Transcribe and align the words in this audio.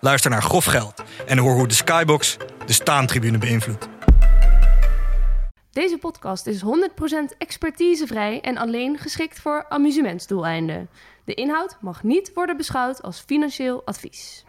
Luister 0.00 0.30
naar 0.30 0.42
Grof 0.42 0.64
Geld 0.64 1.02
en 1.26 1.38
hoor 1.38 1.54
hoe 1.54 1.68
de 1.68 1.74
Skybox 1.74 2.36
de 2.66 2.72
staantribune 2.72 3.38
beïnvloedt. 3.38 3.88
Deze 5.72 5.98
podcast 5.98 6.46
is 6.46 6.62
100% 6.62 6.64
expertisevrij 7.38 8.40
en 8.40 8.56
alleen 8.56 8.98
geschikt 8.98 9.40
voor 9.40 9.66
amusementsdoeleinden. 9.68 10.88
De 11.24 11.34
inhoud 11.34 11.76
mag 11.80 12.02
niet 12.02 12.30
worden 12.34 12.56
beschouwd 12.56 13.02
als 13.02 13.20
financieel 13.26 13.82
advies. 13.84 14.44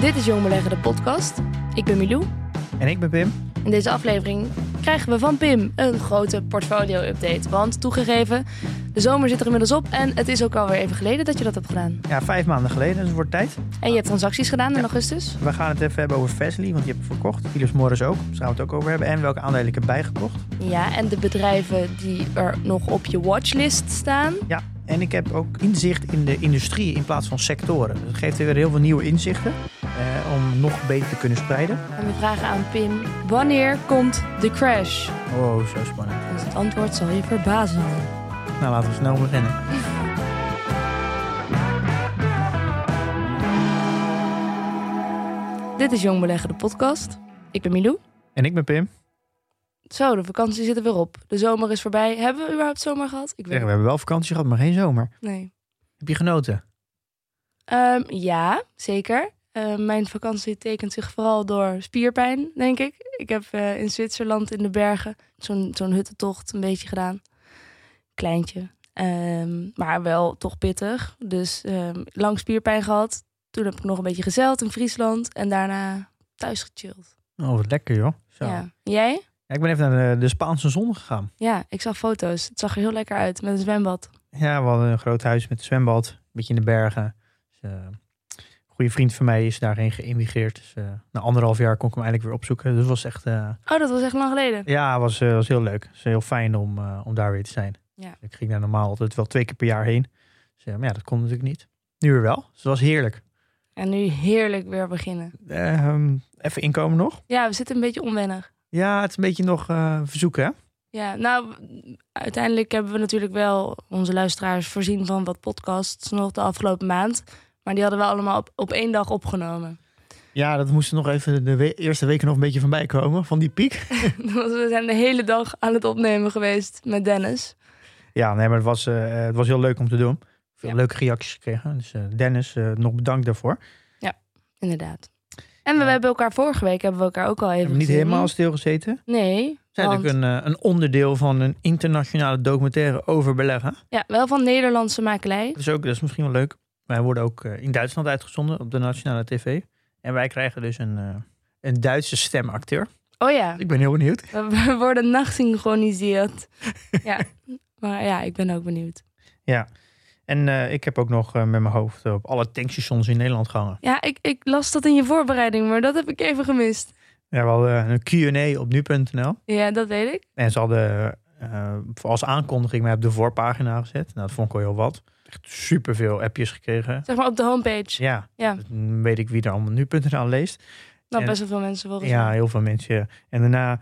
Dit 0.00 0.16
is 0.16 0.24
Jong 0.24 0.42
Beleggen, 0.42 0.70
de 0.70 0.78
podcast. 0.78 1.38
Ik 1.74 1.84
ben 1.84 1.96
Milou. 1.96 2.45
En 2.78 2.88
ik 2.88 2.98
ben 2.98 3.10
Pim. 3.10 3.32
In 3.62 3.70
deze 3.70 3.90
aflevering 3.90 4.46
krijgen 4.80 5.10
we 5.10 5.18
van 5.18 5.36
Pim 5.36 5.72
een 5.74 5.98
grote 5.98 6.42
portfolio-update. 6.42 7.48
Want 7.48 7.80
toegegeven, 7.80 8.46
de 8.92 9.00
zomer 9.00 9.28
zit 9.28 9.40
er 9.40 9.44
inmiddels 9.44 9.72
op 9.72 9.86
en 9.90 10.12
het 10.14 10.28
is 10.28 10.42
ook 10.42 10.54
alweer 10.54 10.76
even 10.76 10.96
geleden 10.96 11.24
dat 11.24 11.38
je 11.38 11.44
dat 11.44 11.54
hebt 11.54 11.66
gedaan. 11.66 12.00
Ja, 12.08 12.22
vijf 12.22 12.46
maanden 12.46 12.70
geleden, 12.70 12.94
dus 12.96 13.04
het 13.04 13.14
wordt 13.14 13.30
tijd. 13.30 13.56
En 13.80 13.88
je 13.88 13.94
hebt 13.94 14.06
transacties 14.06 14.48
gedaan 14.48 14.76
in 14.76 14.80
augustus. 14.80 15.36
We 15.40 15.52
gaan 15.52 15.68
het 15.68 15.80
even 15.80 15.98
hebben 15.98 16.16
over 16.16 16.28
Vesely, 16.28 16.72
want 16.72 16.84
die 16.84 16.92
heb 16.92 17.02
ik 17.02 17.08
verkocht. 17.08 17.46
Philips 17.48 17.72
Morris 17.72 18.02
ook, 18.02 18.16
daar 18.16 18.36
gaan 18.36 18.46
we 18.46 18.52
het 18.52 18.60
ook 18.60 18.72
over 18.72 18.90
hebben. 18.90 19.08
En 19.08 19.20
welke 19.20 19.40
aandelen 19.40 19.66
ik 19.66 19.74
heb 19.74 19.86
bijgekocht. 19.86 20.36
Ja, 20.58 20.96
en 20.96 21.08
de 21.08 21.18
bedrijven 21.18 21.96
die 22.00 22.26
er 22.32 22.54
nog 22.62 22.86
op 22.86 23.06
je 23.06 23.20
watchlist 23.20 23.90
staan. 23.90 24.34
Ja, 24.46 24.62
en 24.86 25.00
ik 25.00 25.12
heb 25.12 25.32
ook 25.32 25.56
inzicht 25.60 26.12
in 26.12 26.24
de 26.24 26.36
industrie 26.38 26.94
in 26.94 27.04
plaats 27.04 27.28
van 27.28 27.38
sectoren. 27.38 27.96
Dat 28.06 28.14
geeft 28.14 28.36
weer 28.36 28.54
heel 28.54 28.70
veel 28.70 28.78
nieuwe 28.78 29.04
inzichten 29.04 29.52
eh, 29.82 29.88
om 30.34 30.60
nog 30.60 30.86
beter 30.86 31.08
te 31.08 31.16
kunnen 31.16 31.38
spreiden. 31.38 31.78
En 31.98 32.06
we 32.06 32.12
vragen 32.12 32.46
aan 32.46 32.64
Pim, 32.72 33.00
wanneer 33.28 33.78
komt 33.86 34.22
de 34.40 34.50
crash? 34.50 35.08
Oh, 35.38 35.66
zo 35.66 35.84
spannend. 35.84 36.20
Dus 36.32 36.44
het 36.44 36.54
antwoord 36.54 36.94
zal 36.94 37.08
je 37.08 37.22
verbazen. 37.22 37.84
Nou, 38.60 38.72
laten 38.72 38.90
we 38.90 38.96
snel 38.96 39.14
beginnen. 39.14 39.50
Dit 45.78 45.92
is 45.92 46.02
Jong 46.02 46.20
Beleggen, 46.20 46.48
de 46.48 46.54
podcast. 46.54 47.18
Ik 47.50 47.62
ben 47.62 47.72
Milou. 47.72 47.98
En 48.32 48.44
ik 48.44 48.54
ben 48.54 48.64
Pim. 48.64 48.88
Zo, 49.88 50.16
de 50.16 50.24
vakantie 50.24 50.64
zit 50.64 50.76
er 50.76 50.82
weer 50.82 50.94
op. 50.94 51.16
De 51.26 51.38
zomer 51.38 51.70
is 51.70 51.82
voorbij. 51.82 52.16
Hebben 52.16 52.46
we 52.46 52.52
überhaupt 52.52 52.80
zomer 52.80 53.08
gehad? 53.08 53.32
Ik 53.36 53.46
Zeg, 53.46 53.62
we 53.62 53.68
hebben 53.68 53.86
wel 53.86 53.98
vakantie 53.98 54.34
gehad, 54.34 54.46
maar 54.46 54.58
geen 54.58 54.74
zomer. 54.74 55.08
Nee. 55.20 55.54
Heb 55.96 56.08
je 56.08 56.14
genoten? 56.14 56.64
Ehm, 57.64 58.02
ja, 58.06 58.62
zeker. 58.74 59.30
Ehm, 59.52 59.84
mijn 59.84 60.06
vakantie 60.06 60.58
tekent 60.58 60.92
zich 60.92 61.10
vooral 61.10 61.46
door 61.46 61.76
spierpijn, 61.78 62.50
denk 62.54 62.78
ik. 62.78 62.94
Ik 63.16 63.28
heb 63.28 63.42
eh, 63.50 63.80
in 63.80 63.90
Zwitserland 63.90 64.50
in 64.52 64.62
de 64.62 64.70
bergen 64.70 65.16
zo'n 65.36 65.70
zo'n 65.74 65.92
huttentocht 65.92 66.52
een 66.52 66.60
beetje 66.60 66.88
gedaan. 66.88 67.22
Kleintje. 68.14 68.70
Ehm, 68.92 69.68
maar 69.74 70.02
wel 70.02 70.36
toch 70.36 70.58
pittig. 70.58 71.16
Dus 71.18 71.64
lang 72.04 72.38
spierpijn 72.38 72.82
gehad. 72.82 73.24
Toen 73.50 73.64
heb 73.64 73.74
ik 73.74 73.84
nog 73.84 73.98
een 73.98 74.04
beetje 74.04 74.22
gezeild 74.22 74.62
in 74.62 74.70
Friesland. 74.70 75.32
En 75.32 75.48
daarna 75.48 76.10
thuis 76.34 76.62
gechilled. 76.62 77.16
Oh, 77.36 77.56
wat 77.56 77.70
lekker 77.70 77.96
joh. 77.96 78.12
Zo. 78.28 78.44
Ja. 78.44 78.70
Ja. 79.46 79.54
Ik 79.54 79.60
ben 79.60 79.70
even 79.70 79.90
naar 79.90 80.14
de, 80.14 80.20
de 80.20 80.28
Spaanse 80.28 80.68
zon 80.68 80.94
gegaan. 80.94 81.30
Ja, 81.36 81.64
ik 81.68 81.80
zag 81.82 81.98
foto's. 81.98 82.48
Het 82.48 82.58
zag 82.58 82.74
er 82.74 82.80
heel 82.80 82.92
lekker 82.92 83.16
uit 83.16 83.42
met 83.42 83.52
een 83.52 83.58
zwembad. 83.58 84.10
Ja, 84.30 84.62
we 84.62 84.68
hadden 84.68 84.88
een 84.88 84.98
groot 84.98 85.22
huis 85.22 85.48
met 85.48 85.58
een 85.58 85.64
zwembad. 85.64 86.08
Een 86.08 86.18
beetje 86.32 86.54
in 86.54 86.60
de 86.60 86.66
bergen. 86.66 87.14
Dus, 87.50 87.60
eh, 87.60 87.70
een 87.70 87.98
goede 88.66 88.90
vriend 88.90 89.14
van 89.14 89.26
mij 89.26 89.46
is 89.46 89.58
daarheen 89.58 89.90
geïmigreerd. 89.92 90.54
Dus 90.54 90.72
eh, 90.74 90.84
na 91.12 91.20
anderhalf 91.20 91.58
jaar 91.58 91.76
kon 91.76 91.88
ik 91.88 91.94
hem 91.94 92.02
eigenlijk 92.04 92.22
weer 92.24 92.38
opzoeken. 92.40 92.74
Dus 92.74 92.86
was 92.86 93.04
echt... 93.04 93.26
eh, 93.26 93.48
Oh, 93.66 93.78
dat 93.78 93.90
was 93.90 94.02
echt 94.02 94.12
lang 94.12 94.28
geleden. 94.28 94.62
ja, 94.64 94.98
was, 95.00 95.18
was 95.18 95.48
heel 95.48 95.62
leuk. 95.62 95.82
Het 95.82 95.92
was 95.92 96.02
heel 96.02 96.20
fijn 96.20 96.54
om, 96.54 96.78
om 97.04 97.14
daar 97.14 97.32
weer 97.32 97.42
te 97.44 97.50
zijn. 97.50 97.74
Ja. 97.94 98.14
Ik 98.20 98.34
ging 98.34 98.50
daar 98.50 98.60
normaal 98.60 98.88
altijd 98.88 99.14
wel 99.14 99.24
twee 99.24 99.44
keer 99.44 99.56
per 99.56 99.66
jaar 99.66 99.84
heen. 99.84 100.06
Dus, 100.56 100.64
maar 100.64 100.86
ja, 100.88 100.92
dat 100.92 101.02
kon 101.02 101.18
natuurlijk 101.18 101.48
niet. 101.48 101.68
Nu 101.98 102.12
weer 102.12 102.22
wel. 102.22 102.36
Dus 102.36 102.54
het 102.54 102.62
was 102.64 102.80
heerlijk. 102.80 103.22
En 103.72 103.88
nu 103.88 103.96
heerlijk 103.96 104.68
weer 104.68 104.88
beginnen. 104.88 105.32
Ehm, 105.48 106.16
even 106.38 106.62
inkomen 106.62 106.96
nog. 106.96 107.22
Ja, 107.26 107.48
we 107.48 107.54
zitten 107.54 107.74
een 107.74 107.80
beetje 107.80 108.02
onwennig. 108.02 108.52
Ja, 108.68 109.00
het 109.00 109.10
is 109.10 109.16
een 109.16 109.22
beetje 109.24 109.44
nog 109.44 109.68
eh, 109.68 110.00
verzoeken, 110.04 110.44
hè? 110.44 110.50
Ja, 110.90 111.14
nou, 111.14 111.46
uiteindelijk 112.12 112.72
hebben 112.72 112.92
we 112.92 112.98
natuurlijk 112.98 113.32
wel 113.32 113.76
onze 113.88 114.12
luisteraars 114.12 114.68
voorzien 114.68 115.06
van 115.06 115.24
wat 115.24 115.40
podcasts 115.40 116.10
nog 116.10 116.30
de 116.32 116.40
afgelopen 116.40 116.86
maand. 116.86 117.22
Maar 117.62 117.74
die 117.74 117.82
hadden 117.82 118.00
we 118.02 118.06
allemaal 118.06 118.38
op, 118.38 118.50
op 118.54 118.72
één 118.72 118.92
dag 118.92 119.10
opgenomen. 119.10 119.78
Ja, 120.32 120.56
dat 120.56 120.70
moest 120.70 120.92
nog 120.92 121.08
even 121.08 121.44
de 121.44 121.56
we- 121.56 121.74
eerste 121.74 122.06
weken 122.06 122.26
nog 122.26 122.34
een 122.34 122.40
beetje 122.40 122.60
van 122.60 122.70
bijkomen. 122.70 123.24
Van 123.24 123.38
die 123.38 123.48
piek. 123.48 123.72
We 124.16 124.66
zijn 124.68 124.86
de 124.86 124.94
hele 124.94 125.24
dag 125.24 125.54
aan 125.58 125.74
het 125.74 125.84
opnemen 125.84 126.30
geweest 126.30 126.80
met 126.84 127.04
Dennis. 127.04 127.56
Ja, 128.12 128.34
nee, 128.34 128.46
maar 128.48 128.56
het 128.56 128.66
was, 128.66 128.86
eh, 128.86 129.08
het 129.24 129.34
was 129.36 129.46
heel 129.46 129.60
leuk 129.60 129.78
om 129.78 129.88
te 129.88 129.96
doen. 129.96 130.18
Veel 130.54 130.68
Ja. 130.70 130.74
leuke 130.74 130.96
reacties 130.96 131.32
gekregen. 131.32 131.76
Dus 131.76 131.92
eh, 131.92 132.02
Dennis, 132.16 132.56
eh, 132.56 132.70
nog 132.72 132.92
bedankt 132.92 133.24
daarvoor. 133.26 133.58
Inderdaad. 134.58 135.08
En 135.66 135.76
we 135.78 135.84
Ja. 135.84 135.90
hebben 135.90 136.08
elkaar 136.08 136.32
vorige 136.32 136.64
week 136.64 136.82
hebben 136.82 136.98
we 137.00 137.04
elkaar 137.06 137.28
ook 137.28 137.42
al 137.42 137.52
even 137.52 137.76
niet 137.76 137.88
helemaal 137.88 138.28
stilgezeten. 138.28 139.00
Nee, 139.04 139.58
zijn 139.72 139.88
want, 139.88 140.04
een, 140.04 140.24
eh, 140.24 140.38
een 140.42 140.60
onderdeel 140.60 141.16
van 141.16 141.40
een 141.40 141.56
internationale 141.60 142.40
documentaire 142.40 143.06
over 143.06 143.34
beleggen. 143.34 143.76
ja, 143.88 144.04
wel 144.06 144.26
van 144.26 144.44
Nederlandse 144.44 145.02
makelij. 145.02 145.46
Dat 145.48 145.56
is, 145.60 145.68
ook, 145.68 145.82
dat 145.82 145.94
is 145.94 146.00
misschien 146.00 146.24
wel 146.24 146.32
leuk. 146.32 146.56
Wij 146.86 147.00
worden 147.00 147.22
ook 147.22 147.44
eh, 147.44 147.62
in 147.62 147.70
Duitsland 147.72 148.08
uitgezonden 148.08 148.60
op 148.60 148.70
de 148.70 148.78
nationale 148.78 149.24
tv. 149.24 149.60
En 150.00 150.12
wij 150.12 150.28
krijgen 150.28 150.62
dus 150.62 150.78
een, 150.78 150.98
eh, 150.98 151.14
een 151.60 151.80
Duitse 151.80 152.16
stemacteur. 152.16 152.86
Oh 153.18 153.30
ja, 153.30 153.54
Ik 153.58 153.68
ben 153.68 153.78
heel 153.78 153.92
benieuwd. 153.92 154.30
we 154.30 154.74
worden 154.78 155.10
nachtsynchroniseerd. 155.10 156.48
ja, 157.04 157.20
maar 157.80 158.04
ja, 158.04 158.22
ik 158.22 158.32
ben 158.34 158.50
ook 158.50 158.64
benieuwd. 158.64 159.02
Ja. 159.44 159.68
En 160.26 160.48
eh, 160.48 160.72
ik 160.72 160.84
heb 160.84 160.98
ook 160.98 161.08
nog 161.08 161.34
eh, 161.34 161.44
met 161.44 161.60
mijn 161.60 161.74
hoofd 161.74 162.04
op 162.04 162.26
alle 162.26 162.50
tankstations 162.50 163.08
in 163.08 163.16
Nederland 163.16 163.48
gehangen. 163.48 163.76
Ja, 163.80 164.00
ik, 164.00 164.18
ik 164.20 164.40
las 164.44 164.72
dat 164.72 164.84
in 164.84 164.94
je 164.94 165.04
voorbereiding, 165.04 165.68
maar 165.68 165.80
dat 165.80 165.94
heb 165.94 166.08
ik 166.08 166.20
even 166.20 166.44
gemist. 166.44 166.92
Ja, 167.28 167.42
we 167.42 167.48
hadden 167.48 167.90
een 167.90 168.02
Q&A 168.02 168.60
op 168.60 168.72
nu.nl. 168.72 169.34
Ja, 169.44 169.70
dat 169.70 169.88
weet 169.88 170.14
ik. 170.14 170.24
En 170.34 170.50
ze 170.50 170.58
hadden 170.58 171.18
eh, 171.38 171.76
als 172.02 172.24
aankondiging 172.24 172.82
mij 172.82 172.92
op 172.92 173.02
de 173.02 173.10
voorpagina 173.10 173.80
gezet. 173.80 174.14
Nou, 174.14 174.26
dat 174.26 174.32
vond 174.36 174.46
ik 174.46 174.52
wel 174.52 174.62
heel 174.62 174.74
wat. 174.74 175.02
Echt 175.26 175.40
superveel 175.42 176.22
appjes 176.22 176.50
gekregen. 176.52 177.02
Zeg 177.04 177.16
maar 177.16 177.26
op 177.26 177.36
de 177.36 177.42
homepage. 177.42 178.02
Ja, 178.02 178.28
Ja. 178.36 178.56
dan 178.68 179.02
weet 179.02 179.18
ik 179.18 179.28
wie 179.28 179.42
er 179.42 179.50
allemaal 179.50 179.72
nu.nl 179.72 180.26
leest. 180.28 180.62
Nou, 181.08 181.22
En- 181.22 181.28
best 181.28 181.38
wel 181.40 181.48
veel 181.48 181.60
mensen 181.60 181.88
volgens 181.90 182.10
Ja, 182.10 182.30
heel 182.30 182.48
veel 182.48 182.60
mensen. 182.60 183.08
En 183.28 183.40
daarna 183.40 183.78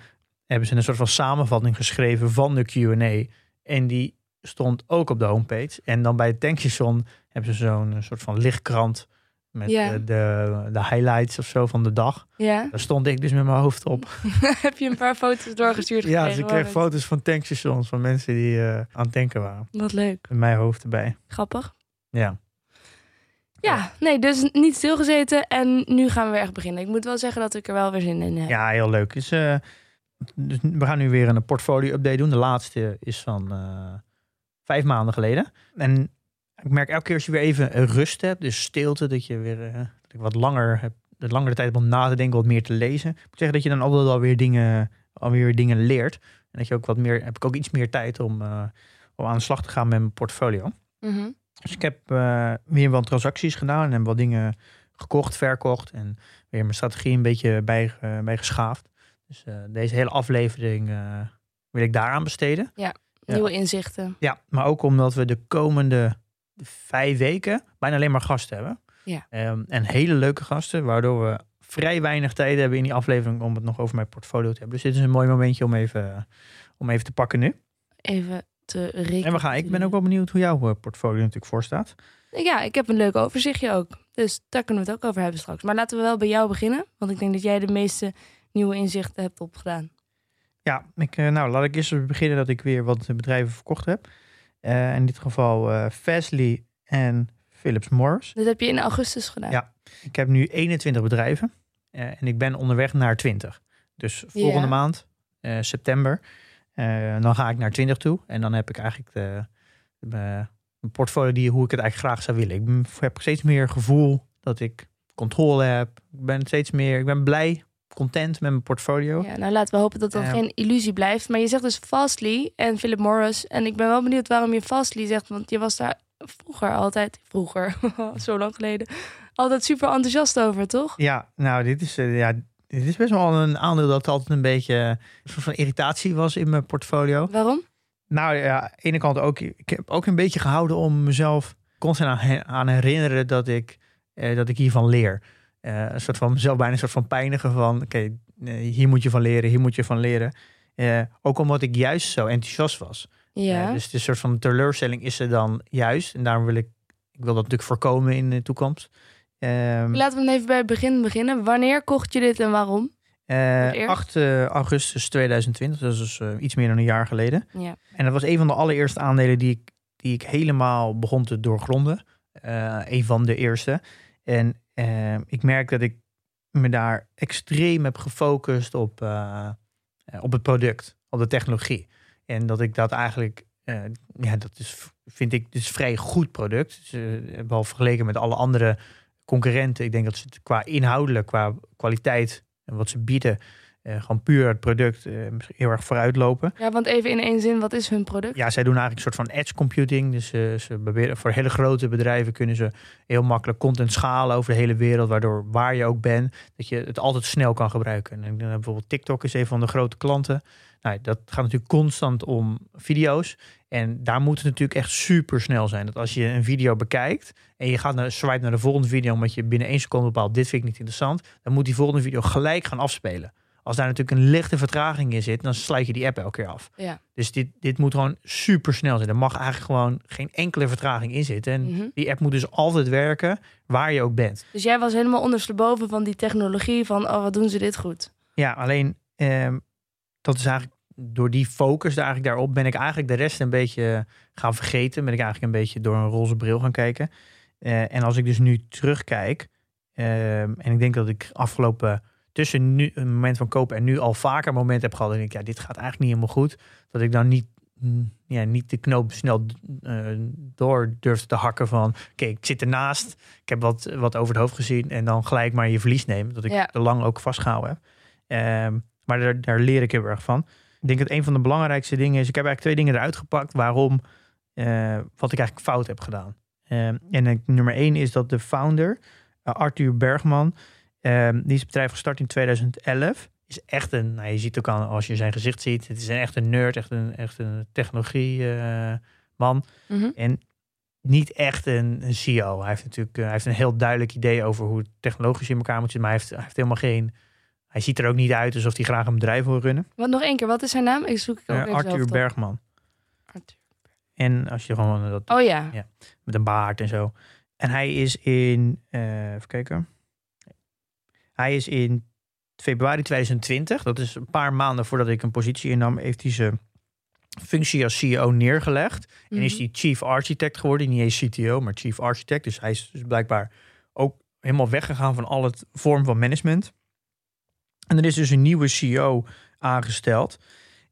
hebben 0.46 0.68
ze 0.68 0.76
een 0.76 0.82
soort 0.82 0.96
van 0.96 1.06
samenvatting 1.06 1.76
geschreven 1.76 2.30
van 2.30 2.54
de 2.54 2.64
Q&A. 2.64 3.32
En 3.62 3.86
die 3.86 4.14
stond 4.48 4.84
ook 4.86 5.10
op 5.10 5.18
de 5.18 5.24
homepage. 5.24 5.80
En 5.84 6.02
dan 6.02 6.16
bij 6.16 6.26
het 6.26 6.40
tankstation 6.40 7.06
hebben 7.28 7.54
ze 7.54 7.64
zo'n 7.66 7.92
eh, 7.94 8.00
soort 8.02 8.22
van 8.22 8.38
lichtkrant 8.38 9.08
met 9.50 9.70
Ja. 9.70 9.92
eh, 9.92 9.98
de, 10.04 10.68
de 10.72 10.84
highlights 10.84 11.38
of 11.38 11.46
zo 11.46 11.66
van 11.66 11.82
de 11.82 11.92
dag. 11.92 12.26
Ja? 12.36 12.68
Daar 12.70 12.80
stond 12.80 13.06
ik 13.06 13.20
dus 13.20 13.32
met 13.32 13.44
mijn 13.44 13.56
hoofd 13.58 13.84
op. 13.84 14.06
heb 14.62 14.78
je 14.78 14.90
een 14.90 14.96
paar 14.96 15.14
foto's 15.14 15.54
doorgestuurd 15.54 16.04
Ja, 16.04 16.24
dus 16.24 16.38
ik 16.38 16.46
kreeg 16.46 16.68
foto's 16.70 17.04
van 17.04 17.22
tankstations 17.22 17.88
van 17.88 18.00
mensen 18.00 18.34
die 18.34 18.60
eh, 18.60 18.74
aan 18.76 18.86
het 19.02 19.12
tanken 19.12 19.40
waren. 19.40 19.68
Wat 19.70 19.92
leuk. 19.92 20.26
Met 20.28 20.38
mijn 20.38 20.56
hoofd 20.56 20.82
erbij. 20.82 21.16
Grappig. 21.26 21.74
Ja. 22.10 22.38
Ja, 23.60 23.92
nee, 24.00 24.18
dus 24.18 24.48
niet 24.52 24.76
stilgezeten 24.76 25.46
en 25.46 25.82
nu 25.86 26.08
gaan 26.10 26.26
we 26.26 26.32
weer 26.32 26.40
echt 26.40 26.52
beginnen. 26.52 26.82
Ik 26.82 26.88
moet 26.88 27.04
wel 27.04 27.18
zeggen 27.18 27.40
dat 27.40 27.54
ik 27.54 27.68
er 27.68 27.74
wel 27.74 27.90
weer 27.92 28.00
zin 28.00 28.22
in 28.22 28.36
heb. 28.36 28.48
Ja, 28.48 28.68
heel 28.68 28.90
leuk. 28.90 29.12
Dus, 29.12 29.28
dus 30.34 30.58
we 30.62 30.84
gaan 30.86 30.98
nu 30.98 31.10
weer 31.10 31.28
een 31.28 31.44
portfolio-update 31.44 32.16
doen. 32.16 32.30
De 32.30 32.36
laatste 32.36 32.96
is 33.00 33.20
van 33.22 33.52
vijf 34.64 34.84
maanden 34.84 35.14
geleden. 35.14 35.52
En 35.74 36.10
ik 36.62 36.70
merk 36.70 36.88
elke 36.88 37.02
keer 37.04 37.14
als 37.14 37.26
je 37.26 37.32
weer 37.32 37.40
even 37.40 37.70
rust 37.86 38.20
hebt, 38.20 38.40
dus 38.40 38.62
stilte, 38.62 39.06
dat 39.06 39.26
je 39.26 39.38
weer 39.38 39.72
dat 39.72 40.12
ik 40.12 40.20
wat 40.20 40.34
langer 40.34 40.80
hebt, 40.80 40.96
de 41.08 41.28
langere 41.28 41.54
tijd 41.54 41.72
hebt 41.72 41.84
om 41.84 41.90
na 41.90 42.08
te 42.08 42.16
denken, 42.16 42.36
wat 42.36 42.46
meer 42.46 42.62
te 42.62 42.72
lezen. 42.72 43.10
Ik 43.10 43.16
moet 43.16 43.38
zeggen 43.38 43.52
dat 43.52 43.62
je 43.62 43.68
dan 43.68 43.80
altijd 43.80 44.08
alweer 44.08 44.36
dingen, 44.36 44.90
alweer 45.12 45.54
dingen 45.54 45.86
leert. 45.86 46.14
En 46.50 46.58
dat 46.58 46.68
je 46.68 46.74
ook 46.74 46.86
wat 46.86 46.96
meer, 46.96 47.24
heb 47.24 47.36
ik 47.36 47.44
ook 47.44 47.56
iets 47.56 47.70
meer 47.70 47.90
tijd 47.90 48.20
om, 48.20 48.42
eh, 48.42 48.62
om 49.14 49.26
aan 49.26 49.36
de 49.36 49.42
slag 49.42 49.62
te 49.62 49.68
gaan 49.68 49.88
met 49.88 49.98
mijn 49.98 50.12
portfolio. 50.12 50.70
Mhm. 51.00 51.30
Dus 51.62 51.72
ik 51.72 51.82
heb 51.82 52.10
eh, 52.10 52.54
weer 52.64 52.90
wat 52.90 53.06
transacties 53.06 53.54
gedaan 53.54 53.92
en 53.92 54.02
wat 54.02 54.16
dingen 54.16 54.56
gekocht, 54.92 55.36
verkocht 55.36 55.90
en 55.90 56.16
weer 56.50 56.62
mijn 56.62 56.74
strategie 56.74 57.12
een 57.12 57.22
beetje 57.22 57.62
bij, 57.62 57.92
bij 58.24 58.36
geschaafd. 58.36 58.88
Dus 59.26 59.44
deze 59.68 59.94
hele 59.94 60.10
aflevering 60.10 60.90
wil 61.70 61.82
ik 61.82 61.92
daaraan 61.92 62.24
besteden. 62.24 62.70
Nieuwe 63.26 63.52
inzichten. 63.52 64.16
Ja, 64.18 64.40
maar 64.48 64.64
ook 64.64 64.82
omdat 64.82 65.14
we 65.14 65.24
de 65.24 65.38
komende 65.48 66.16
vijf 66.62 67.18
weken 67.18 67.62
bijna 67.78 67.96
alleen 67.96 68.10
maar 68.10 68.20
gasten 68.20 68.56
hebben. 68.56 68.80
Ja. 69.04 69.26
Ehm, 69.30 69.62
en 69.68 69.84
hele 69.84 70.14
leuke 70.14 70.44
gasten, 70.44 70.84
waardoor 70.84 71.24
we 71.24 71.40
vrij 71.60 72.02
weinig 72.02 72.32
tijd 72.32 72.58
hebben 72.58 72.78
in 72.78 72.84
die 72.84 72.94
aflevering 72.94 73.40
om 73.40 73.54
het 73.54 73.64
nog 73.64 73.78
over 73.78 73.94
mijn 73.94 74.08
portfolio 74.08 74.52
te 74.52 74.58
hebben. 74.58 74.74
Dus 74.74 74.82
dit 74.82 74.94
is 74.94 75.00
een 75.00 75.10
mooi 75.10 75.28
momentje 75.28 75.64
om 75.64 75.74
even, 75.74 76.28
om 76.76 76.90
even 76.90 77.04
te 77.04 77.12
pakken 77.12 77.38
nu. 77.38 77.54
Even 77.96 78.46
te 78.64 78.86
rekenen. 78.86 79.24
En 79.24 79.32
we 79.32 79.38
gaan, 79.38 79.54
ik 79.54 79.70
ben 79.70 79.82
ook 79.82 79.90
wel 79.90 80.02
benieuwd 80.02 80.30
hoe 80.30 80.40
jouw 80.40 80.68
eh, 80.68 80.74
portfolio 80.80 81.18
natuurlijk 81.18 81.46
voor 81.46 81.64
staat. 81.64 81.94
Ja, 82.30 82.60
ik 82.60 82.74
heb 82.74 82.88
een 82.88 82.96
leuk 82.96 83.16
overzichtje 83.16 83.72
ook. 83.72 83.98
Dus 84.12 84.40
daar 84.48 84.64
kunnen 84.64 84.84
we 84.84 84.90
het 84.90 85.00
ook 85.00 85.08
over 85.08 85.22
hebben 85.22 85.40
straks. 85.40 85.62
Maar 85.62 85.74
laten 85.74 85.96
we 85.96 86.02
wel 86.02 86.16
bij 86.16 86.28
jou 86.28 86.48
beginnen. 86.48 86.84
Want 86.98 87.10
ik 87.10 87.18
denk 87.18 87.32
dat 87.32 87.42
jij 87.42 87.58
de 87.58 87.72
meeste 87.72 88.12
nieuwe 88.52 88.76
inzichten 88.76 89.22
hebt 89.22 89.40
opgedaan. 89.40 89.90
Ja, 90.64 90.84
ik, 90.96 91.16
eh, 91.16 91.28
nou 91.28 91.50
laat 91.50 91.64
ik 91.64 91.74
eerst 91.76 92.06
beginnen 92.06 92.36
dat 92.36 92.48
ik 92.48 92.60
weer 92.60 92.84
wat 92.84 93.06
bedrijven 93.16 93.52
verkocht 93.52 93.84
heb. 93.84 94.08
Eh, 94.60 94.94
in 94.96 95.06
dit 95.06 95.18
geval 95.18 95.72
eh 95.72 95.90
Fastly 95.90 96.64
en 96.84 97.28
Philips 97.48 97.88
Morris. 97.88 98.32
Dat 98.34 98.46
heb 98.46 98.60
je 98.60 98.66
in 98.66 98.78
augustus 98.78 99.28
gedaan. 99.28 99.50
Ja. 99.50 99.72
Ik 100.02 100.16
heb 100.16 100.28
nu 100.28 100.46
21 100.46 101.02
bedrijven 101.02 101.52
en 101.90 102.26
ik 102.26 102.38
ben 102.38 102.54
onderweg 102.54 102.92
naar 102.92 103.16
20. 103.16 103.62
Dus 103.96 104.24
volgende 104.26 104.66
maand, 104.68 105.06
september, 105.60 106.20
dan 107.20 107.34
ga 107.34 107.50
ik 107.50 107.58
naar 107.58 107.70
20 107.70 107.96
toe. 107.96 108.20
En 108.26 108.40
dan 108.40 108.52
heb 108.52 108.68
ik 108.68 108.78
eigenlijk 108.78 109.12
de, 109.12 109.44
de- 109.98 110.46
een 110.80 110.90
portfolio 110.90 111.32
die, 111.32 111.50
hoe 111.50 111.64
ik 111.64 111.70
het 111.70 111.80
eigenlijk 111.80 112.12
graag 112.14 112.24
zou 112.24 112.36
willen. 112.46 112.56
Ik 112.80 112.86
heb 113.00 113.20
steeds 113.20 113.42
meer 113.42 113.68
gevoel 113.68 114.26
dat 114.40 114.60
ik 114.60 114.86
controle 115.14 115.64
heb. 115.64 115.88
Ik 116.12 116.24
ben 116.24 116.46
steeds 116.46 116.70
meer, 116.70 116.98
ik 116.98 117.04
ben 117.04 117.24
blij, 117.24 117.64
content 117.94 118.40
met 118.40 118.50
mijn 118.50 118.62
portfolio. 118.62 119.22
Ja, 119.22 119.36
nou 119.36 119.52
laten 119.52 119.74
we 119.74 119.80
hopen 119.80 119.98
dat 120.00 120.12
dat 120.12 120.22
Ja. 120.22 120.30
geen 120.30 120.52
illusie 120.54 120.92
blijft. 120.92 121.28
Maar 121.28 121.40
je 121.40 121.48
zegt 121.48 121.62
dus 121.62 121.76
Fastly 121.76 122.52
en 122.56 122.78
Philip 122.78 122.98
Morris. 122.98 123.46
En 123.46 123.66
ik 123.66 123.76
ben 123.76 123.88
wel 123.88 124.02
benieuwd 124.02 124.28
waarom 124.28 124.52
je 124.52 124.62
Fastly 124.62 125.06
zegt. 125.06 125.28
Want 125.28 125.50
je 125.50 125.58
was 125.58 125.76
daar 125.76 126.00
vroeger 126.18 126.74
altijd, 126.74 127.18
vroeger, 127.28 127.76
zo 128.24 128.38
lang 128.38 128.54
geleden, 128.54 128.86
altijd 129.34 129.64
super 129.64 129.88
enthousiast 129.88 130.40
over, 130.40 130.66
toch? 130.66 130.94
Ja, 130.96 131.28
nou, 131.36 131.64
dit 131.64 131.82
is, 131.82 131.98
eh, 131.98 132.18
ja, 132.18 132.32
dit 132.66 132.82
is 132.84 132.96
best 132.96 133.10
wel 133.10 133.32
een 133.34 133.58
aandeel 133.58 133.88
dat 133.88 134.08
altijd 134.08 134.30
een 134.30 134.42
beetje 134.42 134.74
een 134.74 134.98
soort 135.30 135.44
van 135.44 135.52
irritatie 135.52 136.14
was 136.14 136.36
in 136.36 136.50
mijn 136.50 136.66
portfolio. 136.66 137.28
Waarom? 137.30 137.62
Nou 138.08 138.36
ja, 138.36 138.60
aan 138.60 138.68
de 138.76 138.82
ene 138.82 138.98
kant 138.98 139.18
ook. 139.18 139.40
Ik 139.40 139.68
heb 139.68 139.90
ook 139.90 140.06
een 140.06 140.14
beetje 140.14 140.40
gehouden 140.40 140.76
om 140.76 141.02
mezelf 141.02 141.54
constant 141.78 142.20
aan, 142.20 142.44
aan 142.46 142.68
herinneren 142.68 143.26
dat 143.26 143.48
ik, 143.48 143.78
eh, 144.14 144.36
dat 144.36 144.48
ik 144.48 144.58
hiervan 144.58 144.88
leer. 144.88 145.22
Eh, 145.64 145.90
een 145.90 146.00
soort 146.00 146.16
van 146.16 146.32
mezelf 146.32 146.56
bijna 146.56 146.72
een 146.72 146.78
soort 146.78 146.90
van 146.90 147.06
pijnigen 147.06 147.52
van, 147.52 147.82
oké, 147.82 147.98
eh, 148.44 148.54
hier 148.54 148.88
moet 148.88 149.02
je 149.02 149.10
van 149.10 149.20
leren, 149.20 149.50
hier 149.50 149.60
moet 149.60 149.74
je 149.74 149.84
van 149.84 149.98
leren. 149.98 150.36
Eh, 150.74 151.00
ook 151.22 151.38
omdat 151.38 151.62
ik 151.62 151.76
juist 151.76 152.10
zo 152.10 152.26
enthousiast 152.26 152.78
was. 152.78 153.08
Ja. 153.32 153.72
Dus 153.72 153.92
een 153.92 154.00
soort 154.00 154.18
van 154.18 154.38
teleurstelling 154.38 155.02
is 155.02 155.20
er 155.20 155.28
dan 155.28 155.60
juist. 155.64 156.14
En 156.14 156.22
daarom 156.22 156.44
wil 156.44 156.54
ik, 156.54 156.66
ik 157.12 157.24
wil 157.24 157.34
dat 157.34 157.42
natuurlijk 157.42 157.62
voorkomen 157.62 158.12
in 158.12 158.30
de 158.30 158.42
toekomst. 158.42 158.90
Ehm, 159.38 159.94
Laten 159.94 160.24
we 160.24 160.30
even 160.30 160.46
bij 160.46 160.56
het 160.56 160.66
begin 160.66 161.02
beginnen. 161.02 161.44
Wanneer 161.44 161.82
kocht 161.82 162.12
je 162.12 162.20
dit 162.20 162.40
en 162.40 162.50
waarom? 162.50 162.90
eh, 163.26 163.72
eerst? 163.72 163.88
8 163.88 164.16
eh, 164.16 164.44
augustus 164.44 165.08
2020, 165.08 165.80
dat 165.80 165.92
is 165.92 165.98
dus 165.98 166.20
iets 166.38 166.54
meer 166.54 166.68
dan 166.68 166.78
een 166.78 166.84
jaar 166.84 167.06
geleden. 167.06 167.48
Ja. 167.58 167.76
En 167.96 168.04
dat 168.04 168.12
was 168.12 168.22
een 168.22 168.38
van 168.38 168.46
de 168.46 168.52
allereerste 168.54 169.00
aandelen 169.00 169.38
die 169.38 169.50
ik, 169.50 169.70
die 169.96 170.12
ik 170.12 170.22
helemaal 170.22 170.98
begon 170.98 171.24
te 171.24 171.40
doorgronden. 171.40 172.04
Een 172.84 173.04
van 173.04 173.24
de 173.24 173.34
eerste. 173.34 173.80
En 174.24 174.56
eh, 174.74 175.14
ik 175.14 175.42
merk 175.42 175.70
dat 175.70 175.80
ik 175.80 175.96
me 176.50 176.68
daar 176.68 177.08
extreem 177.14 177.84
heb 177.84 177.98
gefocust 177.98 178.74
op, 178.74 179.02
eh, 179.02 179.50
op 180.20 180.32
het 180.32 180.42
product, 180.42 180.96
op 181.08 181.18
de 181.18 181.26
technologie. 181.26 181.88
En 182.26 182.46
dat 182.46 182.60
ik 182.60 182.74
dat 182.74 182.92
eigenlijk, 182.92 183.44
eh, 183.64 183.84
ja, 184.20 184.36
dat 184.36 184.58
is, 184.58 184.90
vind 185.04 185.32
ik 185.32 185.52
dus 185.52 185.68
vrij 185.68 185.96
goed 185.96 186.30
product. 186.30 186.78
Dus, 186.80 186.92
eh, 186.92 187.40
wel 187.48 187.64
vergeleken 187.64 188.06
met 188.06 188.16
alle 188.16 188.34
andere 188.34 188.78
concurrenten. 189.24 189.84
Ik 189.84 189.92
denk 189.92 190.04
dat 190.04 190.16
ze 190.16 190.24
het 190.24 190.42
qua 190.42 190.64
inhoudelijk, 190.64 191.26
qua 191.26 191.54
kwaliteit 191.76 192.44
en 192.64 192.76
wat 192.76 192.88
ze 192.88 192.98
bieden, 192.98 193.38
eh, 193.84 194.00
gewoon 194.00 194.22
puur 194.22 194.48
het 194.48 194.60
product 194.60 195.04
misschien 195.30 195.54
heel 195.56 195.70
erg 195.70 195.84
vooruit 195.84 196.16
lopen. 196.16 196.54
ja, 196.58 196.70
want 196.70 196.86
even 196.86 197.10
in 197.10 197.20
één 197.20 197.40
zin, 197.40 197.60
wat 197.60 197.72
is 197.72 197.88
hun 197.88 198.04
product? 198.04 198.36
Ja, 198.36 198.50
zij 198.50 198.62
doen 198.62 198.76
eigenlijk 198.76 199.06
een 199.06 199.12
soort 199.12 199.28
van 199.28 199.38
edge 199.38 199.54
computing. 199.54 200.12
Dus 200.12 200.32
eh, 200.32 200.54
ze 200.54 200.78
proberen, 200.78 201.16
voor 201.16 201.30
hele 201.30 201.50
grote 201.50 201.88
bedrijven 201.88 202.32
kunnen 202.32 202.56
ze 202.56 202.70
heel 203.06 203.22
makkelijk 203.22 203.58
content 203.58 203.92
schalen 203.92 204.36
over 204.36 204.52
de 204.52 204.58
hele 204.58 204.74
wereld. 204.74 205.08
Waardoor 205.08 205.44
waar 205.50 205.74
je 205.74 205.84
ook 205.84 206.00
bent, 206.00 206.34
dat 206.56 206.68
je 206.68 206.76
het 206.76 206.98
altijd 206.98 207.24
snel 207.24 207.52
kan 207.52 207.70
gebruiken. 207.70 208.24
En 208.24 208.36
bijvoorbeeld 208.36 208.88
TikTok 208.88 209.24
is 209.24 209.34
een 209.34 209.46
van 209.46 209.60
de 209.60 209.66
grote 209.66 209.96
klanten. 209.96 210.42
Nou, 210.82 210.98
dat 211.02 211.18
gaat 211.24 211.42
natuurlijk 211.42 211.70
constant 211.70 212.24
om 212.24 212.58
video's. 212.74 213.38
En 213.68 214.04
daar 214.04 214.20
moet 214.20 214.36
het 214.36 214.46
natuurlijk 214.46 214.78
echt 214.78 214.90
super 214.90 215.40
snel 215.40 215.68
zijn. 215.68 215.86
Dat 215.86 215.96
als 215.96 216.14
je 216.14 216.24
een 216.24 216.44
video 216.44 216.76
bekijkt 216.76 217.32
en 217.56 217.68
je 217.68 217.78
gaat 217.78 217.94
naar, 217.94 218.12
swipe 218.12 218.42
naar 218.42 218.50
de 218.50 218.58
volgende 218.58 218.88
video, 218.88 219.12
omdat 219.12 219.34
je 219.34 219.44
binnen 219.44 219.68
één 219.68 219.80
seconde 219.80 220.06
bepaalt, 220.06 220.34
dit 220.34 220.48
vind 220.48 220.62
ik 220.62 220.68
niet 220.68 220.78
interessant, 220.78 221.22
dan 221.42 221.52
moet 221.52 221.64
die 221.64 221.74
volgende 221.74 222.02
video 222.02 222.20
gelijk 222.20 222.64
gaan 222.64 222.78
afspelen. 222.78 223.32
Als 223.66 223.76
daar 223.76 223.86
natuurlijk 223.86 224.18
een 224.18 224.30
lichte 224.30 224.58
vertraging 224.58 225.12
in 225.12 225.22
zit, 225.22 225.42
dan 225.42 225.54
sluit 225.54 225.86
je 225.86 225.92
die 225.92 226.06
app 226.06 226.18
elke 226.18 226.30
keer 226.42 226.46
af. 226.46 226.70
Ja. 226.76 227.00
Dus 227.14 227.32
dit, 227.32 227.48
dit 227.60 227.78
moet 227.78 227.94
gewoon 227.94 228.16
super 228.22 228.74
snel 228.74 228.96
zijn. 228.96 229.08
Er 229.08 229.16
mag 229.16 229.34
eigenlijk 229.36 229.64
gewoon 229.64 230.00
geen 230.06 230.28
enkele 230.32 230.68
vertraging 230.68 231.12
in 231.14 231.24
zitten. 231.24 231.52
En 231.52 231.62
Mhm. 231.72 231.88
die 231.94 232.10
app 232.10 232.20
moet 232.20 232.30
dus 232.30 232.50
altijd 232.50 232.88
werken 232.88 233.38
waar 233.66 233.92
je 233.92 234.02
ook 234.02 234.14
bent. 234.14 234.44
Dus 234.52 234.62
jij 234.62 234.78
was 234.78 234.92
helemaal 234.92 235.20
ondersteboven 235.22 235.88
van 235.88 236.04
die 236.04 236.14
technologie 236.16 236.84
van, 236.84 237.04
oh, 237.08 237.22
wat 237.22 237.32
doen 237.32 237.48
ze 237.48 237.58
dit 237.58 237.76
goed? 237.76 238.12
Ja, 238.34 238.52
alleen 238.52 238.96
ehm, 239.16 239.58
dat 240.20 240.34
is 240.34 240.44
eigenlijk 240.46 240.76
door 240.96 241.30
die 241.30 241.46
focus 241.46 241.94
daar 241.94 242.04
eigenlijk 242.04 242.34
daarop 242.34 242.54
ben 242.54 242.66
ik 242.66 242.74
eigenlijk 242.74 243.08
de 243.08 243.14
rest 243.14 243.40
een 243.40 243.50
beetje 243.50 244.06
gaan 244.34 244.54
vergeten. 244.54 245.04
Ben 245.04 245.12
ik 245.14 245.20
eigenlijk 245.20 245.52
een 245.54 245.60
beetje 245.60 245.80
door 245.80 245.96
een 245.96 246.08
roze 246.08 246.36
bril 246.36 246.60
gaan 246.60 246.72
kijken. 246.72 247.10
Eh, 247.58 247.94
en 247.94 248.02
als 248.02 248.16
ik 248.16 248.24
dus 248.24 248.38
nu 248.38 248.58
terugkijk, 248.68 249.48
ehm, 249.94 250.52
en 250.58 250.72
ik 250.72 250.78
denk 250.78 250.94
dat 250.94 251.08
ik 251.08 251.28
afgelopen 251.32 252.02
tussen 252.34 252.74
nu 252.74 252.90
een 252.94 253.12
moment 253.14 253.36
van 253.36 253.48
kopen 253.48 253.76
en 253.76 253.84
nu 253.84 253.98
al 253.98 254.14
vaker 254.14 254.48
een 254.48 254.54
moment 254.54 254.82
heb 254.82 254.94
gehad. 254.94 255.12
En 255.12 255.20
ik 255.20 255.32
ja, 255.32 255.42
dit 255.42 255.58
gaat 255.58 255.76
eigenlijk 255.76 255.98
niet 255.98 256.08
helemaal 256.08 256.34
goed. 256.34 256.58
Dat 256.90 257.02
ik 257.02 257.12
dan 257.12 257.28
niet, 257.28 257.46
mm, 257.74 258.12
ja, 258.26 258.44
niet 258.44 258.70
de 258.70 258.76
knoop 258.76 259.12
snel 259.12 259.46
eh, 259.82 260.06
door 260.54 260.94
durfde 261.00 261.26
te 261.26 261.34
hakken 261.34 261.68
van 261.68 261.94
oké, 262.12 262.24
ik 262.24 262.46
zit 262.46 262.60
ernaast. 262.62 263.12
Ik 263.42 263.48
heb 263.48 263.60
wat, 263.60 263.94
wat 263.94 264.16
over 264.16 264.28
het 264.34 264.42
hoofd 264.42 264.54
gezien 264.54 264.90
en 264.90 265.04
dan 265.04 265.26
gelijk 265.26 265.52
maar 265.52 265.68
je 265.68 265.80
verlies 265.80 266.04
nemen. 266.04 266.34
Dat 266.34 266.44
ik 266.44 266.50
Ja. 266.50 266.68
er 266.72 266.80
lang 266.80 267.02
ook 267.02 267.20
vastgehouden 267.20 267.70
heb. 267.70 267.78
Ehm, 268.26 268.78
maar 269.04 269.18
daar, 269.20 269.40
daar 269.40 269.58
leer 269.60 269.82
ik 269.82 269.92
heel 269.92 270.04
erg 270.04 270.22
van. 270.22 270.46
Ik 270.80 270.88
denk 270.90 270.98
dat 270.98 271.10
een 271.10 271.24
van 271.24 271.32
de 271.32 271.40
belangrijkste 271.40 271.96
dingen 271.96 272.20
is, 272.20 272.28
ik 272.28 272.34
heb 272.34 272.44
eigenlijk 272.44 272.60
twee 272.60 272.74
dingen 272.74 272.94
eruit 272.94 273.16
gepakt 273.16 273.52
waarom, 273.52 274.00
eh, 274.54 274.98
wat 275.16 275.32
ik 275.32 275.38
eigenlijk 275.38 275.68
fout 275.68 275.86
heb 275.86 276.00
gedaan. 276.00 276.34
Ehm, 276.64 276.96
en 277.10 277.42
nummer 277.46 277.74
één 277.74 277.96
is 277.96 278.12
dat 278.12 278.28
de 278.28 278.38
founder, 278.38 278.98
eh, 279.42 279.54
Arthur 279.54 279.96
Bergman, 279.96 280.54
ehm, 281.04 281.40
die 281.42 281.52
is 281.52 281.58
het 281.58 281.66
bedrijf 281.66 281.90
gestart 281.90 282.20
in 282.20 282.26
2011. 282.26 283.30
Is 283.46 283.64
echt 283.64 283.92
een, 283.92 284.14
nou, 284.14 284.28
je 284.28 284.38
ziet 284.38 284.58
ook 284.58 284.68
aan 284.68 284.88
als 284.88 285.06
je 285.06 285.16
zijn 285.16 285.32
gezicht 285.32 285.62
ziet, 285.62 285.88
het 285.88 285.96
is 285.96 286.08
een, 286.08 286.16
echt 286.18 286.36
een 286.36 286.48
nerd, 286.48 286.76
echt 286.76 286.90
een, 286.90 287.16
echt 287.16 287.38
een 287.38 287.66
technologie 287.72 288.54
eh, 288.54 288.92
man. 289.36 289.64
Mhm. 289.88 290.10
En 290.14 290.40
niet 291.00 291.32
echt 291.32 291.66
een, 291.66 291.98
een 292.02 292.14
CEO. 292.14 292.58
Hij 292.60 292.68
heeft 292.68 292.84
natuurlijk 292.84 293.18
eh, 293.18 293.24
hij 293.24 293.32
heeft 293.32 293.46
een 293.46 293.52
heel 293.52 293.76
duidelijk 293.76 294.14
idee 294.14 294.44
over 294.44 294.66
hoe 294.66 294.78
het 294.78 294.88
technologisch 295.00 295.50
in 295.50 295.56
elkaar 295.56 295.80
moet 295.80 295.90
zitten. 295.90 296.00
Maar 296.00 296.10
hij 296.10 296.18
heeft, 296.18 296.30
hij 296.30 296.42
heeft 296.42 296.56
helemaal 296.56 296.76
geen. 296.76 297.14
Hij 297.68 297.80
ziet 297.80 297.98
er 297.98 298.06
ook 298.06 298.14
niet 298.14 298.32
uit 298.32 298.54
alsof 298.54 298.76
hij 298.76 298.84
graag 298.84 299.06
een 299.06 299.14
bedrijf 299.14 299.44
wil 299.44 299.60
runnen. 299.60 299.88
Wat 299.96 300.08
nog 300.08 300.22
één 300.22 300.36
keer, 300.36 300.46
wat 300.46 300.62
is 300.62 300.70
zijn 300.70 300.84
naam? 300.84 301.04
Ik 301.04 301.18
zoek 301.18 301.40
ik 301.40 301.50
ook 301.50 301.66
Eh, 301.66 301.74
Arthur. 301.74 302.06
Bergman. 302.06 302.60
Arthur. 303.24 303.56
En 304.14 304.48
als 304.48 304.66
je 304.66 304.74
gewoon 304.74 305.10
dat 305.10 305.30
Oh 305.30 305.42
ja. 305.42 305.70
Ja. 305.72 305.86
met 306.24 306.34
een 306.34 306.44
baard 306.44 306.80
en 306.80 306.88
zo. 306.88 307.12
En 307.56 307.70
hij 307.70 307.94
is 307.94 308.16
in. 308.16 308.82
even 308.90 309.46
kijken. 309.46 309.88
Hij 311.34 311.56
is 311.56 311.68
in 311.68 312.04
februari 312.56 313.02
2020. 313.02 313.82
Dat 313.82 313.98
is 313.98 314.14
een 314.14 314.26
paar 314.30 314.52
maanden 314.52 314.84
voordat 314.86 315.08
ik 315.08 315.22
een 315.22 315.30
positie 315.30 315.70
innam. 315.70 315.98
Heeft 315.98 316.22
hij 316.22 316.32
zijn 316.32 316.60
functie 317.42 317.84
als 317.84 317.98
CEO 317.98 318.30
neergelegd. 318.30 319.12
En 319.28 319.42
is 319.42 319.52
Mhm. 319.52 319.62
hij 319.62 319.68
chief 319.72 320.02
architect 320.02 320.58
geworden. 320.58 320.88
Niet 320.88 321.00
eens 321.00 321.18
CTO, 321.18 321.60
maar 321.60 321.74
chief 321.76 322.00
architect. 322.00 322.44
Dus 322.44 322.60
hij 322.60 322.70
is 322.70 322.90
dus 322.92 323.02
blijkbaar 323.08 323.52
ook 323.92 324.16
helemaal 324.40 324.68
weggegaan 324.68 325.14
van 325.14 325.24
al 325.24 325.44
het 325.44 325.66
vorm 325.72 326.04
van 326.04 326.18
management. 326.18 326.72
En 327.86 327.96
er 327.98 328.04
is 328.04 328.14
dus 328.14 328.30
een 328.30 328.42
nieuwe 328.42 328.68
CEO 328.68 329.26
aangesteld. 329.58 330.38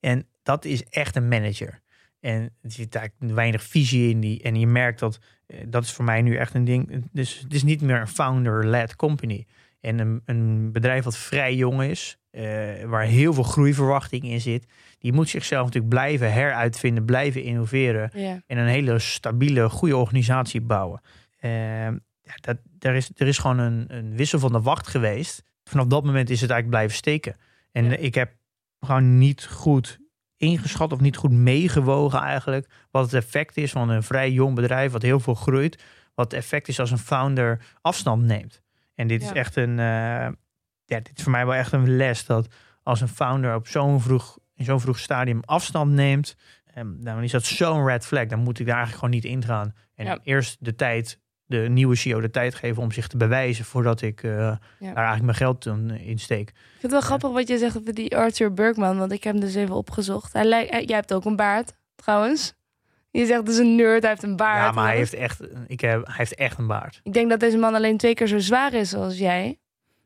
En 0.00 0.28
dat 0.42 0.64
is 0.64 0.84
echt 0.84 1.16
een 1.16 1.28
manager. 1.28 1.80
En 2.20 2.42
er 2.62 2.70
zit 2.70 2.94
eigenlijk 2.94 3.34
weinig 3.34 3.62
visie 3.62 4.10
in 4.10 4.20
die. 4.20 4.42
En 4.42 4.54
je 4.60 4.66
merkt 4.66 4.98
dat, 4.98 5.18
eh, 5.46 5.58
dat 5.66 5.84
is 5.84 5.92
voor 5.92 6.04
mij 6.04 6.22
nu 6.22 6.36
echt 6.36 6.54
een 6.54 6.64
ding. 6.64 7.04
Dus 7.12 7.38
het 7.38 7.54
is 7.54 7.62
niet 7.62 7.80
meer 7.80 8.00
een 8.00 8.08
founder-led 8.08 8.96
company. 8.96 9.46
En 9.82 9.98
een, 9.98 10.22
een 10.24 10.72
bedrijf 10.72 11.04
wat 11.04 11.16
vrij 11.16 11.54
jong 11.54 11.82
is, 11.82 12.18
eh, 12.30 12.42
waar 12.84 13.02
heel 13.04 13.34
veel 13.34 13.42
groeiverwachting 13.42 14.22
in 14.24 14.40
zit, 14.40 14.66
die 14.98 15.12
moet 15.12 15.28
zichzelf 15.28 15.64
natuurlijk 15.64 15.94
blijven 15.94 16.32
heruitvinden, 16.32 17.04
blijven 17.04 17.42
innoveren 17.42 18.10
Ja. 18.14 18.42
en 18.46 18.58
een 18.58 18.66
hele 18.66 18.98
stabiele, 18.98 19.68
goede 19.68 19.96
organisatie 19.96 20.60
bouwen. 20.60 21.00
Ja, 22.24 22.34
dat, 22.40 22.56
er, 22.78 22.94
is, 22.94 23.10
er 23.16 23.26
is 23.26 23.38
gewoon 23.38 23.58
een, 23.58 23.84
een 23.88 24.16
wissel 24.16 24.38
van 24.38 24.52
de 24.52 24.60
wacht 24.60 24.86
geweest. 24.88 25.42
Vanaf 25.64 25.86
dat 25.86 26.04
moment 26.04 26.30
is 26.30 26.40
het 26.40 26.50
eigenlijk 26.50 26.68
blijven 26.70 26.96
steken. 26.96 27.36
En 27.72 27.84
Ja. 27.84 27.96
ik 27.96 28.14
heb 28.14 28.32
gewoon 28.80 29.18
niet 29.18 29.46
goed 29.46 29.98
ingeschat 30.36 30.92
of 30.92 31.00
niet 31.00 31.16
goed 31.16 31.30
meegewogen 31.32 32.20
eigenlijk 32.20 32.68
wat 32.90 33.04
het 33.04 33.14
effect 33.14 33.56
is 33.56 33.70
van 33.72 33.88
een 33.88 34.02
vrij 34.02 34.30
jong 34.30 34.54
bedrijf 34.54 34.92
wat 34.92 35.02
heel 35.02 35.20
veel 35.20 35.34
groeit. 35.34 35.82
wat 36.14 36.30
het 36.30 36.40
effect 36.40 36.68
is 36.68 36.80
als 36.80 36.90
een 36.90 36.98
founder 36.98 37.60
afstand 37.80 38.22
neemt. 38.22 38.61
En 38.94 39.06
dit 39.06 39.22
is 39.22 39.32
echt 39.32 39.56
een, 39.56 39.78
eh, 39.78 40.28
ja, 40.84 41.00
dit 41.00 41.10
is 41.16 41.22
voor 41.22 41.32
mij 41.32 41.46
wel 41.46 41.54
echt 41.54 41.72
een 41.72 41.96
les 41.96 42.26
dat 42.26 42.46
als 42.82 43.00
een 43.00 43.08
founder 43.08 43.54
op 43.54 43.66
zo'n 43.68 44.00
vroeg, 44.00 44.38
in 44.54 44.64
zo'n 44.64 44.80
vroeg 44.80 44.98
stadium 44.98 45.40
afstand 45.44 45.92
neemt, 45.92 46.36
en 46.64 46.96
dan 47.00 47.22
is 47.22 47.30
dat 47.32 47.44
zo'n 47.44 47.86
red 47.86 48.06
flag. 48.06 48.26
Dan 48.26 48.38
moet 48.38 48.58
ik 48.58 48.66
daar 48.66 48.76
eigenlijk 48.76 49.04
gewoon 49.04 49.20
niet 49.22 49.32
ingaan. 49.42 49.74
En 49.94 50.04
Ja. 50.06 50.18
eerst 50.22 50.56
de 50.60 50.74
tijd, 50.74 51.18
de 51.46 51.56
nieuwe 51.56 51.94
CEO 51.96 52.20
de 52.20 52.30
tijd 52.30 52.54
geven 52.54 52.82
om 52.82 52.92
zich 52.92 53.06
te 53.06 53.16
bewijzen 53.16 53.64
voordat 53.64 54.02
ik 54.02 54.22
eh, 54.22 54.30
daar 54.32 54.58
eigenlijk 54.78 55.22
mijn 55.22 55.34
geld 55.34 55.66
in 55.66 56.18
steek. 56.18 56.48
Ik 56.48 56.54
vind 56.70 56.82
het 56.82 56.90
wel 56.90 57.00
grappig 57.00 57.30
wat 57.30 57.48
je 57.48 57.58
zegt 57.58 57.78
over 57.78 57.94
die 57.94 58.16
Arthur 58.16 58.52
Bergman, 58.54 58.98
want 58.98 59.12
ik 59.12 59.24
heb 59.24 59.32
hem 59.32 59.42
dus 59.42 59.54
even 59.54 59.74
opgezocht. 59.74 60.32
Hij 60.32 60.44
lijkt, 60.44 60.70
hij- 60.70 60.84
jij 60.84 60.96
hebt 60.96 61.14
ook 61.14 61.24
een 61.24 61.36
baard, 61.36 61.72
trouwens. 61.94 62.54
Je 63.12 63.26
zegt 63.26 63.46
dus 63.46 63.56
een 63.56 63.74
nerd, 63.74 64.00
hij 64.00 64.10
heeft 64.10 64.22
een 64.22 64.36
baard. 64.36 64.64
Ja, 64.64 64.72
maar 64.72 64.86
hij 64.86 64.96
heeft 64.96 65.14
echt, 65.14 65.40
ik 65.66 65.80
heb, 65.80 66.06
hij 66.06 66.14
heeft 66.16 66.34
echt 66.34 66.58
een 66.58 66.66
baard. 66.66 67.00
Ik 67.02 67.12
denk 67.12 67.30
dat 67.30 67.40
deze 67.40 67.56
man 67.56 67.74
alleen 67.74 67.96
twee 67.96 68.14
keer 68.14 68.26
zo 68.26 68.38
zwaar 68.38 68.72
is 68.72 68.94
als 68.94 69.18
jij. 69.18 69.58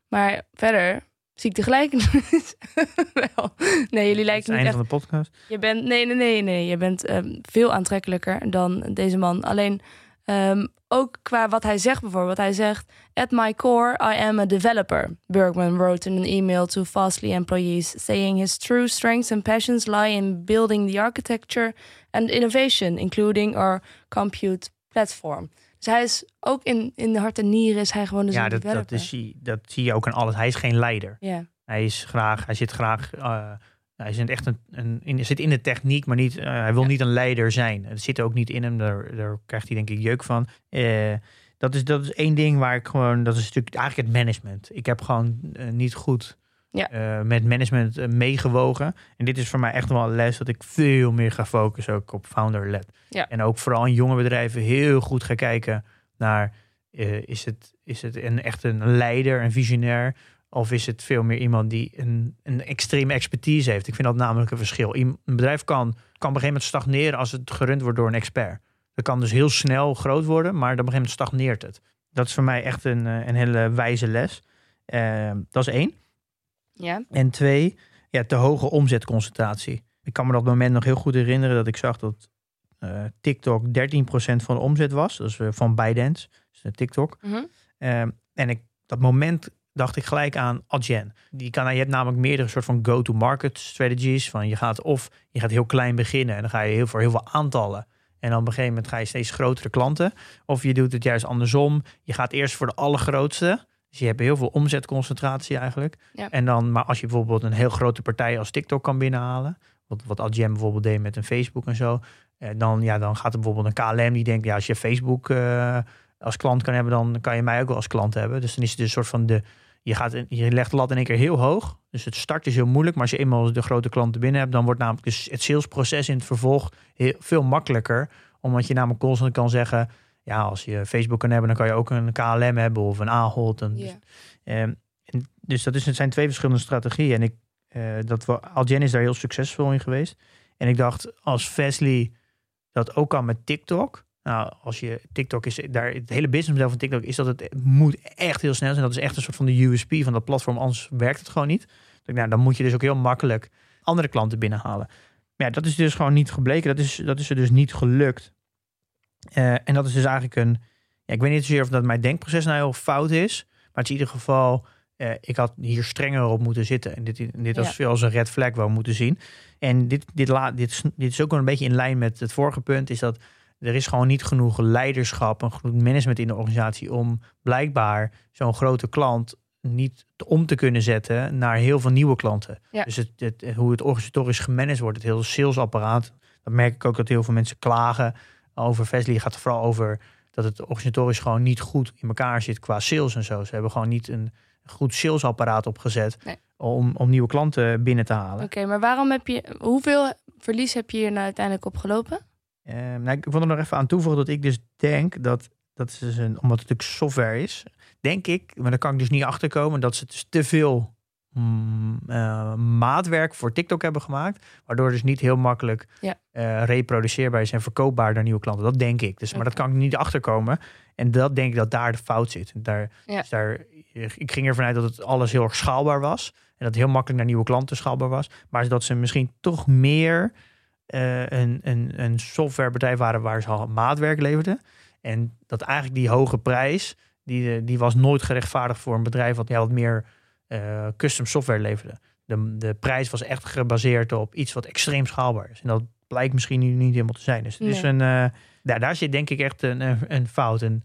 Maar 0.08 0.42
verder 0.52 1.02
zie 1.34 1.50
ik 1.50 1.56
de 1.56 1.62
gelijkenis 1.62 2.54
wel. 3.34 3.54
Nee, 3.90 4.08
jullie 4.08 4.16
Het 4.16 4.24
lijken 4.24 4.34
niet 4.34 4.48
einde 4.48 4.64
echt... 4.64 4.72
van 4.72 4.82
de 4.82 4.88
podcast. 4.88 5.30
Je 5.48 5.58
bent, 5.58 5.84
nee, 5.84 6.06
nee, 6.06 6.16
nee, 6.16 6.42
nee. 6.42 6.66
Je 6.66 6.76
bent 6.76 7.04
ehm, 7.04 7.38
veel 7.42 7.72
aantrekkelijker 7.72 8.50
dan 8.50 8.80
deze 8.92 9.16
man. 9.16 9.42
Alleen 9.42 9.80
ehm, 10.26 10.66
ook 10.88 11.16
qua 11.22 11.48
wat 11.48 11.62
hij 11.62 11.78
zegt 11.78 12.00
bijvoorbeeld. 12.00 12.36
Hij 12.36 12.52
zegt, 12.52 12.92
at 13.14 13.30
my 13.30 13.54
core, 13.54 13.92
I 14.14 14.20
am 14.22 14.38
a 14.38 14.46
developer. 14.46 15.16
Bergman 15.26 15.76
wrote 15.76 16.08
in 16.10 16.16
an 16.16 16.22
email 16.24 16.66
to 16.66 16.84
Fastly 16.84 17.32
employees, 17.32 18.04
saying 18.04 18.38
his 18.38 18.56
true 18.58 18.88
strengths 18.88 19.32
and 19.32 19.42
passions 19.42 19.86
lie 19.86 20.10
in 20.12 20.44
building 20.44 20.90
the 20.90 21.00
architecture 21.00 21.74
and 22.10 22.30
innovation, 22.30 22.98
including 22.98 23.56
our 23.56 23.82
compute 24.08 24.68
platform. 24.88 25.50
Dus 25.78 25.86
hij 25.94 26.02
is 26.02 26.24
ook 26.40 26.62
in, 26.62 26.92
in 26.94 27.12
de 27.12 27.18
hart 27.20 27.38
en 27.38 27.48
nieren 27.48 27.80
is 27.80 27.90
hij 27.90 28.06
gewoon 28.06 28.26
dus 28.26 28.34
Ja, 28.34 28.44
een 28.44 28.50
dat, 28.50 28.62
dat, 28.62 28.70
developer. 28.72 28.96
is, 28.96 29.10
hij- 29.10 29.34
dat 29.36 29.58
zie 29.66 29.84
je 29.84 29.94
ook 29.94 30.06
aan 30.06 30.12
alles. 30.12 30.34
Hij 30.34 30.46
is 30.46 30.54
geen 30.54 30.76
leider. 30.76 31.16
Ja, 31.20 31.44
Hij 31.64 31.84
is 31.84 32.04
graag, 32.04 32.46
hij 32.46 32.54
zit 32.54 32.70
graag, 32.70 33.14
eh, 33.14 33.50
hij 33.96 34.12
zit 34.12 34.30
echt 34.30 34.46
een, 34.46 34.58
een 34.70 35.00
in, 35.04 35.24
zit 35.24 35.40
in 35.40 35.50
de 35.50 35.60
techniek, 35.60 36.06
maar 36.06 36.16
niet, 36.16 36.36
eh, 36.36 36.44
hij 36.44 36.72
wil 36.72 36.82
Ja. 36.82 36.88
niet 36.88 37.00
een 37.00 37.12
leider 37.12 37.52
zijn. 37.52 37.84
Het 37.84 38.02
zit 38.02 38.20
ook 38.20 38.34
niet 38.34 38.50
in 38.50 38.62
hem, 38.62 38.78
daar, 38.78 39.16
daar 39.16 39.36
krijgt 39.46 39.66
hij 39.68 39.76
denk 39.76 39.90
ik 39.90 39.98
jeuk 39.98 40.22
van. 40.24 40.46
Eh, 40.68 41.12
dat, 41.58 41.74
is, 41.74 41.84
dat 41.84 42.02
is 42.04 42.12
één 42.12 42.34
ding 42.34 42.58
waar 42.58 42.74
ik 42.74 42.88
gewoon, 42.88 43.22
dat 43.22 43.36
is 43.36 43.44
natuurlijk 43.44 43.74
eigenlijk 43.74 44.08
het 44.08 44.16
management. 44.16 44.68
Ik 44.72 44.86
heb 44.86 45.02
gewoon 45.02 45.38
eh, 45.52 45.68
niet 45.68 45.94
goed 45.94 46.36
Ja. 46.70 47.22
met 47.24 47.44
management 47.44 48.12
meegewogen. 48.12 48.94
En 49.16 49.24
dit 49.24 49.38
is 49.38 49.48
voor 49.48 49.60
mij 49.60 49.72
echt 49.72 49.88
wel 49.88 50.04
een 50.04 50.14
les 50.14 50.38
dat 50.38 50.48
ik 50.48 50.62
veel 50.62 51.12
meer 51.12 51.32
ga 51.32 51.44
focussen 51.46 51.94
ook 51.94 52.12
op 52.12 52.26
founder-led. 52.26 52.86
Ja. 53.08 53.28
En 53.28 53.42
ook 53.42 53.58
vooral 53.58 53.86
in 53.86 53.92
jonge 53.92 54.16
bedrijven 54.16 54.60
heel 54.60 55.00
goed 55.00 55.24
ga 55.24 55.34
kijken 55.34 55.84
naar, 56.18 56.54
is 57.24 57.44
het, 57.44 57.74
is 57.84 58.02
het 58.02 58.16
een, 58.16 58.42
echt 58.42 58.64
een 58.64 58.96
leider, 58.96 59.42
een 59.42 59.52
visionair? 59.52 60.14
Of 60.56 60.72
is 60.72 60.86
het 60.86 61.02
veel 61.02 61.22
meer 61.22 61.38
iemand 61.38 61.70
die 61.70 61.92
een, 61.96 62.36
een 62.42 62.64
extreme 62.64 63.12
expertise 63.12 63.70
heeft? 63.70 63.86
Ik 63.86 63.94
vind 63.94 64.06
dat 64.06 64.16
namelijk 64.16 64.50
een 64.50 64.56
verschil. 64.56 64.94
Een 64.94 65.18
bedrijf 65.24 65.64
kan, 65.64 65.76
kan 65.92 65.94
op 65.94 65.96
een 66.20 66.22
gegeven 66.22 66.46
moment 66.46 66.62
stagneren 66.62 67.18
als 67.18 67.32
het 67.32 67.50
gerund 67.50 67.82
wordt 67.82 67.96
door 67.96 68.06
een 68.06 68.14
expert. 68.14 68.60
Dat 68.94 69.04
kan 69.04 69.20
dus 69.20 69.30
heel 69.30 69.48
snel 69.48 69.94
groot 69.94 70.24
worden, 70.24 70.52
maar 70.58 70.72
op 70.72 70.78
een 70.78 70.84
gegeven 70.84 70.94
moment 70.94 71.10
stagneert 71.10 71.62
het. 71.62 71.80
Dat 72.12 72.26
is 72.26 72.34
voor 72.34 72.44
mij 72.44 72.62
echt 72.62 72.84
een, 72.84 73.06
eh, 73.06 73.26
een 73.26 73.34
hele 73.34 73.70
wijze 73.70 74.06
les. 74.06 74.42
Eh, 74.84 75.30
dat 75.50 75.66
is 75.66 75.74
één. 75.74 75.92
ja. 76.72 77.02
En 77.10 77.30
twee, 77.30 77.78
ja, 78.10 78.24
te 78.24 78.34
hoge 78.34 78.70
omzetconcentratie. 78.70 79.82
Ik 80.02 80.12
kan 80.12 80.26
me 80.26 80.32
dat 80.32 80.44
moment 80.44 80.72
nog 80.72 80.84
heel 80.84 80.94
goed 80.94 81.14
herinneren 81.14 81.56
dat 81.56 81.66
ik 81.66 81.76
zag 81.76 81.96
dat 81.96 82.28
eh, 82.78 83.04
TikTok 83.20 83.64
13% 83.66 84.42
van 84.42 84.56
de 84.56 84.62
omzet 84.62 84.92
was. 84.92 85.16
Dat 85.16 85.28
is 85.28 85.38
eh, 85.38 85.48
van 85.50 85.74
ByteDance, 85.74 86.28
dus 86.50 86.72
TikTok. 86.74 87.18
Ehm, 87.78 88.10
en 88.34 88.48
ik, 88.48 88.60
dat 88.86 88.98
moment 88.98 89.50
dacht 89.76 89.96
ik 89.96 90.04
gelijk 90.04 90.36
aan 90.36 90.62
Adyen. 90.66 91.12
Die 91.30 91.50
kan, 91.50 91.72
je 91.72 91.78
hebt 91.78 91.90
namelijk 91.90 92.18
meerdere 92.18 92.48
soort 92.48 92.64
van 92.64 92.78
go-to-market 92.82 93.58
strategies. 93.58 94.30
Van 94.30 94.48
je 94.48 94.56
gaat 94.56 94.82
of 94.82 95.08
je 95.30 95.40
gaat 95.40 95.50
heel 95.50 95.66
klein 95.66 95.94
beginnen 95.94 96.34
en 96.34 96.40
dan 96.40 96.50
ga 96.50 96.60
je 96.60 96.74
heel 96.74 96.86
voor 96.86 97.00
heel 97.00 97.10
veel 97.10 97.26
aantallen. 97.26 97.86
En 98.18 98.30
dan 98.30 98.40
op 98.40 98.46
een 98.46 98.52
gegeven 98.52 98.74
moment 98.74 98.92
ga 98.92 98.96
je 98.96 99.04
steeds 99.04 99.30
grotere 99.30 99.68
klanten. 99.68 100.12
Of 100.46 100.62
je 100.62 100.74
doet 100.74 100.92
het 100.92 101.02
juist 101.04 101.24
andersom. 101.24 101.82
Je 102.02 102.12
gaat 102.12 102.32
eerst 102.32 102.54
voor 102.54 102.66
de 102.66 102.74
allergrootste. 102.74 103.66
Dus 103.90 103.98
je 103.98 104.06
hebt 104.06 104.20
heel 104.20 104.36
veel 104.36 104.46
omzetconcentratie 104.46 105.56
eigenlijk. 105.58 105.96
Ja. 106.12 106.30
En 106.30 106.44
dan, 106.44 106.72
maar 106.72 106.84
als 106.84 107.00
je 107.00 107.06
bijvoorbeeld 107.06 107.42
een 107.42 107.52
heel 107.52 107.68
grote 107.68 108.02
partij 108.02 108.38
als 108.38 108.50
TikTok 108.50 108.82
kan 108.82 108.98
binnenhalen. 108.98 109.58
Wat, 109.86 110.02
wat 110.06 110.20
Adyen 110.20 110.52
bijvoorbeeld 110.52 110.82
deed 110.82 111.00
met 111.00 111.16
een 111.16 111.24
Facebook 111.24 111.66
en 111.66 111.76
zo. 111.76 112.00
eh, 112.38 112.50
dan, 112.56 112.82
ja, 112.82 112.98
dan 112.98 113.16
gaat 113.16 113.34
er 113.34 113.40
bijvoorbeeld 113.40 113.78
een 113.78 113.96
KLM 113.96 114.12
die 114.12 114.24
denkt, 114.24 114.44
ja, 114.44 114.54
als 114.54 114.66
je 114.66 114.76
Facebook 114.76 115.30
eh, 115.30 115.78
als 116.18 116.36
klant 116.36 116.62
kan 116.62 116.74
hebben, 116.74 116.92
dan 116.92 117.18
kan 117.20 117.36
je 117.36 117.42
mij 117.42 117.60
ook 117.60 117.66
wel 117.66 117.76
als 117.76 117.86
klant 117.86 118.14
hebben. 118.14 118.40
Dus 118.40 118.54
dan 118.54 118.64
is 118.64 118.70
het 118.70 118.80
een 118.80 118.88
soort 118.88 119.06
van 119.08 119.26
de. 119.26 119.42
Je, 119.86 119.94
gaat, 119.94 120.12
je 120.28 120.50
legt 120.50 120.70
de 120.70 120.76
lat 120.76 120.90
in 120.90 120.96
één 120.96 121.04
keer 121.04 121.16
heel 121.16 121.38
hoog. 121.38 121.78
Dus 121.90 122.04
het 122.04 122.14
start 122.14 122.46
is 122.46 122.54
heel 122.54 122.66
moeilijk. 122.66 122.96
Maar 122.96 123.04
als 123.04 123.12
je 123.12 123.18
eenmaal 123.18 123.52
de 123.52 123.62
grote 123.62 123.88
klanten 123.88 124.20
binnen 124.20 124.40
hebt, 124.40 124.52
dan 124.52 124.64
wordt 124.64 124.80
namelijk 124.80 125.04
dus 125.04 125.28
het 125.30 125.42
salesproces 125.42 126.08
in 126.08 126.16
het 126.16 126.24
vervolg 126.24 126.72
heel, 126.94 127.14
veel 127.18 127.42
makkelijker. 127.42 128.10
Omdat 128.40 128.66
je 128.66 128.74
namelijk 128.74 129.00
constant 129.00 129.32
kan 129.32 129.50
zeggen. 129.50 129.88
Ja, 130.22 130.42
als 130.42 130.64
je 130.64 130.86
Facebook 130.86 131.20
kan 131.20 131.30
hebben, 131.30 131.48
dan 131.48 131.56
kan 131.56 131.66
je 131.66 131.72
ook 131.72 131.90
een 131.90 132.12
KLM 132.12 132.56
hebben 132.56 132.82
of 132.82 132.98
een 132.98 133.10
Ahold. 133.10 133.62
En, 133.62 133.76
Ja. 133.76 133.98
Ehm, 134.44 134.72
en 135.04 135.30
dus 135.40 135.62
dat 135.62 135.74
is, 135.74 135.86
het 135.86 135.96
zijn 135.96 136.10
twee 136.10 136.26
verschillende 136.26 136.60
strategieën. 136.60 137.14
En 137.14 137.22
ik, 137.22 137.34
eh, 137.68 137.82
dat 138.00 138.24
we, 138.24 138.40
Algen 138.40 138.82
is 138.82 138.90
daar 138.90 139.00
heel 139.00 139.14
succesvol 139.14 139.72
in 139.72 139.80
geweest. 139.80 140.16
En 140.56 140.68
ik 140.68 140.76
dacht, 140.76 141.22
als 141.22 141.48
Fastly 141.48 142.12
dat 142.72 142.96
ook 142.96 143.10
kan 143.10 143.24
met 143.24 143.46
TikTok. 143.46 144.05
Nou, 144.26 144.52
als 144.62 144.80
je 144.80 145.00
TikTok 145.12 145.46
is 145.46 145.60
daar, 145.70 145.92
het 145.92 146.10
hele 146.10 146.28
businessmodel 146.28 146.68
van 146.68 146.78
TikTok 146.78 147.02
is 147.02 147.16
dat 147.16 147.26
het 147.26 147.48
moet 147.62 147.96
echt 148.14 148.42
heel 148.42 148.54
snel 148.54 148.70
zijn. 148.70 148.82
Dat 148.86 148.96
is 148.96 149.02
echt 149.02 149.16
een 149.16 149.22
soort 149.22 149.36
van 149.36 149.46
de 149.46 149.62
USP 149.64 149.94
van 149.94 150.12
dat 150.12 150.24
platform, 150.24 150.58
anders 150.58 150.88
werkt 150.90 151.18
het 151.18 151.28
gewoon 151.28 151.48
niet. 151.48 151.66
Nou, 152.04 152.28
dan 152.28 152.40
moet 152.40 152.56
je 152.56 152.62
dus 152.62 152.74
ook 152.74 152.82
heel 152.82 152.94
makkelijk 152.96 153.50
andere 153.82 154.08
klanten 154.08 154.38
binnenhalen. 154.38 154.86
Maar 155.36 155.46
ja, 155.46 155.50
dat 155.50 155.66
is 155.66 155.74
dus 155.74 155.94
gewoon 155.94 156.12
niet 156.12 156.30
gebleken. 156.32 156.76
Dat 156.76 156.84
is, 156.84 156.96
dat 156.96 157.20
is 157.20 157.30
er 157.30 157.36
dus 157.36 157.50
niet 157.50 157.74
gelukt. 157.74 158.32
Eh, 159.32 159.52
en 159.68 159.74
dat 159.74 159.86
is 159.86 159.92
dus 159.92 160.04
eigenlijk 160.04 160.36
een. 160.36 160.56
Ja, 161.04 161.14
ik 161.14 161.20
weet 161.20 161.30
niet 161.30 161.44
zozeer 161.44 161.62
of 161.62 161.68
dat 161.68 161.84
mijn 161.84 162.00
denkproces 162.00 162.44
nou 162.44 162.56
heel 162.56 162.72
fout 162.72 163.10
is. 163.10 163.46
Maar 163.50 163.60
het 163.72 163.84
is 163.84 163.90
in 163.90 163.96
ieder 164.00 164.08
geval. 164.12 164.66
eh, 164.96 165.10
ik 165.20 165.36
had 165.36 165.52
hier 165.60 165.84
strenger 165.84 166.24
op 166.24 166.40
moeten 166.40 166.64
zitten. 166.64 166.96
En 166.96 167.04
dit, 167.04 167.16
dit 167.34 167.56
was 167.56 167.66
Ja. 167.66 167.72
veel 167.72 167.88
als 167.88 168.02
een 168.02 168.10
red 168.10 168.30
flag 168.30 168.54
wel 168.54 168.68
moeten 168.68 168.94
zien. 168.94 169.18
En 169.58 169.88
dit, 169.88 170.04
dit, 170.14 170.28
la, 170.28 170.52
dit, 170.52 170.82
dit 170.96 171.10
is 171.12 171.20
ook 171.20 171.30
wel 171.30 171.38
een 171.38 171.44
beetje 171.44 171.64
in 171.64 171.74
lijn 171.74 171.98
met 171.98 172.20
het 172.20 172.32
vorige 172.32 172.60
punt. 172.60 172.90
Is 172.90 172.98
dat 172.98 173.18
er 173.58 173.74
is 173.74 173.86
gewoon 173.86 174.06
niet 174.06 174.24
genoeg 174.24 174.58
leiderschap 174.58 175.42
en 175.42 175.52
genoeg 175.52 175.82
management 175.82 176.18
in 176.18 176.26
de 176.26 176.34
organisatie. 176.34 176.92
om 176.92 177.20
blijkbaar 177.42 178.12
zo'n 178.32 178.54
grote 178.54 178.88
klant 178.88 179.34
niet 179.60 180.06
om 180.26 180.46
te 180.46 180.54
kunnen 180.54 180.82
zetten 180.82 181.38
naar 181.38 181.56
heel 181.56 181.80
veel 181.80 181.90
nieuwe 181.90 182.16
klanten. 182.16 182.58
Ja. 182.70 182.84
Dus 182.84 182.96
het, 182.96 183.10
het, 183.16 183.54
hoe 183.54 183.70
het 183.70 183.82
organisatorisch 183.82 184.38
gemanaged 184.38 184.78
wordt, 184.80 184.96
het 184.96 185.06
hele 185.06 185.22
salesapparaat. 185.22 186.12
Dat 186.42 186.52
merk 186.52 186.74
ik 186.74 186.84
ook 186.84 186.96
dat 186.96 187.08
heel 187.08 187.22
veel 187.22 187.34
mensen 187.34 187.58
klagen 187.58 188.14
over. 188.54 188.88
Het 188.90 189.20
gaat 189.22 189.36
vooral 189.36 189.62
over 189.62 190.00
dat 190.30 190.44
het 190.44 190.60
organisatorisch 190.60 191.18
gewoon 191.18 191.42
niet 191.42 191.60
goed 191.60 191.92
in 191.96 192.08
elkaar 192.08 192.42
zit 192.42 192.58
qua 192.58 192.80
sales 192.80 193.14
en 193.14 193.24
zo. 193.24 193.44
Ze 193.44 193.52
hebben 193.52 193.70
gewoon 193.70 193.88
niet 193.88 194.08
een 194.08 194.32
goed 194.64 194.94
salesapparaat 194.94 195.66
opgezet 195.66 196.16
Nee. 196.24 196.36
om, 196.56 196.96
om 196.96 197.10
nieuwe 197.10 197.28
klanten 197.28 197.82
binnen 197.82 198.04
te 198.04 198.12
halen. 198.12 198.44
Oké, 198.44 198.66
maar 198.66 198.80
waarom 198.80 199.10
heb 199.10 199.26
je... 199.26 199.56
Hoeveel 199.58 200.12
verlies 200.38 200.74
heb 200.74 200.90
je 200.90 200.98
hier 200.98 201.12
nou 201.12 201.24
uiteindelijk 201.24 201.66
opgelopen? 201.66 202.18
Ehm, 202.66 203.02
nou, 203.02 203.16
ik 203.16 203.24
wil 203.24 203.40
er 203.40 203.46
nog 203.46 203.58
even 203.58 203.76
aan 203.76 203.86
toevoegen 203.86 204.24
dat 204.24 204.34
ik 204.34 204.42
dus 204.42 204.58
denk 204.76 205.22
dat, 205.22 205.48
dat 205.74 205.88
is 205.88 205.98
dus 205.98 206.16
een, 206.16 206.24
omdat 206.24 206.58
het 206.58 206.68
natuurlijk 206.68 206.82
software 206.82 207.42
is, 207.42 207.64
denk 208.00 208.26
ik, 208.26 208.52
maar 208.56 208.70
daar 208.70 208.78
kan 208.78 208.92
ik 208.92 208.98
dus 208.98 209.10
niet 209.10 209.24
achter 209.24 209.48
komen, 209.48 209.80
dat 209.80 209.94
ze 209.94 210.06
dus 210.06 210.26
te 210.28 210.44
veel 210.44 210.94
mm, 211.32 211.98
eh, 212.06 212.54
maatwerk 212.54 213.34
voor 213.34 213.52
TikTok 213.52 213.82
hebben 213.82 214.02
gemaakt, 214.02 214.46
waardoor 214.64 214.90
dus 214.90 215.02
niet 215.02 215.20
heel 215.20 215.36
makkelijk 215.36 215.86
Ja. 216.00 216.14
eh, 216.30 216.64
reproduceerbaar 216.64 217.40
is 217.40 217.52
en 217.52 217.62
verkoopbaar 217.62 218.14
naar 218.14 218.22
nieuwe 218.22 218.40
klanten. 218.40 218.64
Dat 218.64 218.78
denk 218.78 219.02
ik. 219.02 219.18
Dus, 219.18 219.34
maar 219.34 219.44
dat 219.44 219.54
kan 219.54 219.70
ik 219.70 219.76
niet 219.76 219.96
achterkomen. 219.96 220.58
En 220.94 221.10
dat 221.10 221.36
denk 221.36 221.50
ik 221.50 221.56
dat 221.56 221.70
daar 221.70 221.92
de 221.92 221.98
fout 221.98 222.30
zit. 222.30 222.52
Daar, 222.54 222.90
Ja. 223.06 223.20
dus 223.20 223.28
daar, 223.28 223.64
ik 223.92 224.32
ging 224.32 224.46
ervan 224.46 224.64
uit 224.64 224.74
dat 224.74 224.84
het 224.84 225.02
alles 225.02 225.32
heel 225.32 225.42
erg 225.42 225.56
schaalbaar 225.56 226.00
was. 226.00 226.32
En 226.34 226.64
dat 226.64 226.68
het 226.68 226.76
heel 226.76 226.88
makkelijk 226.88 227.16
naar 227.16 227.26
nieuwe 227.26 227.44
klanten 227.44 227.76
schaalbaar 227.76 228.08
was. 228.08 228.30
Maar 228.50 228.68
dat 228.68 228.84
ze 228.84 228.94
misschien 228.94 229.30
toch 229.40 229.66
meer 229.66 230.32
eh, 230.86 231.26
een, 231.26 231.60
een, 231.62 231.92
een 231.96 232.18
softwarebedrijf 232.18 232.98
waren 232.98 233.22
waar 233.22 233.42
ze 233.42 233.48
al 233.48 233.66
maatwerk 233.66 234.20
leverden. 234.20 234.60
En 235.00 235.36
dat 235.46 235.62
eigenlijk 235.62 235.98
die 235.98 236.08
hoge 236.08 236.38
prijs, 236.38 236.96
die, 237.24 237.54
eh, 237.54 237.60
die 237.64 237.78
was 237.78 237.94
nooit 237.94 238.22
gerechtvaardigd 238.22 238.80
voor 238.80 238.94
een 238.94 239.02
bedrijf 239.02 239.36
wat, 239.36 239.48
ja, 239.48 239.58
wat 239.58 239.70
meer 239.70 240.04
eh, 240.46 240.86
custom 240.96 241.26
software 241.26 241.60
leverde. 241.60 241.98
De, 242.24 242.56
de 242.56 242.74
prijs 242.74 243.10
was 243.10 243.22
echt 243.22 243.44
gebaseerd 243.44 244.12
op 244.12 244.34
iets 244.34 244.52
wat 244.52 244.66
extreem 244.66 245.06
schaalbaar 245.06 245.50
is. 245.50 245.60
En 245.60 245.68
dat 245.68 245.82
blijkt 246.06 246.34
misschien 246.34 246.60
nu 246.60 246.66
niet 246.66 246.92
helemaal 246.92 247.14
te 247.14 247.20
zijn. 247.20 247.42
Dus 247.42 247.58
het 247.58 247.68
is 247.68 247.82
een, 247.82 247.98
ja, 248.62 248.78
daar 248.78 248.96
zit 248.96 249.12
denk 249.12 249.30
ik 249.30 249.40
echt 249.40 249.62
een, 249.62 249.80
een, 249.80 249.98
een 250.08 250.28
fout. 250.28 250.62
En 250.62 250.82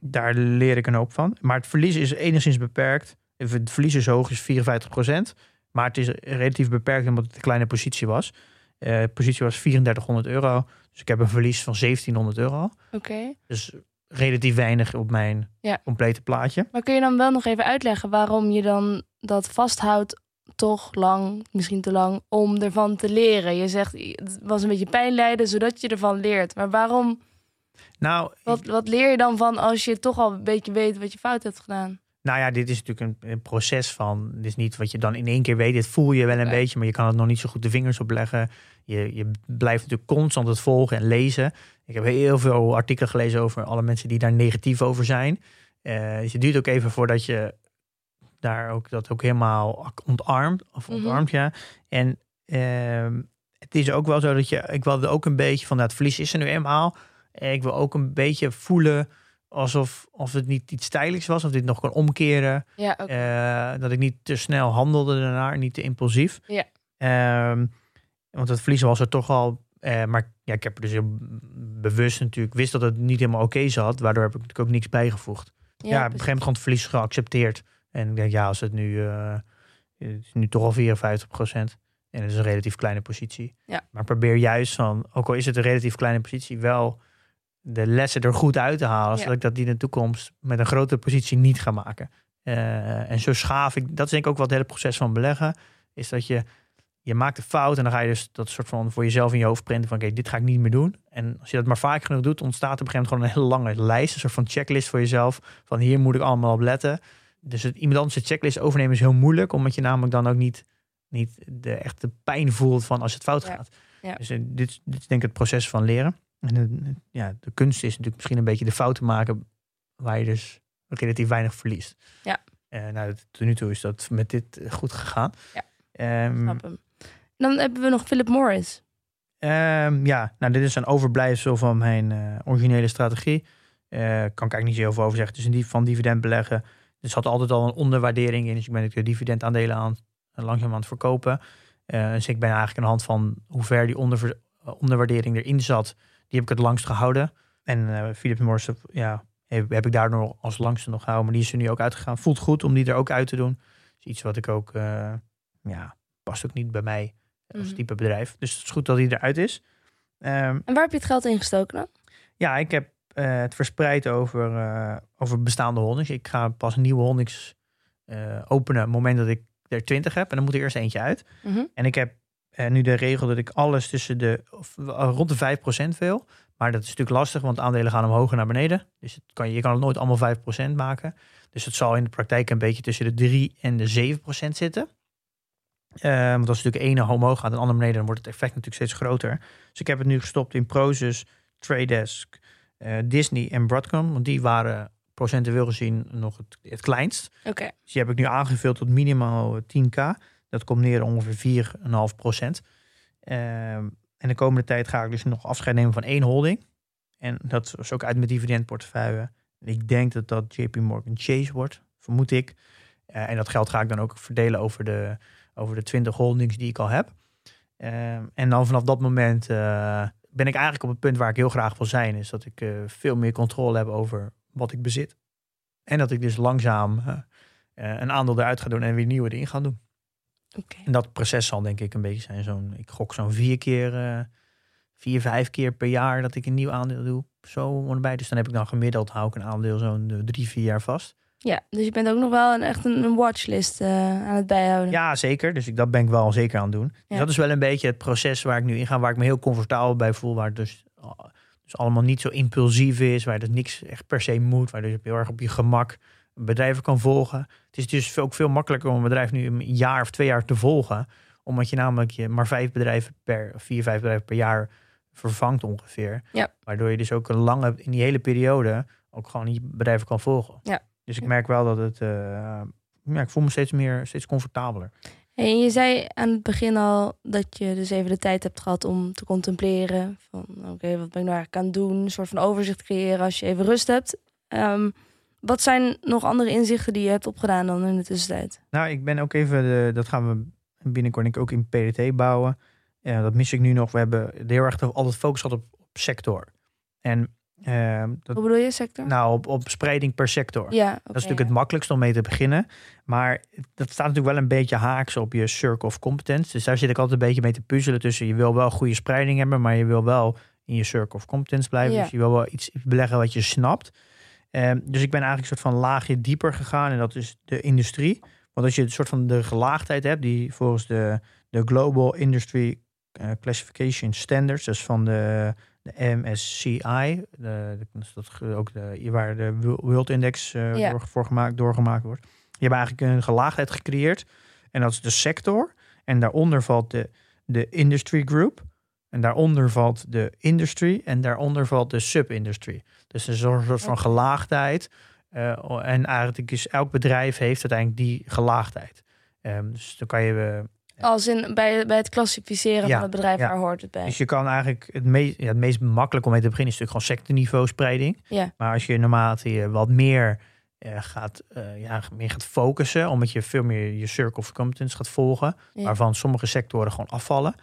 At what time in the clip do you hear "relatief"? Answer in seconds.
6.20-6.68, 14.08-14.54, 82.42-82.74, 85.62-85.94, 120.88-121.28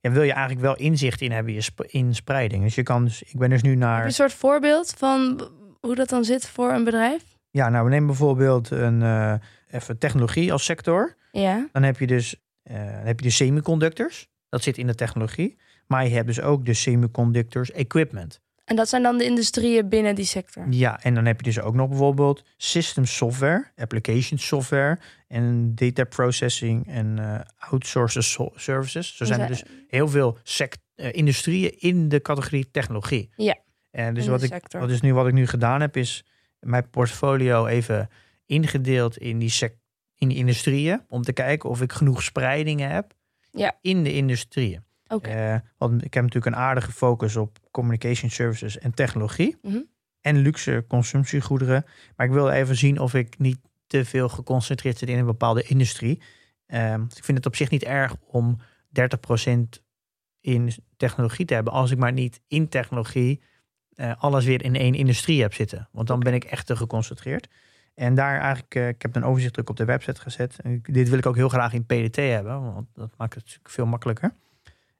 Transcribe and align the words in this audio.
Ja, 0.00 0.10
wil 0.10 0.22
je 0.22 0.32
eigenlijk 0.32 0.60
wel 0.60 0.76
inzicht 0.76 1.20
in 1.20 1.32
hebben 1.32 1.54
in 1.54 1.62
sp- 1.62 1.86
in 1.86 2.14
spreiding. 2.14 2.62
Dus 2.62 2.74
je 2.74 2.82
kan 2.82 3.04
dus, 3.04 3.22
ik 3.22 3.38
ben 3.38 3.50
dus 3.50 3.62
nu 3.62 3.70
Heb 3.70 3.78
je 3.78 3.84
naar. 3.84 4.04
een 4.04 4.12
soort 4.12 4.32
voorbeeld 4.34 4.94
van 4.96 5.48
hoe 5.80 5.94
dat 5.94 6.08
dan 6.08 6.24
zit 6.24 6.48
voor 6.48 6.72
een 6.72 6.84
bedrijf? 6.84 7.22
Ja, 7.50 7.68
nou, 7.68 7.84
we 7.84 7.90
nemen 7.90 8.06
bijvoorbeeld 8.06 8.70
een 8.70 9.02
eh, 9.02 9.34
even 9.70 9.98
technologie 9.98 10.52
als 10.52 10.64
sector. 10.64 11.16
Ja, 11.32 11.68
Dan 11.72 11.82
heb 11.82 11.98
je 11.98 12.06
dus 12.06 12.36
eh, 12.62 12.74
dan 12.76 13.06
heb 13.06 13.20
je 13.20 13.26
de 13.26 13.32
semiconductors. 13.32 14.28
Dat 14.48 14.62
zit 14.62 14.78
in 14.78 14.86
de 14.86 14.94
technologie. 14.94 15.58
Maar 15.86 16.04
je 16.04 16.14
hebt 16.14 16.26
dus 16.26 16.40
ook 16.40 16.64
de 16.64 16.74
semiconductors 16.74 17.70
equipment. 17.72 18.40
En 18.68 18.76
dat 18.76 18.88
zijn 18.88 19.02
dan 19.02 19.18
de 19.18 19.24
industrieën 19.24 19.88
binnen 19.88 20.14
die 20.14 20.24
sector. 20.24 20.66
Ja, 20.70 21.02
en 21.02 21.14
dan 21.14 21.24
heb 21.26 21.38
je 21.40 21.44
dus 21.44 21.60
ook 21.60 21.74
nog 21.74 21.88
bijvoorbeeld 21.88 22.42
system 22.56 23.04
software, 23.04 23.70
application 23.76 24.38
software 24.38 24.98
en 25.28 25.74
data 25.74 26.04
processing 26.04 26.86
en 26.86 27.18
eh 27.18 27.40
outsourced 27.70 28.24
so- 28.24 28.52
services. 28.54 29.16
Zo 29.16 29.24
zijn 29.24 29.40
er 29.40 29.48
dus 29.48 29.62
heel 29.88 30.08
veel 30.08 30.38
sect 30.42 30.78
eh, 30.94 31.12
industrieën 31.12 31.78
in 31.78 32.08
de 32.08 32.20
categorie 32.22 32.70
technologie. 32.70 33.30
Ja, 33.36 33.56
En 33.90 34.14
dus 34.14 34.24
in 34.24 34.30
wat 34.30 34.42
ik, 34.42 34.52
sector. 34.52 34.80
wat 34.80 34.90
is 34.90 35.00
nu, 35.00 35.14
wat 35.14 35.26
ik 35.26 35.32
nu 35.32 35.46
gedaan 35.46 35.80
heb, 35.80 35.96
is 35.96 36.24
mijn 36.60 36.90
portfolio 36.90 37.66
even 37.66 38.08
ingedeeld 38.46 39.16
in 39.18 39.38
die, 39.38 39.50
sec 39.50 39.74
in 40.16 40.28
die 40.28 40.36
industrieën. 40.36 41.00
Om 41.08 41.22
te 41.22 41.32
kijken 41.32 41.70
of 41.70 41.82
ik 41.82 41.92
genoeg 41.92 42.22
spreidingen 42.22 42.90
heb 42.90 43.14
Ja. 43.50 43.78
in 43.80 44.02
de 44.04 44.12
industrieën. 44.14 44.84
Eh, 45.08 45.56
want 45.78 46.04
ik 46.04 46.14
heb 46.14 46.22
natuurlijk 46.22 46.56
een 46.56 46.62
aardige 46.62 46.92
focus 46.92 47.36
op 47.36 47.58
communication 47.70 48.30
services 48.30 48.78
en 48.78 48.94
technologie. 48.94 49.56
Mhm. 49.62 49.78
En 50.20 50.36
luxe 50.36 50.84
consumptiegoederen. 50.88 51.84
Maar 52.16 52.26
ik 52.26 52.32
wil 52.32 52.50
even 52.50 52.76
zien 52.76 52.98
of 52.98 53.14
ik 53.14 53.38
niet 53.38 53.58
te 53.86 54.04
veel 54.04 54.28
geconcentreerd 54.28 54.98
zit 54.98 55.08
in 55.08 55.18
een 55.18 55.26
bepaalde 55.26 55.62
industrie. 55.62 56.20
Ehm, 56.66 57.04
dus 57.08 57.18
ik 57.18 57.24
vind 57.24 57.38
het 57.38 57.46
op 57.46 57.56
zich 57.56 57.70
niet 57.70 57.84
erg 57.84 58.16
om 58.26 58.58
30% 58.88 59.82
in 60.40 60.72
technologie 60.96 61.44
te 61.44 61.54
hebben. 61.54 61.72
Als 61.72 61.90
ik 61.90 61.98
maar 61.98 62.12
niet 62.12 62.40
in 62.46 62.68
technologie 62.68 63.40
eh, 63.94 64.12
alles 64.18 64.44
weer 64.44 64.64
in 64.64 64.74
één 64.74 64.94
industrie 64.94 65.40
heb 65.40 65.54
zitten. 65.54 65.88
Want 65.92 66.06
dan 66.06 66.20
ben 66.20 66.34
ik 66.34 66.44
echt 66.44 66.66
te 66.66 66.76
geconcentreerd. 66.76 67.48
En 67.94 68.14
daar 68.14 68.40
eigenlijk, 68.40 68.74
eh, 68.74 68.88
ik 68.88 69.02
heb 69.02 69.16
een 69.16 69.24
overzicht 69.24 69.60
ook 69.60 69.70
op 69.70 69.76
de 69.76 69.84
website 69.84 70.20
gezet. 70.20 70.58
En 70.62 70.80
dit 70.82 71.08
wil 71.08 71.18
ik 71.18 71.26
ook 71.26 71.36
heel 71.36 71.48
graag 71.48 71.72
in 71.72 71.84
PDT 71.84 72.16
hebben, 72.16 72.72
want 72.72 72.86
dat 72.94 73.10
maakt 73.16 73.34
het 73.34 73.42
natuurlijk 73.44 73.74
veel 73.74 73.86
makkelijker. 73.86 74.32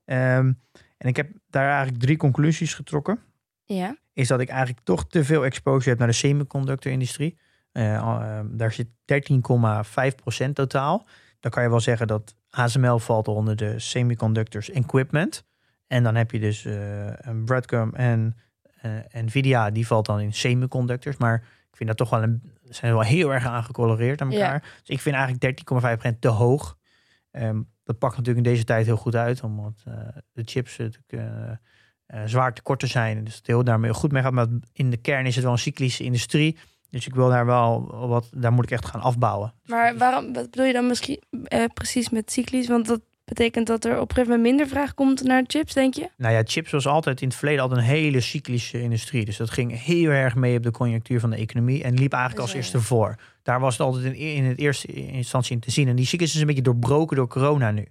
Ehm, 0.08 0.52
en 0.98 1.08
ik 1.08 1.16
heb 1.16 1.30
daar 1.50 1.68
eigenlijk 1.68 1.98
drie 2.02 2.16
conclusies 2.16 2.74
getrokken 2.74 3.18
Ja, 3.64 3.96
is 4.12 4.28
dat 4.28 4.40
ik 4.40 4.48
eigenlijk 4.48 4.80
toch 4.84 5.06
te 5.06 5.24
veel 5.24 5.44
exposure 5.44 5.88
heb 5.90 5.98
naar 5.98 6.08
de 6.08 6.14
semiconductor-industrie. 6.14 7.38
Eh, 7.72 7.94
ehm, 7.94 8.46
daar 8.56 8.72
zit 8.72 8.86
13,5% 9.04 10.54
totaal. 10.54 11.06
Dan 11.40 11.50
kan 11.50 11.62
je 11.62 11.68
wel 11.68 11.80
zeggen 11.80 12.06
dat 12.06 12.34
ASML 12.50 12.98
valt 12.98 13.28
onder 13.28 13.56
de 13.56 13.78
semiconductors 13.78 14.70
equipment. 14.70 15.44
En 15.86 16.02
dan 16.02 16.14
heb 16.14 16.30
je 16.30 16.38
dus 16.40 16.64
eh, 16.64 17.06
een 17.16 17.44
Broadcom 17.44 17.94
en 17.94 18.36
eh, 18.80 18.92
Nvidia, 19.12 19.70
die 19.70 19.86
valt 19.86 20.06
dan 20.06 20.20
in 20.20 20.32
semiconductors. 20.32 21.16
Maar 21.16 21.34
ik 21.70 21.76
vind 21.76 21.88
dat 21.88 21.98
toch 21.98 22.10
wel 22.10 22.22
een, 22.22 22.42
zijn 22.64 22.92
wel 22.92 23.02
heel 23.02 23.32
erg 23.34 23.46
aangecoloreerd 23.46 24.20
aan 24.20 24.30
Ja. 24.30 24.38
elkaar. 24.40 24.60
Dus 24.60 24.88
ik 24.88 25.00
vind 25.00 25.16
eigenlijk 25.16 25.44
13,5% 25.44 26.20
te 26.20 26.28
hoog. 26.28 26.76
Ehm, 27.30 27.60
dat 27.88 27.98
pakt 27.98 28.16
natuurlijk 28.16 28.46
in 28.46 28.52
deze 28.52 28.64
tijd 28.64 28.86
heel 28.86 28.96
goed 28.96 29.14
uit, 29.14 29.42
omdat 29.42 29.82
eh, 29.84 29.94
de 30.32 30.42
chips 30.44 30.76
natuurlijk 30.76 31.30
eh, 32.06 32.22
zwaar 32.24 32.54
tekort 32.54 32.78
te 32.78 32.86
zijn. 32.86 33.24
Dus 33.24 33.36
het 33.36 33.46
heel 33.46 33.64
daarmee 33.64 33.92
goed 33.92 34.12
mee 34.12 34.22
gaat. 34.22 34.32
Maar 34.32 34.46
in 34.72 34.90
de 34.90 34.96
kern 34.96 35.26
is 35.26 35.34
het 35.34 35.44
wel 35.44 35.52
een 35.52 35.58
cyclische 35.58 36.04
industrie. 36.04 36.56
Dus 36.90 37.06
ik 37.06 37.14
wil 37.14 37.28
daar 37.28 37.46
wel 37.46 37.86
wat, 38.08 38.30
daar 38.34 38.52
moet 38.52 38.64
ik 38.64 38.70
echt 38.70 38.86
gaan 38.86 39.00
afbouwen. 39.00 39.54
maar 39.64 39.96
waarom, 39.96 40.32
wat 40.32 40.50
bedoel 40.50 40.66
je 40.66 40.72
dan 40.72 40.86
misschien 40.86 41.22
precies 41.74 42.08
met 42.08 42.32
cyclisch? 42.32 42.68
Want 42.68 42.86
dat 42.86 43.00
betekent 43.28 43.66
dat 43.66 43.84
er 43.84 43.92
op 44.00 44.08
een 44.08 44.14
gegeven 44.14 44.26
moment 44.36 44.42
minder 44.42 44.68
vraag 44.68 44.94
komt 44.94 45.22
naar 45.22 45.44
chips, 45.46 45.74
denk 45.74 45.94
je? 45.94 46.08
Nou 46.16 46.34
ja, 46.34 46.42
chips 46.44 46.70
was 46.70 46.86
altijd 46.86 47.20
in 47.20 47.28
het 47.28 47.36
verleden 47.36 47.62
altijd 47.62 47.80
een 47.80 47.86
hele 47.86 48.20
cyclische 48.20 48.80
industrie. 48.82 49.24
Dus 49.24 49.36
dat 49.36 49.50
ging 49.50 49.82
heel 49.84 50.10
erg 50.10 50.34
mee 50.34 50.56
op 50.56 50.62
de 50.62 50.70
conjunctuur 50.70 51.20
van 51.20 51.30
de 51.30 51.36
economie 51.36 51.82
en 51.82 51.94
liep 51.94 52.12
eigenlijk 52.12 52.42
als 52.42 52.52
eerste 52.54 52.80
voor. 52.80 53.14
Daar 53.42 53.60
was 53.60 53.78
het 53.78 53.86
altijd 53.86 54.04
in, 54.04 54.14
in 54.14 54.44
het 54.44 54.58
eerste 54.58 54.86
instantie 54.92 55.54
in 55.54 55.60
te 55.60 55.70
zien. 55.70 55.88
En 55.88 55.96
die 55.96 56.06
cyclus 56.06 56.34
is 56.34 56.40
een 56.40 56.46
beetje 56.46 56.62
doorbroken 56.62 57.16
door 57.16 57.28
corona 57.28 57.70
nu. 57.70 57.86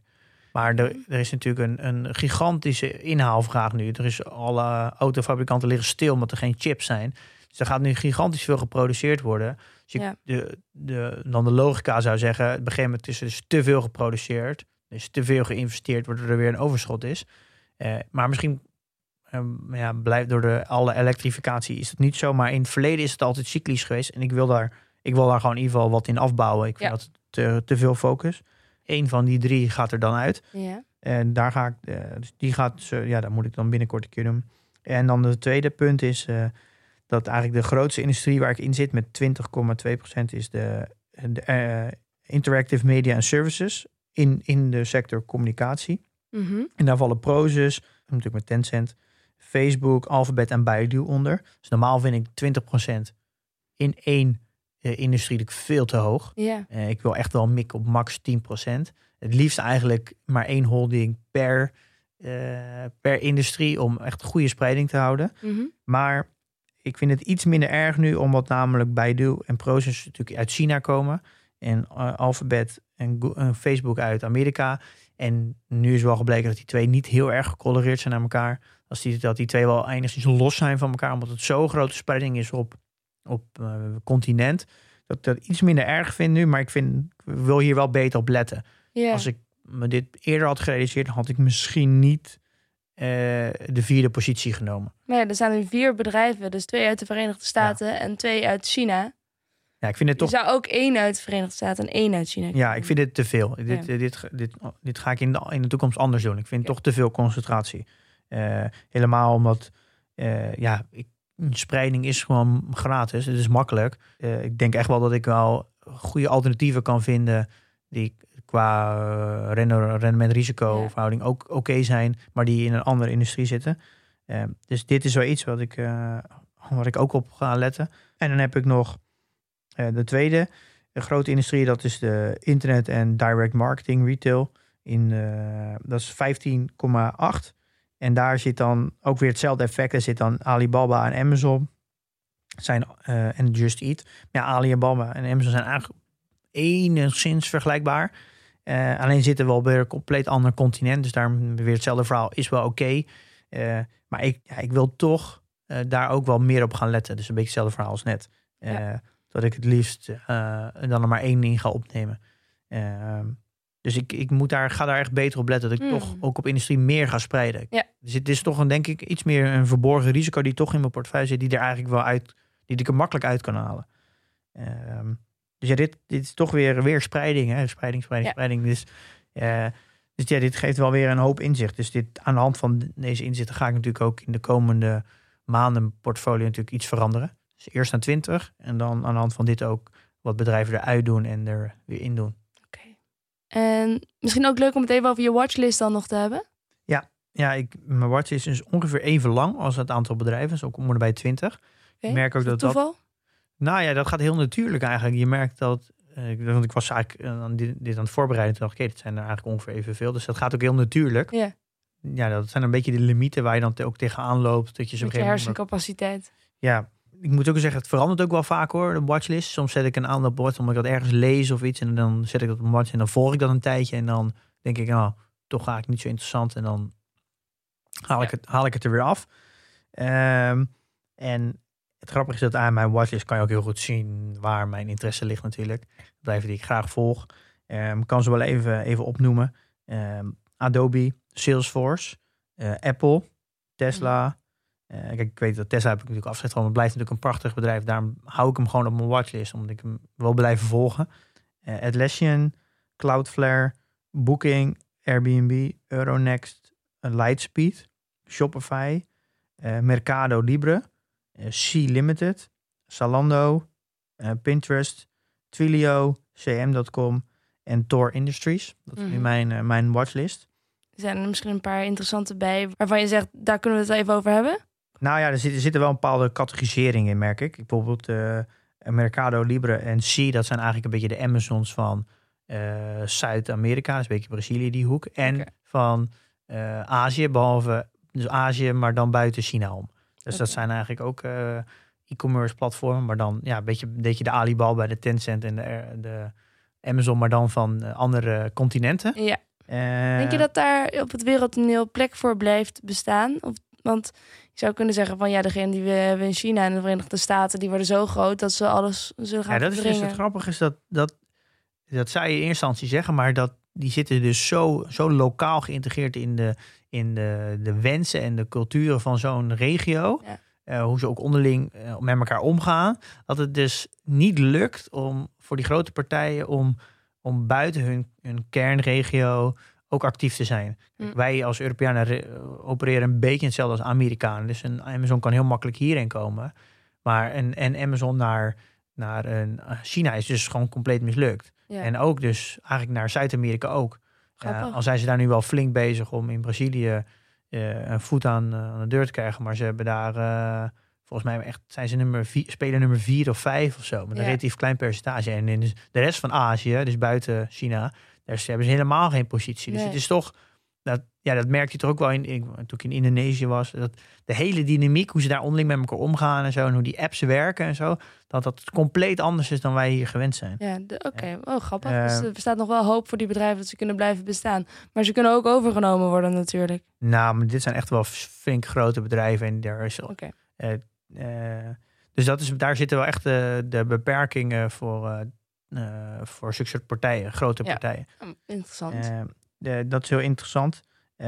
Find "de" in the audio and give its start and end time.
10.24-10.58, 10.72-11.22, 11.44-11.52, 20.42-20.68, 35.22-35.38, 37.62-37.68, 40.50-40.88, 41.30-41.92, 44.72-44.84, 93.66-93.82, 97.00-97.06, 101.16-101.22, 105.32-105.46, 105.62-105.68, 129.94-130.04, 130.98-131.04, 132.00-132.38, 182.34-182.40, 184.32-184.40, 189.14-189.20, 200.88-200.98, 212.92-213.00, 218.94-219.02, 281.08-281.20, 294.24-294.32, 294.88-295.00, 295.56-295.84, 295.98-296.32, 306.74-306.82, 316.36-316.56, 317.16-317.60, 317.62-317.80, 318.36-318.48, 348.80-348.88, 355.92-356.00, 364.26-364.36, 383.24-383.66, 383.66-383.86, 389.58-389.86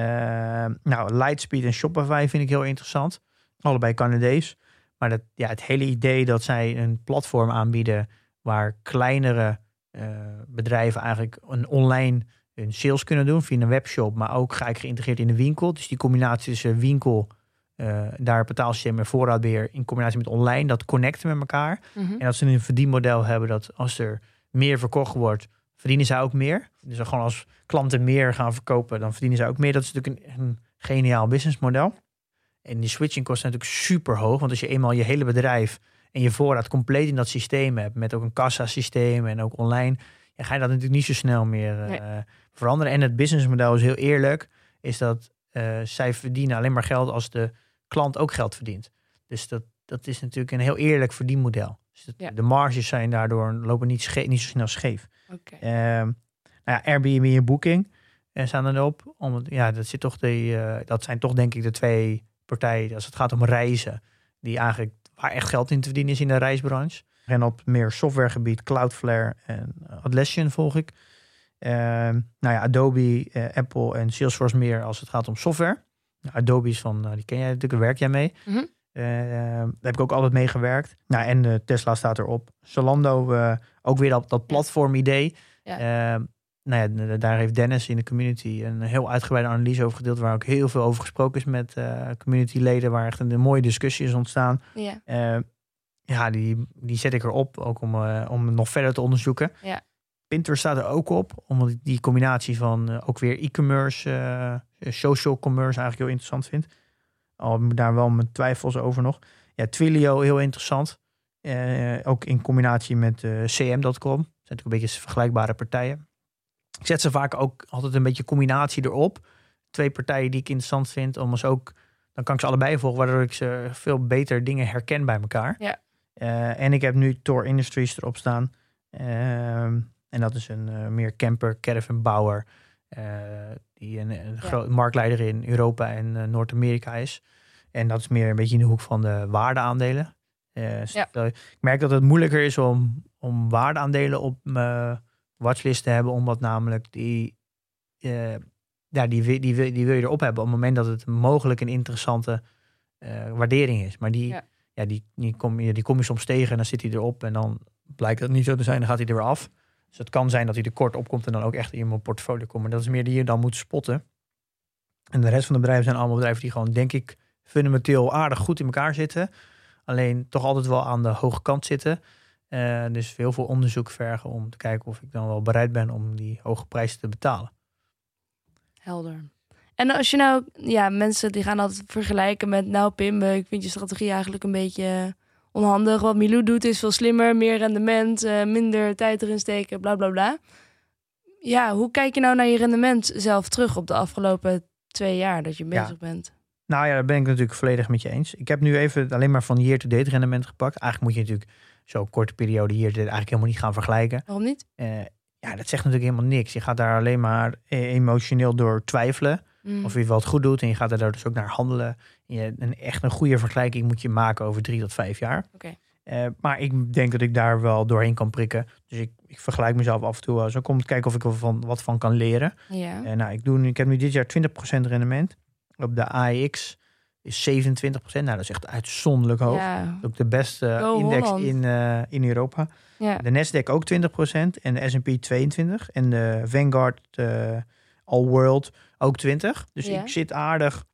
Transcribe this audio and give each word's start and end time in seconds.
nou, 0.83 1.13
Lightspeed 1.13 1.63
en 1.63 1.73
Shopify 1.73 2.25
vind 2.29 2.43
ik 2.43 2.49
heel 2.49 2.63
interessant. 2.63 3.21
Allebei 3.59 3.93
Canadees. 3.93 4.57
Maar 4.97 5.09
dat, 5.09 5.21
ja, 5.35 5.47
het 5.47 5.63
hele 5.63 5.83
idee 5.85 6.25
dat 6.25 6.43
zij 6.43 6.77
een 6.77 7.03
platform 7.03 7.51
aanbieden 7.51 8.09
waar 8.41 8.77
kleinere 8.83 9.59
eh, 9.91 10.07
bedrijven 10.47 11.01
eigenlijk 11.01 11.37
een 11.47 11.67
online 11.67 12.25
hun 12.53 12.73
sales 12.73 13.03
kunnen 13.03 13.25
doen 13.25 13.41
via 13.41 13.61
een 13.61 13.67
webshop, 13.67 14.15
maar 14.15 14.35
ook 14.35 14.53
ga 14.53 14.67
ik 14.67 14.77
geïntegreerd 14.77 15.19
in 15.19 15.27
de 15.27 15.35
winkel. 15.35 15.73
Dus 15.73 15.87
die 15.87 15.97
combinatie 15.97 16.51
tussen 16.51 16.77
winkel, 16.77 17.27
eh, 17.79 18.07
daar 18.17 18.43
betaalsysteem 18.43 18.99
en 18.99 19.05
voorraadbeheer 19.05 19.69
in 19.71 19.85
combinatie 19.85 20.17
met 20.17 20.27
online, 20.27 20.67
dat 20.67 20.85
connecten 20.85 21.29
met 21.29 21.39
elkaar. 21.39 21.79
Mhm. 21.93 22.11
En 22.11 22.19
dat 22.19 22.35
ze 22.35 22.45
een 22.45 22.59
verdienmodel 22.61 23.25
hebben 23.25 23.49
dat 23.49 23.69
als 23.75 23.99
er 23.99 24.21
meer 24.49 24.79
verkocht 24.79 25.13
wordt, 25.15 25.47
verdienen 25.75 26.05
zij 26.05 26.19
ook 26.19 26.33
meer. 26.33 26.69
Dus 26.81 26.97
dan 26.97 27.05
gewoon 27.05 27.23
als 27.23 27.45
klanten 27.65 28.03
meer 28.03 28.33
gaan 28.33 28.53
verkopen, 28.53 28.99
dan 28.99 29.11
verdienen 29.11 29.37
zij 29.37 29.47
ook 29.47 29.57
meer. 29.57 29.73
Dat 29.73 29.83
is 29.83 29.91
natuurlijk 29.91 30.25
een, 30.25 30.39
een 30.39 30.59
geniaal 30.77 31.27
businessmodel. 31.27 31.93
En 32.61 32.79
die 32.79 32.89
switching 32.89 33.25
kosten 33.25 33.51
natuurlijk 33.51 33.77
super 33.77 34.17
hoog. 34.17 34.39
Want 34.39 34.51
als 34.51 34.59
je 34.59 34.67
eenmaal 34.67 34.91
je 34.91 35.03
hele 35.03 35.25
bedrijf 35.25 35.79
en 36.11 36.21
je 36.21 36.31
voorraad 36.31 36.67
compleet 36.67 37.07
in 37.07 37.15
dat 37.15 37.27
systeem 37.27 37.77
hebt, 37.77 37.95
met 37.95 38.13
ook 38.13 38.21
een 38.21 38.33
kassasysteem 38.33 39.27
en 39.27 39.41
ook 39.41 39.57
online, 39.57 39.95
ja, 40.35 40.43
ga 40.43 40.53
je 40.53 40.59
dat 40.59 40.69
natuurlijk 40.69 40.95
niet 40.95 41.05
zo 41.05 41.13
snel 41.13 41.45
meer 41.45 41.83
eh, 41.83 41.89
Nee. 41.89 42.23
veranderen. 42.53 42.93
En 42.93 43.01
het 43.01 43.15
businessmodel 43.15 43.75
is 43.75 43.81
heel 43.81 43.95
eerlijk, 43.95 44.47
is 44.81 44.97
dat 44.97 45.31
eh, 45.49 45.79
zij 45.83 46.13
verdienen 46.13 46.57
alleen 46.57 46.73
maar 46.73 46.83
geld 46.83 47.09
als 47.09 47.29
de 47.29 47.51
klant 47.89 48.17
ook 48.17 48.31
geld 48.33 48.55
verdient. 48.55 48.91
Dus 49.27 49.47
dat, 49.47 49.63
dat 49.85 50.07
is 50.07 50.19
natuurlijk 50.21 50.51
een 50.51 50.59
heel 50.59 50.77
eerlijk 50.77 51.13
verdienmodel. 51.13 51.79
Dus 51.91 52.03
dat- 52.05 52.15
Ja. 52.17 52.31
de 52.31 52.41
marges 52.41 52.87
zijn 52.87 53.09
daardoor 53.09 53.53
lopen 53.53 53.87
niet, 53.87 54.15
niet 54.27 54.41
zo 54.41 54.47
snel 54.47 54.67
scheef. 54.67 55.07
Ehm, 55.59 56.05
nou 56.05 56.13
ja, 56.65 56.81
Airbnb 56.85 57.25
en 57.35 57.45
Booking 57.45 57.91
eh, 58.31 58.45
staan 58.45 58.75
erop. 58.75 59.13
Om, 59.17 59.41
ja, 59.43 59.71
dat, 59.71 59.85
zit 59.85 59.99
toch 59.99 60.17
de, 60.17 60.55
eh, 60.79 60.85
dat 60.85 61.03
zijn 61.03 61.19
toch 61.19 61.33
denk 61.33 61.53
ik 61.55 61.63
de 61.63 61.71
twee 61.71 62.27
partijen, 62.45 62.95
als 62.95 63.05
het 63.05 63.15
gaat 63.15 63.31
om 63.31 63.43
reizen, 63.45 64.01
die 64.39 64.57
eigenlijk 64.57 64.93
waar 65.15 65.31
echt 65.31 65.47
geld 65.49 65.71
in 65.71 65.79
te 65.79 65.85
verdienen 65.85 66.13
is 66.13 66.21
in 66.21 66.27
de 66.27 66.37
reisbranche. 66.37 67.03
En 67.25 67.43
op 67.43 67.61
meer 67.65 67.91
softwaregebied, 67.91 68.63
Cloudflare 68.63 69.35
en 69.45 69.73
Atlassian 70.01 70.51
volg 70.51 70.75
ik. 70.75 70.91
Ehm, 71.57 72.19
nou 72.39 72.55
ja, 72.55 72.61
Adobe, 72.61 73.29
eh, 73.31 73.57
Apple 73.57 73.97
en 73.97 74.09
Salesforce 74.09 74.57
meer 74.57 74.83
als 74.83 74.99
het 74.99 75.09
gaat 75.09 75.27
om 75.27 75.35
software. 75.35 75.83
Nou, 76.21 76.35
Adobe 76.35 76.69
is 76.69 76.81
van, 76.81 76.99
nou, 76.99 77.15
die 77.15 77.25
ken 77.25 77.37
jij 77.37 77.45
natuurlijk, 77.45 77.71
daar 77.71 77.81
werk 77.81 77.97
jij 77.97 78.09
mee. 78.09 78.33
Mhm. 78.45 78.65
Eh, 78.91 79.03
daar 79.03 79.67
heb 79.81 79.93
ik 79.93 79.99
ook 79.99 80.11
altijd 80.11 80.33
mee 80.33 80.47
gewerkt. 80.47 80.95
Nou, 81.07 81.25
en 81.25 81.45
eh, 81.45 81.55
Tesla 81.65 81.95
staat 81.95 82.19
erop. 82.19 82.49
Zalando, 82.61 83.33
eh, 83.33 83.55
ook 83.81 83.97
weer 83.97 84.09
dat, 84.09 84.29
dat 84.29 84.45
platformidee. 84.45 85.35
Ja. 85.63 85.77
Eh, 86.13 86.21
nou 86.63 87.07
ja, 87.07 87.17
daar 87.17 87.37
heeft 87.37 87.55
Dennis 87.55 87.89
in 87.89 87.95
de 87.95 88.03
community 88.03 88.63
een 88.65 88.81
heel 88.81 89.11
uitgebreide 89.11 89.49
analyse 89.49 89.83
over 89.83 89.97
gedeeld. 89.97 90.19
Waar 90.19 90.33
ook 90.33 90.43
heel 90.43 90.69
veel 90.69 90.81
over 90.81 91.01
gesproken 91.01 91.39
is 91.39 91.45
met 91.45 91.73
eh 91.73 92.09
communityleden. 92.17 92.91
Waar 92.91 93.05
echt 93.05 93.19
een, 93.19 93.39
mooie 93.39 93.61
discussie 93.61 94.05
is 94.05 94.13
ontstaan. 94.13 94.61
Ja. 94.75 95.01
Eh, 95.05 95.37
ja, 96.09 96.29
die, 96.29 96.67
die 96.73 96.97
zet 96.97 97.13
ik 97.13 97.23
erop. 97.23 97.57
Ook 97.57 97.81
om, 97.81 97.95
eh, 97.95 98.27
om 98.29 98.53
nog 98.53 98.69
verder 98.69 98.93
te 98.93 99.01
onderzoeken. 99.01 99.51
Ja. 99.61 99.81
Pinterest 100.27 100.59
staat 100.59 100.77
er 100.77 100.85
ook 100.85 101.09
op. 101.09 101.43
Omdat 101.47 101.75
die 101.83 101.99
combinatie 101.99 102.57
van 102.57 102.89
eh, 102.89 103.01
ook 103.05 103.19
weer 103.19 103.39
e-commerce, 103.39 104.11
eh, 104.11 104.55
social 104.79 105.39
commerce 105.39 105.79
eigenlijk 105.79 105.97
heel 105.97 106.07
interessant 106.07 106.47
vind. 106.47 106.67
Al 107.35 107.67
daar 107.75 107.95
wel 107.95 108.09
mijn 108.09 108.31
twijfels 108.31 108.77
over 108.77 109.01
nog. 109.01 109.19
Ja, 109.55 109.67
Twilio 109.67 110.19
heel 110.19 110.39
interessant. 110.39 110.99
Eh, 111.41 111.97
ook 112.03 112.25
in 112.25 112.41
combinatie 112.41 112.95
met 112.95 113.23
eh, 113.23 113.43
cm.com. 113.43 113.81
Dat 113.81 114.01
zijn 114.01 114.27
natuurlijk 114.43 114.63
een 114.63 114.69
beetje 114.69 114.99
vergelijkbare 114.99 115.53
partijen. 115.53 116.07
Ik 116.79 116.85
zet 116.85 117.01
ze 117.01 117.11
vaak 117.11 117.33
ook 117.35 117.65
altijd 117.69 117.93
een 117.93 118.03
beetje 118.03 118.25
combinatie 118.25 118.85
erop. 118.85 119.27
Twee 119.69 119.89
partijen 119.89 120.31
die 120.31 120.39
ik 120.39 120.49
interessant 120.49 120.89
vind. 120.89 121.17
Om 121.17 121.31
eens 121.31 121.45
ook, 121.45 121.73
dan 122.13 122.23
kan 122.23 122.35
ik 122.35 122.41
ze 122.41 122.47
allebei 122.47 122.77
volgen. 122.77 122.99
Waardoor 122.99 123.21
ik 123.21 123.33
ze 123.33 123.67
veel 123.71 124.07
beter 124.07 124.43
dingen 124.43 124.67
herken 124.67 125.05
bij 125.05 125.19
elkaar. 125.19 125.55
Ja. 125.57 125.81
Eh, 126.13 126.59
en 126.59 126.73
ik 126.73 126.81
heb 126.81 126.95
nu 126.95 127.21
Tor 127.21 127.45
Industries 127.45 127.97
erop 127.97 128.17
staan. 128.17 128.53
Ehm, 128.89 129.79
en 130.09 130.19
dat 130.19 130.35
is 130.35 130.47
een 130.47 130.69
eh, 130.69 130.87
meer 130.87 131.15
camper, 131.15 131.59
caravan 131.59 132.01
bouwer. 132.01 132.45
Die 133.79 133.99
een, 133.99 134.09
een 134.27 134.41
groot 134.41 134.69
marktleider 134.69 135.19
in 135.19 135.43
Europa 135.47 135.93
en 135.93 136.17
eh, 136.17 136.23
Noord-Amerika 136.27 136.95
is. 136.95 137.23
En 137.71 137.87
dat 137.87 137.99
is 137.99 138.07
meer 138.07 138.29
een 138.29 138.35
beetje 138.35 138.53
in 138.53 138.59
de 138.61 138.67
hoek 138.67 138.79
van 138.81 139.01
de 139.01 139.25
waardeaandelen. 139.29 140.15
Eh, 140.53 140.85
Ja. 140.85 141.07
Ik 141.25 141.57
merk 141.59 141.79
dat 141.79 141.91
het 141.91 142.03
moeilijker 142.03 142.41
is 142.43 142.57
om, 142.57 143.03
om 143.19 143.49
waardeaandelen 143.49 144.21
op 144.21 144.39
mijn 144.43 145.01
watchlist 145.37 145.83
te 145.83 145.89
hebben. 145.89 146.11
Omdat 146.13 146.39
namelijk 146.39 146.91
die, 146.91 147.37
eh, 147.99 148.35
ja, 148.87 149.07
die, 149.07 149.39
die, 149.39 149.55
wil- 149.55 149.73
die 149.73 149.85
wil 149.85 149.95
je 149.95 150.01
erop 150.01 150.19
hebben 150.19 150.43
op 150.43 150.49
het 150.49 150.55
moment 150.59 150.75
dat 150.75 150.85
het 150.85 151.05
mogelijk 151.05 151.61
een 151.61 151.67
interessante 151.67 152.41
waardering 153.33 153.81
is. 153.83 153.97
Maar 153.97 154.11
die, 154.11 154.27
Ja. 154.27 154.43
ja. 154.73 154.85
die, 154.85 155.03
die, 155.15 155.35
kom, 155.35 155.59
je- 155.59 155.73
die 155.73 155.83
kom 155.83 155.97
je 155.97 156.03
soms 156.03 156.25
tegen 156.25 156.49
en 156.51 156.55
dan 156.57 156.65
zit 156.65 156.81
hij 156.81 156.91
erop. 156.91 157.23
En 157.23 157.33
dan 157.33 157.59
blijkt 157.95 158.19
dat 158.19 158.29
niet 158.29 158.45
zo 158.45 158.55
te 158.55 158.63
zijn, 158.63 158.79
dan 158.79 158.87
gaat 158.87 158.97
hij 158.97 159.07
er 159.07 159.13
weer 159.15 159.23
af. 159.23 159.49
Dus 159.89 159.97
het 159.97 160.09
kan 160.09 160.29
zijn 160.29 160.45
dat 160.45 160.55
hij 160.55 160.63
er 160.63 160.71
kort 160.71 160.95
op 160.95 161.07
komt 161.07 161.25
en 161.25 161.31
dan 161.31 161.43
ook 161.43 161.53
echt 161.53 161.73
in 161.73 161.87
mijn 161.87 162.01
portfolio 162.01 162.45
komt. 162.45 162.61
Maar 162.61 162.71
dat 162.71 162.81
is 162.81 162.87
meer 162.87 163.03
die 163.03 163.13
je 163.13 163.23
dan 163.23 163.39
moet 163.39 163.55
spotten. 163.55 164.03
En 165.11 165.21
de 165.21 165.29
rest 165.29 165.45
van 165.45 165.55
de 165.55 165.61
bedrijven 165.61 165.85
zijn 165.85 165.95
allemaal 165.95 166.15
bedrijven 166.15 166.41
die 166.41 166.51
gewoon, 166.51 166.71
denk 166.71 166.93
ik, 166.93 167.17
fundamenteel 167.43 168.13
aardig 168.13 168.37
goed 168.37 168.59
in 168.59 168.65
elkaar 168.65 168.93
zitten. 168.93 169.29
Alleen 169.85 170.29
toch 170.29 170.43
altijd 170.43 170.67
wel 170.67 170.85
aan 170.85 171.03
de 171.03 171.09
hoge 171.09 171.41
kant 171.41 171.65
zitten. 171.65 172.01
Eh, 172.47 172.85
dus 172.91 173.15
heel 173.15 173.31
veel 173.31 173.45
onderzoek 173.45 173.89
vergen 173.89 174.29
om 174.29 174.49
te 174.49 174.57
kijken 174.57 174.87
of 174.87 175.01
ik 175.01 175.11
dan 175.11 175.27
wel 175.27 175.41
bereid 175.41 175.71
ben 175.71 175.89
om 175.89 176.15
die 176.15 176.39
hoge 176.43 176.65
prijzen 176.65 176.99
te 176.99 177.07
betalen. 177.07 177.51
Helder. 178.79 179.23
En 179.75 179.91
als 179.91 180.11
je 180.11 180.17
nou, 180.17 180.43
ja, 180.53 180.89
mensen 180.89 181.31
die 181.31 181.43
gaan 181.43 181.59
altijd 181.59 181.83
vergelijken 181.87 182.49
met, 182.49 182.65
nou 182.65 182.91
Pim, 182.91 183.21
eh, 183.21 183.35
ik 183.35 183.47
vind 183.47 183.63
je 183.63 183.69
strategie 183.69 184.11
eigenlijk 184.11 184.43
een 184.43 184.51
beetje 184.51 185.15
onhandig. 185.63 186.01
Wat 186.01 186.15
Milou 186.15 186.43
doet 186.43 186.63
is 186.63 186.79
veel 186.79 186.91
slimmer, 186.91 187.35
meer 187.35 187.57
rendement, 187.57 188.23
eh, 188.23 188.43
minder 188.45 188.95
tijd 188.95 189.21
erin 189.21 189.39
steken, 189.39 189.79
bla 189.79 189.95
bla 189.95 190.09
bla. 190.09 190.37
Ja, 191.39 191.73
hoe 191.73 191.91
kijk 191.91 192.13
je 192.15 192.21
nou 192.21 192.35
naar 192.35 192.45
je 192.47 192.57
rendement 192.57 193.11
zelf 193.15 193.49
terug 193.49 193.77
op 193.77 193.87
de 193.87 193.93
afgelopen 193.93 194.63
twee 194.87 195.17
jaar 195.17 195.43
dat 195.43 195.57
je 195.57 195.65
Ja. 195.69 195.81
bezig 195.81 195.97
bent? 195.97 196.33
Nou 196.65 196.87
ja, 196.87 196.93
daar 196.93 197.05
ben 197.05 197.15
ik 197.17 197.25
natuurlijk 197.25 197.53
volledig 197.53 197.89
met 197.89 198.01
je 198.01 198.09
eens. 198.09 198.33
Ik 198.35 198.47
heb 198.47 198.59
nu 198.59 198.77
even 198.77 199.09
alleen 199.09 199.31
maar 199.31 199.43
van 199.43 199.57
year-to-date 199.57 200.09
rendement 200.09 200.45
gepakt. 200.45 200.77
Eigenlijk 200.77 201.03
moet 201.13 201.13
je 201.25 201.31
natuurlijk 201.31 201.59
zo'n 201.85 202.09
korte 202.09 202.33
periode 202.33 202.73
year-to-date 202.73 202.99
eigenlijk 203.09 203.29
helemaal 203.29 203.49
niet 203.51 203.59
gaan 203.59 203.73
vergelijken. 203.73 204.23
Waarom 204.25 204.43
niet? 204.45 204.65
Eh, 204.75 204.99
ja, 205.39 205.55
dat 205.55 205.67
zegt 205.67 205.83
natuurlijk 205.83 206.11
helemaal 206.11 206.29
niks. 206.37 206.53
Je 206.53 206.61
gaat 206.61 206.77
daar 206.77 206.97
alleen 206.99 207.19
maar 207.19 207.53
eh, 207.67 207.93
emotioneel 207.93 208.55
door 208.55 208.83
twijfelen. 208.83 209.41
Mm. 209.61 209.85
Of 209.85 209.93
je 209.93 210.05
wel 210.05 210.21
goed 210.21 210.43
doet. 210.43 210.61
En 210.61 210.67
je 210.67 210.75
gaat 210.75 210.91
er 210.91 210.97
daar 210.97 211.11
dus 211.11 211.25
ook 211.25 211.33
naar 211.33 211.47
handelen. 211.49 211.97
Je, 212.35 212.53
een, 212.59 212.75
echt 212.75 213.03
een 213.03 213.09
goede 213.11 213.37
vergelijking 213.37 213.87
moet 213.87 214.01
je 214.01 214.09
maken 214.09 214.45
over 214.45 214.61
drie 214.61 214.79
tot 214.79 214.93
vijf 214.93 215.19
jaar. 215.19 215.45
Eh, 216.03 216.25
maar 216.39 216.59
ik 216.59 216.93
denk 216.93 217.11
dat 217.11 217.21
ik 217.21 217.33
daar 217.33 217.61
wel 217.61 217.85
doorheen 217.85 218.13
kan 218.13 218.29
prikken. 218.29 218.67
Dus 218.87 218.99
ik, 218.99 219.11
ik 219.25 219.39
vergelijk 219.39 219.75
mezelf 219.75 220.01
af 220.03 220.15
en 220.15 220.21
toe 220.21 220.35
wel 220.35 220.49
om 220.63 220.79
te 220.79 220.85
kijken 220.85 221.07
of 221.09 221.15
ik 221.15 221.23
er 221.23 221.33
van, 221.33 221.65
wat 221.65 221.81
van 221.81 221.97
kan 221.97 222.11
leren. 222.13 222.53
Ja. 222.69 223.03
En 223.05 223.17
nou, 223.17 223.31
ik, 223.31 223.43
doe, 223.43 223.57
nu- 223.57 223.67
ik 223.67 223.77
heb 223.77 223.87
nu 223.87 223.95
dit 223.97 224.11
jaar 224.11 224.25
20% 224.25 224.87
rendement. 224.87 225.35
Op 225.75 225.95
de 225.95 226.07
AEX 226.07 226.77
is 227.21 227.49
27%. 227.49 227.53
Nou, 228.13 228.25
dat 228.25 228.39
is 228.39 228.49
echt 228.49 228.67
uitzonderlijk 228.67 229.39
hoog. 229.41 229.57
Ja. 229.57 229.99
Ook 230.01 230.15
de 230.15 230.25
beste 230.25 230.77
Go 230.81 230.99
index 230.99 231.27
Holland. 231.27 231.45
in, 231.45 231.63
eh, 231.63 232.01
in 232.09 232.23
Europa. 232.23 232.67
ja. 232.97 233.17
De 233.17 233.31
Nasdaq 233.31 233.63
ook 233.69 233.83
20% 233.83 234.59
en 234.61 234.73
de 234.73 234.89
S&P 234.89 235.07
22 235.09 235.89
en 235.89 236.09
de 236.09 236.41
Vanguard 236.45 237.17
All 238.05 238.23
World 238.25 238.71
ook 238.97 239.17
20. 239.17 239.67
Dus 239.73 239.85
Ja. 239.87 240.01
ik 240.01 240.07
zit 240.07 240.33
aardig, 240.33 240.85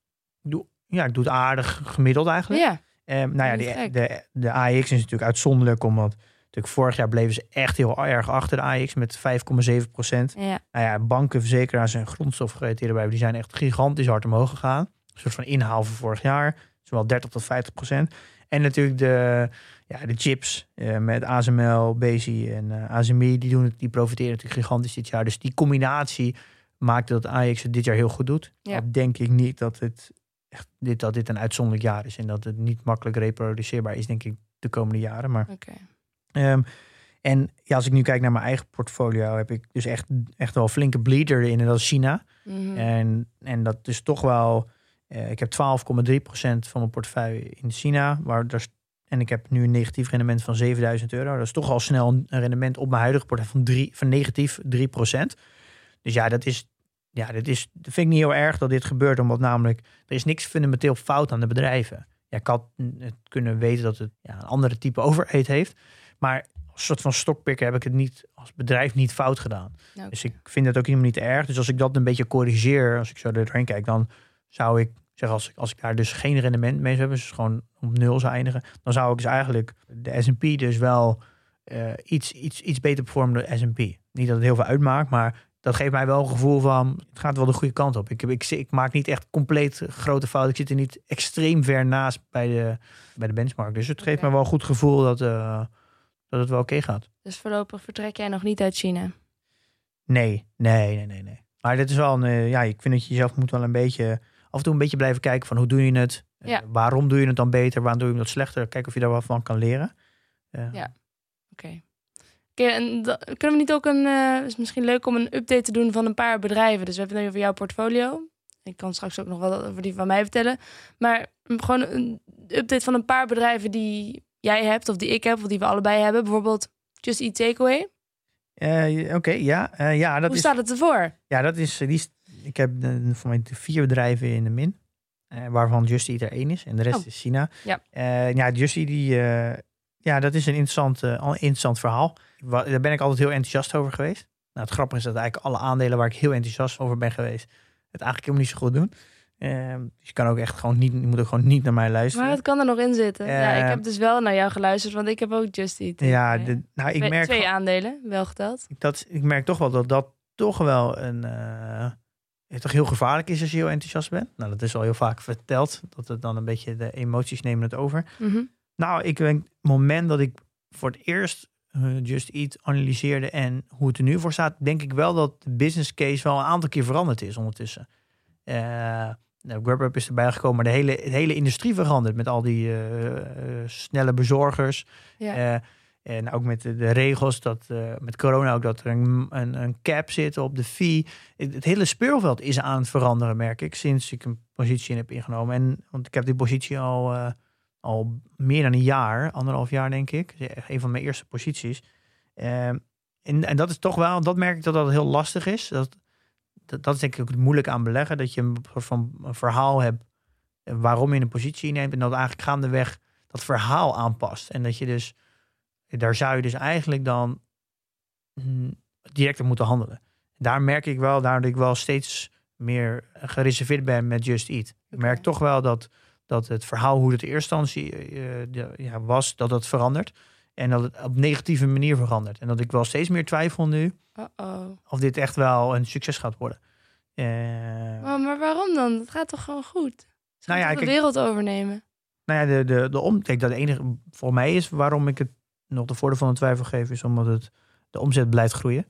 doe, 0.42 0.66
ja, 0.88 1.06
ik 1.06 1.14
doe 1.14 1.24
het 1.24 1.34
aardig 1.34 1.82
gemiddeld 1.84 2.28
eigenlijk. 2.28 2.62
Ja. 2.62 2.80
Ehm, 3.06 3.36
nou 3.36 3.62
ja, 3.62 3.88
de, 3.88 4.24
de, 4.32 4.52
AX 4.52 4.76
is 4.76 4.90
natuurlijk 4.90 5.22
uitzonderlijk, 5.22 5.84
omdat 5.84 6.16
natuurlijk 6.40 6.74
vorig 6.74 6.96
jaar 6.96 7.10
bleven 7.10 7.34
ze 7.34 7.46
echt 7.50 7.78
heel 7.78 8.06
erg 8.06 8.30
achter 8.30 8.58
de 8.58 8.64
AX 8.64 8.94
met 8.94 9.18
5,7 9.18 9.92
procent. 9.92 10.34
Ja. 10.38 10.60
Nou 10.72 10.86
ja, 10.86 11.00
banken, 11.00 11.40
verzekeraars 11.40 11.94
en 11.94 12.08
grondstofgerelateerde 12.08 12.94
bedrijven, 12.94 13.12
die 13.12 13.20
zijn 13.20 13.36
echt 13.36 13.56
gigantisch 13.56 14.08
hard 14.08 14.26
omhoog 14.26 14.50
gegaan. 14.50 14.80
Een 14.80 15.20
soort 15.22 15.34
van 15.34 15.44
inhaal 15.44 15.84
van 15.84 15.96
vorig 15.96 16.22
jaar, 16.22 16.56
zowel 16.84 17.08
30 17.08 17.30
tot 17.30 17.44
50 17.44 17.74
procent. 17.74 18.14
En 18.50 18.62
natuurlijk 18.62 18.98
de, 18.98 19.50
ja, 19.88 20.06
de 20.06 20.14
chips 20.16 20.72
eh, 20.74 20.98
met 20.98 21.24
ASML, 21.24 21.96
Bezi 21.98 22.52
en 22.52 22.72
eh 22.72 22.90
ASMI, 22.90 23.38
die, 23.38 23.50
doen 23.50 23.64
het, 23.64 23.80
die 23.80 23.90
profiteren 23.90 24.32
natuurlijk 24.32 24.62
gigantisch 24.62 24.94
dit 24.94 25.08
jaar. 25.08 25.24
Dus 25.24 25.40
die 25.40 25.54
combinatie 25.54 26.36
maakt 26.78 27.08
dat 27.08 27.28
Ajax 27.28 27.64
het 27.64 27.74
dit 27.74 27.86
jaar 27.86 27.96
heel 27.96 28.10
goed 28.10 28.26
doet. 28.26 28.54
Ja. 28.62 28.82
Denk 28.92 29.18
ik 29.18 29.30
niet 29.30 29.58
dat 29.58 29.80
het 29.80 30.12
echt 30.56 30.68
dit, 30.80 31.00
dat 31.00 31.14
dit 31.14 31.30
een 31.30 31.40
uitzonderlijk 31.40 31.84
jaar 31.86 32.06
is 32.06 32.18
en 32.18 32.28
dat 32.28 32.44
het 32.44 32.58
niet 32.58 32.84
makkelijk 32.84 33.18
reproduceerbaar 33.18 33.96
is, 33.96 34.08
denk 34.08 34.24
ik, 34.24 34.34
de 34.60 34.70
komende 34.70 35.00
jaren. 35.00 35.32
Maar. 35.32 35.46
Ehm, 36.32 36.62
en 37.22 37.50
ja, 37.64 37.76
als 37.76 37.86
ik 37.86 37.92
nu 37.94 38.02
kijk 38.02 38.22
naar 38.22 38.32
mijn 38.32 38.46
eigen 38.46 38.66
portfolio, 38.70 39.36
heb 39.38 39.52
ik 39.52 39.66
dus 39.72 39.86
echt, 39.86 40.06
echt 40.38 40.56
wel 40.56 40.68
flinke 40.68 41.00
bleeder 41.00 41.42
in. 41.42 41.60
En 41.60 41.66
dat 41.66 41.76
is 41.78 41.88
China. 41.88 42.24
Mhm. 42.44 42.78
En, 42.78 43.30
en 43.42 43.64
dat 43.64 43.88
is 43.88 44.02
toch 44.02 44.22
wel. 44.22 44.70
eh, 45.08 45.32
ik 45.32 45.40
heb 45.40 45.52
12,3% 45.52 46.68
van 46.68 46.80
mijn 46.82 46.90
portefeuille 46.90 47.50
in 47.50 47.72
China. 47.72 48.20
Waar 48.24 48.48
daar, 48.48 48.68
en 49.08 49.20
ik 49.20 49.30
heb 49.30 49.50
nu 49.50 49.64
een 49.64 49.72
negatief 49.72 50.10
rendement 50.10 50.44
van 50.44 50.56
7000 50.56 51.14
euro. 51.14 51.34
Dat 51.38 51.46
is 51.46 51.52
toch 51.52 51.70
al 51.70 51.80
snel 51.80 52.08
een 52.08 52.40
rendement 52.40 52.78
op 52.78 52.90
mijn 52.90 53.02
huidige 53.02 53.26
portefeuille 53.26 53.66
van, 53.66 53.74
drie, 53.76 53.90
van 53.94 54.10
negatief 54.10 54.60
3%. 54.64 55.40
Dus 56.02 56.14
ja, 56.14 56.30
dat 56.30 56.46
is. 56.46 56.70
Ja, 57.16 57.32
dat, 57.32 57.48
is, 57.48 57.68
dat 57.74 57.94
vind 57.94 58.08
ik 58.08 58.14
niet 58.14 58.22
heel 58.22 58.36
erg 58.36 58.58
dat 58.58 58.70
dit 58.70 58.86
gebeurt. 58.86 59.20
Omdat 59.20 59.40
namelijk. 59.40 59.80
Er 59.80 60.16
is 60.16 60.24
niks 60.24 60.46
fundamenteel 60.46 60.96
fout 60.96 61.32
aan 61.32 61.40
de 61.40 61.48
bedrijven. 61.48 62.08
Ja, 62.30 62.38
ik 62.38 62.48
had 62.48 62.64
het 63.00 63.16
kunnen 63.24 63.58
weten 63.58 63.84
dat 63.84 63.98
het 63.98 64.12
ja, 64.22 64.36
een 64.36 64.42
andere 64.42 64.78
type 64.78 65.02
overheid 65.08 65.48
heeft. 65.48 65.76
Maar 66.20 66.46
als 66.72 66.86
soort 66.86 67.02
van 67.02 67.14
stokpikker 67.14 67.66
heb 67.66 67.76
ik 67.76 67.84
het 67.84 67.94
niet 67.94 68.28
als 68.34 68.54
bedrijf 68.54 68.96
niet 68.96 69.14
fout 69.14 69.40
gedaan. 69.40 69.76
Dus 70.10 70.24
ik 70.24 70.34
vind 70.44 70.66
dat 70.66 70.78
ook 70.78 70.86
helemaal 70.86 71.06
niet 71.06 71.18
erg. 71.18 71.46
Dus 71.46 71.58
als 71.58 71.70
ik 71.70 71.78
dat 71.78 71.96
een 71.96 72.04
beetje 72.04 72.28
corrigeer, 72.28 72.98
als 72.98 73.10
ik 73.10 73.18
zo 73.18 73.32
doorheen 73.32 73.66
kijk, 73.66 73.86
dan 73.86 74.10
zou 74.50 74.80
ik 74.80 74.92
zeggen, 75.14 75.38
als 75.38 75.50
ik, 75.50 75.58
als 75.58 75.72
ik 75.72 75.82
daar 75.82 75.96
dus 75.96 76.12
geen 76.12 76.40
rendement 76.40 76.80
mee 76.80 76.96
zou 76.96 77.00
hebben, 77.00 77.18
dus 77.18 77.32
gewoon 77.32 77.62
op 77.82 77.98
nul 77.98 78.20
zou 78.20 78.34
eindigen, 78.34 78.64
dan 78.84 78.94
zou 78.94 79.12
ik 79.12 79.18
dus 79.18 79.26
eigenlijk 79.26 79.74
de 79.88 80.22
S&P 80.22 80.58
dus 80.58 80.78
wel 80.78 81.22
eh, 81.64 81.94
iets, 82.04 82.32
iets, 82.32 82.62
iets 82.62 82.80
beter 82.80 83.04
performen 83.04 83.34
dan 83.34 83.50
de 83.50 83.58
S&P. 83.58 83.78
Niet 84.12 84.28
dat 84.28 84.36
het 84.36 84.46
heel 84.46 84.56
veel 84.56 84.64
uitmaakt, 84.64 85.10
maar 85.10 85.48
dat 85.66 85.76
geeft 85.76 85.92
mij 85.92 86.06
wel 86.06 86.20
een 86.20 86.28
gevoel 86.30 86.60
van, 86.60 87.00
het 87.10 87.20
gaat 87.20 87.38
wel 87.38 87.46
de 87.46 87.54
goede 87.54 87.74
kant 87.74 87.96
op. 87.96 88.10
Ik, 88.10 88.24
ik, 88.24 88.44
ik 88.50 88.72
maak 88.72 88.94
niet 88.94 89.08
echt 89.08 89.28
compleet 89.30 89.82
grote 89.88 90.28
fouten. 90.28 90.52
Ik 90.52 90.58
zit 90.58 90.70
er 90.70 90.76
niet 90.76 91.02
extreem 91.08 91.64
ver 91.64 91.86
naast 91.86 92.20
bij 92.30 92.48
de, 92.48 92.78
bij 93.16 93.28
de 93.28 93.34
benchmark. 93.34 93.74
Dus 93.74 93.88
het 93.88 94.02
geeft 94.02 94.22
me 94.22 94.30
wel 94.32 94.40
een 94.40 94.46
goed 94.46 94.64
gevoel 94.64 95.02
dat, 95.04 95.22
eh, 95.22 95.66
dat 96.30 96.40
het 96.40 96.50
wel 96.50 96.60
oké 96.60 96.82
gaat. 96.82 97.10
Dus 97.22 97.38
voorlopig 97.38 97.82
vertrek 97.82 98.18
jij 98.18 98.28
nog 98.28 98.44
niet 98.44 98.62
uit 98.62 98.76
China. 98.76 99.12
Nee, 100.04 100.46
nee, 100.58 100.96
nee, 100.96 101.06
nee, 101.06 101.24
nee. 101.24 101.40
Maar 101.62 101.76
dit 101.76 101.90
is 101.90 101.96
wel 101.96 102.14
een, 102.14 102.24
eh, 102.24 102.50
ja, 102.50 102.62
ik 102.62 102.82
vind 102.82 102.94
dat 102.94 103.04
je 103.06 103.14
jezelf 103.14 103.36
moet 103.36 103.52
wel 103.52 103.64
een 103.64 103.72
beetje, 103.72 104.20
af 104.50 104.58
en 104.58 104.64
toe 104.64 104.74
een 104.74 104.80
beetje 104.80 104.98
blijven 104.98 105.22
kijken 105.22 105.48
van 105.48 105.58
hoe 105.58 105.68
doe 105.68 105.86
je 105.86 105.98
het? 105.98 106.26
Eh, 106.38 106.50
Ja. 106.50 106.62
waarom 106.68 107.08
doe 107.08 107.20
je 107.20 107.28
het 107.28 107.36
dan 107.36 107.50
beter? 107.50 107.82
Waarom 107.82 108.00
doe 108.00 108.14
je 108.14 108.20
het 108.20 108.30
slechter? 108.30 108.68
Kijken 108.68 108.88
of 108.88 108.94
je 108.94 109.00
daar 109.00 109.10
wat 109.10 109.24
van 109.24 109.44
kan 109.44 109.58
leren. 109.58 109.96
Ja. 110.52 110.68
Oké. 110.68 110.92
Oké, 111.52 111.82
en 112.56 113.02
kunnen 113.38 113.52
we 113.52 113.64
niet 113.64 113.74
ook 113.74 113.86
een... 113.86 114.06
eh, 114.06 114.46
is 114.46 114.56
misschien 114.56 114.84
leuk 114.84 115.06
om 115.06 115.16
een 115.16 115.36
update 115.36 115.62
te 115.62 115.72
doen 115.72 115.92
van 115.92 116.06
een 116.06 116.14
paar 116.14 116.40
bedrijven. 116.40 116.86
Dus 116.86 116.94
we 116.96 117.00
hebben 117.00 117.18
het 117.18 117.26
nu 117.26 117.30
over 117.32 117.44
jouw 117.46 117.54
portfolio. 117.54 118.28
Ik 118.64 118.78
kan 118.78 118.94
straks 118.94 119.20
ook 119.20 119.28
nog 119.28 119.40
wat 119.40 119.64
over 119.64 119.82
die 119.82 119.94
van 119.94 120.08
mij 120.08 120.22
vertellen. 120.22 120.58
Maar 120.98 121.28
gewoon 121.44 121.82
een 121.82 122.22
update 122.48 122.84
van 122.84 122.94
een 122.94 123.06
paar 123.06 123.28
bedrijven 123.28 123.72
die 123.72 124.24
jij 124.40 124.66
hebt... 124.66 124.90
of 124.90 124.96
die 124.96 125.10
ik 125.10 125.24
heb, 125.24 125.38
of 125.38 125.48
die 125.48 125.60
we 125.60 125.66
allebei 125.66 126.02
hebben. 126.04 126.24
Bijvoorbeeld 126.24 126.68
Just 126.94 127.22
Eat 127.22 127.36
Takeaway. 127.36 127.88
eh, 128.54 129.16
Oké, 129.16 129.32
ja, 129.32 129.74
eh, 129.74 129.98
ja, 129.98 130.14
dat 130.20 130.26
Hoe 130.28 130.34
is, 130.36 130.40
staat 130.40 130.58
het 130.58 130.72
ervoor? 130.72 131.16
ja, 131.28 131.42
dat 131.42 131.58
is, 131.58 131.78
die 131.78 132.02
ik 132.44 132.58
heb 132.58 132.72
voor 133.12 133.30
mij 133.30 133.42
vier 133.44 133.82
bedrijven 133.82 134.28
in 134.28 134.44
de 134.44 134.50
min, 134.50 134.80
waarvan 135.50 135.84
Just 135.84 136.10
Eat 136.10 136.22
er 136.22 136.32
één 136.32 136.50
is 136.52 136.64
en 136.66 136.76
de 136.76 136.84
rest 136.84 137.00
Oh. 137.00 137.06
is 137.06 137.20
China. 137.22 137.50
Ja. 137.64 137.80
Ja, 138.34 138.50
Just 138.50 138.76
Eat, 138.78 138.88
die, 138.88 139.16
ja, 139.98 140.20
dat 140.20 140.34
is 140.34 140.46
een 140.46 140.54
interessant, 140.54 141.04
interessant 141.34 141.80
verhaal. 141.80 142.18
Daar 142.50 142.80
ben 142.80 142.92
ik 142.92 143.02
altijd 143.02 143.20
heel 143.20 143.32
enthousiast 143.32 143.76
over 143.76 143.92
geweest. 143.92 144.28
Nou, 144.54 144.66
het 144.66 144.76
grappige 144.76 144.98
is 144.98 145.04
dat 145.04 145.16
eigenlijk 145.16 145.46
alle 145.46 145.58
aandelen 145.58 145.98
waar 145.98 146.08
ik 146.08 146.16
heel 146.16 146.34
enthousiast 146.34 146.80
over 146.80 146.98
ben 146.98 147.12
geweest, 147.12 147.44
het 147.92 148.02
eigenlijk 148.02 148.26
helemaal 148.26 148.40
niet 148.40 148.50
zo 148.50 148.58
goed 148.58 148.74
doen. 148.74 148.92
Ehm, 149.38 149.82
dus 150.00 150.08
je 150.08 150.14
kan 150.14 150.28
ook 150.28 150.38
echt 150.38 150.60
gewoon 150.60 150.78
niet, 150.78 150.92
je 150.92 151.08
moet 151.08 151.20
ook 151.20 151.28
gewoon 151.28 151.48
niet 151.48 151.64
naar 151.64 151.74
mij 151.74 151.90
luisteren. 151.90 152.26
Maar 152.28 152.36
het 152.36 152.44
kan 152.46 152.60
er 152.60 152.66
nog 152.66 152.80
in 152.80 152.94
zitten. 152.94 153.26
ja, 153.26 153.54
ik 153.54 153.64
Eh, 153.64 153.70
heb 153.70 153.84
dus 153.84 153.98
wel 153.98 154.22
naar 154.22 154.36
jou 154.36 154.52
geluisterd, 154.52 154.94
want 154.94 155.08
ik 155.08 155.20
heb 155.20 155.32
ook 155.32 155.48
Just 155.56 155.80
Eat. 155.80 156.00
ja, 156.00 156.38
de, 156.38 156.62
nou, 156.74 156.90
ik 156.90 156.96
twee, 156.98 157.10
merk, 157.10 157.26
twee 157.26 157.48
aandelen, 157.48 158.00
wel 158.04 158.26
geteld. 158.26 158.66
dat, 158.78 159.06
ik 159.10 159.24
merk 159.24 159.46
toch 159.46 159.58
wel 159.58 159.70
dat 159.70 159.88
dat 159.88 160.08
toch 160.36 160.58
wel 160.58 160.98
een, 160.98 161.24
eh, 161.24 161.92
het 162.48 162.62
toch 162.62 162.72
heel 162.72 162.86
gevaarlijk 162.86 163.30
is 163.30 163.42
als 163.42 163.52
je 163.52 163.58
heel 163.58 163.70
enthousiast 163.70 164.10
bent. 164.10 164.30
Nou, 164.38 164.50
dat 164.52 164.62
is 164.62 164.76
al 164.76 164.82
heel 164.82 164.94
vaak 164.94 165.22
verteld, 165.22 165.82
dat 165.90 166.08
het 166.08 166.22
dan 166.22 166.38
een 166.38 166.46
beetje 166.46 166.76
de 166.76 166.92
emoties 166.92 167.42
nemen 167.42 167.64
het 167.64 167.74
over. 167.74 168.06
Mhm. 168.20 168.42
Nou, 168.76 169.02
ik 169.04 169.18
denk, 169.18 169.44
het 169.44 169.52
moment 169.62 170.10
dat 170.10 170.20
ik 170.20 170.38
voor 170.70 170.90
het 170.92 171.00
eerst 171.06 171.50
Just 172.04 172.30
Eat 172.30 172.58
analyseerde 172.62 173.30
en 173.30 173.66
hoe 173.70 173.88
het 173.88 173.98
er 173.98 174.04
nu 174.04 174.20
voor 174.20 174.34
staat, 174.34 174.56
denk 174.60 174.82
ik 174.82 174.94
wel 174.94 175.14
dat 175.14 175.44
de 175.44 175.52
business 175.52 175.94
case 175.94 176.24
wel 176.24 176.40
een 176.40 176.46
aantal 176.46 176.70
keer 176.70 176.84
veranderd 176.84 177.22
is 177.22 177.38
ondertussen. 177.38 177.88
Eh 178.44 179.10
nou, 179.42 179.90
is 179.92 180.08
erbij 180.08 180.32
gekomen, 180.32 180.56
maar 180.56 180.66
de 180.66 180.80
hele, 180.80 180.96
de 180.96 181.10
hele 181.10 181.36
industrie 181.36 181.74
verandert 181.74 182.16
met 182.16 182.28
al 182.28 182.42
die 182.42 182.68
eh, 182.68 183.18
eh, 183.18 183.68
snelle 183.68 184.14
bezorgers. 184.14 184.86
Ja. 185.18 185.64
En 186.04 186.32
ook 186.32 186.44
met 186.44 186.62
de, 186.62 186.76
de 186.76 186.92
regels, 186.92 187.40
dat, 187.40 187.66
met 188.00 188.16
corona 188.16 188.54
ook, 188.54 188.62
dat 188.62 188.80
er 188.80 188.88
een, 188.88 189.28
een, 189.30 189.62
een 189.62 189.76
cap 189.82 190.12
zit 190.12 190.38
op 190.38 190.56
de 190.56 190.64
fee. 190.64 191.06
Het, 191.38 191.54
het 191.54 191.64
hele 191.64 191.86
speelveld 191.86 192.42
is 192.42 192.60
aan 192.60 192.80
het 192.80 192.90
veranderen, 192.90 193.38
merk 193.38 193.62
ik, 193.62 193.76
sinds 193.76 194.12
ik 194.12 194.26
een 194.26 194.40
positie 194.54 194.92
in 194.92 194.98
heb 194.98 195.12
ingenomen. 195.12 195.56
En, 195.56 195.84
want 195.90 196.08
ik 196.08 196.14
heb 196.14 196.26
die 196.26 196.36
positie 196.36 196.80
al, 196.80 197.34
al 197.86 198.22
meer 198.36 198.64
dan 198.64 198.74
een 198.74 198.82
jaar, 198.82 199.32
anderhalf 199.32 199.70
jaar 199.70 199.90
denk 199.90 200.12
ik. 200.12 200.36
Een 200.68 200.80
van 200.80 200.92
mijn 200.92 201.04
eerste 201.04 201.26
posities. 201.26 201.84
Ehm, 202.34 202.78
en, 203.22 203.44
en 203.44 203.56
dat 203.56 203.70
is 203.70 203.78
toch 203.78 203.96
wel, 203.96 204.22
dat 204.22 204.36
merk 204.36 204.58
ik 204.58 204.64
dat 204.64 204.74
dat 204.74 204.90
heel 204.90 205.06
lastig 205.06 205.46
is. 205.46 205.68
Dat, 205.68 205.98
dat, 206.54 206.84
dat 206.84 206.94
is 206.94 207.00
denk 207.00 207.14
ik 207.16 207.22
ook 207.22 207.30
het 207.30 207.38
moeilijk 207.38 207.68
aan 207.68 207.84
beleggen. 207.84 208.18
Dat 208.18 208.34
je 208.34 208.42
een 208.42 208.58
soort 208.72 208.86
van 208.86 209.12
een 209.24 209.36
verhaal 209.36 209.82
hebt 209.82 210.04
eh, 210.64 210.76
waarom 210.78 211.14
je 211.14 211.22
een 211.22 211.28
positie 211.28 211.72
neemt. 211.72 211.94
En 211.94 212.00
dat 212.00 212.12
eigenlijk 212.12 212.42
gaandeweg 212.42 213.00
dat 213.28 213.44
verhaal 213.44 213.98
aanpast. 213.98 214.50
En 214.50 214.64
dat 214.64 214.78
je 214.78 214.86
dus, 214.86 215.16
daar 215.88 216.16
zou 216.16 216.36
je 216.36 216.42
dus 216.42 216.54
eigenlijk 216.54 217.06
dan 217.06 217.42
mm, 218.34 218.74
direct 219.14 219.40
op 219.40 219.46
moeten 219.46 219.66
handelen. 219.66 220.02
Daar 220.38 220.62
merk 220.62 220.86
ik 220.86 221.00
wel, 221.00 221.22
daar 221.22 221.42
dat 221.42 221.50
ik 221.50 221.56
wel 221.56 221.76
steeds 221.76 222.32
meer 222.56 223.10
gereserveerd 223.14 223.84
ben 223.86 224.08
met 224.08 224.26
Just 224.26 224.50
Eat. 224.50 224.74
Ik 224.90 224.98
merk 224.98 225.20
toch 225.20 225.40
wel 225.40 225.62
dat, 225.62 225.90
dat 226.26 226.48
het 226.48 226.66
verhaal 226.66 226.98
hoe 227.00 227.12
het 227.12 227.24
in 227.24 227.30
eerste 227.30 227.56
instantie 227.56 227.92
eh, 227.92 228.00
de- 228.50 228.74
ja, 228.78 229.00
was, 229.02 229.36
dat 229.36 229.50
het 229.50 229.68
verandert. 229.68 230.14
En 230.54 230.70
dat 230.70 230.82
het 230.82 231.02
op 231.04 231.16
negatieve 231.16 231.68
manier 231.68 231.96
verandert. 231.98 232.40
En 232.40 232.48
dat 232.48 232.60
ik 232.60 232.72
wel 232.72 232.84
steeds 232.86 233.10
meer 233.10 233.26
twijfel 233.26 233.68
nu 233.68 233.94
Uh-oh. 234.20 234.78
of 234.90 235.00
dit 235.00 235.18
echt 235.18 235.36
wel 235.36 235.76
een 235.76 235.86
succes 235.86 236.18
gaat 236.18 236.38
worden. 236.38 236.60
Eh, 237.14 237.26
Oh, 238.04 238.24
maar 238.24 238.40
waarom 238.40 238.74
dan? 238.76 238.92
Het 239.00 239.10
gaat 239.12 239.28
toch 239.28 239.44
gewoon 239.44 239.64
goed? 239.64 240.08
Ze 240.38 240.50
Nou 240.50 240.62
ja, 240.62 240.70
de 240.70 240.76
kijk- 240.76 240.88
wereld 240.88 241.20
overnemen. 241.20 241.84
nou 242.26 242.40
ja, 242.50 242.58
de, 242.58 242.64
de, 242.64 242.90
de 242.90 243.00
om, 243.00 243.22
kijk, 243.22 243.40
dat 243.40 243.52
enige 243.52 243.96
voor 244.12 244.34
mij 244.34 244.56
is 244.56 244.70
waarom 244.70 245.08
ik 245.08 245.18
het 245.18 245.30
nog 245.68 245.86
de 245.86 245.94
voordeel 245.94 246.18
van 246.20 246.28
de 246.28 246.34
twijfel 246.36 246.66
geef, 246.66 246.90
is 246.90 247.04
omdat 247.04 247.26
het 247.26 247.52
de 247.90 248.00
omzet 248.00 248.30
blijft 248.30 248.54
groeien. 248.54 248.86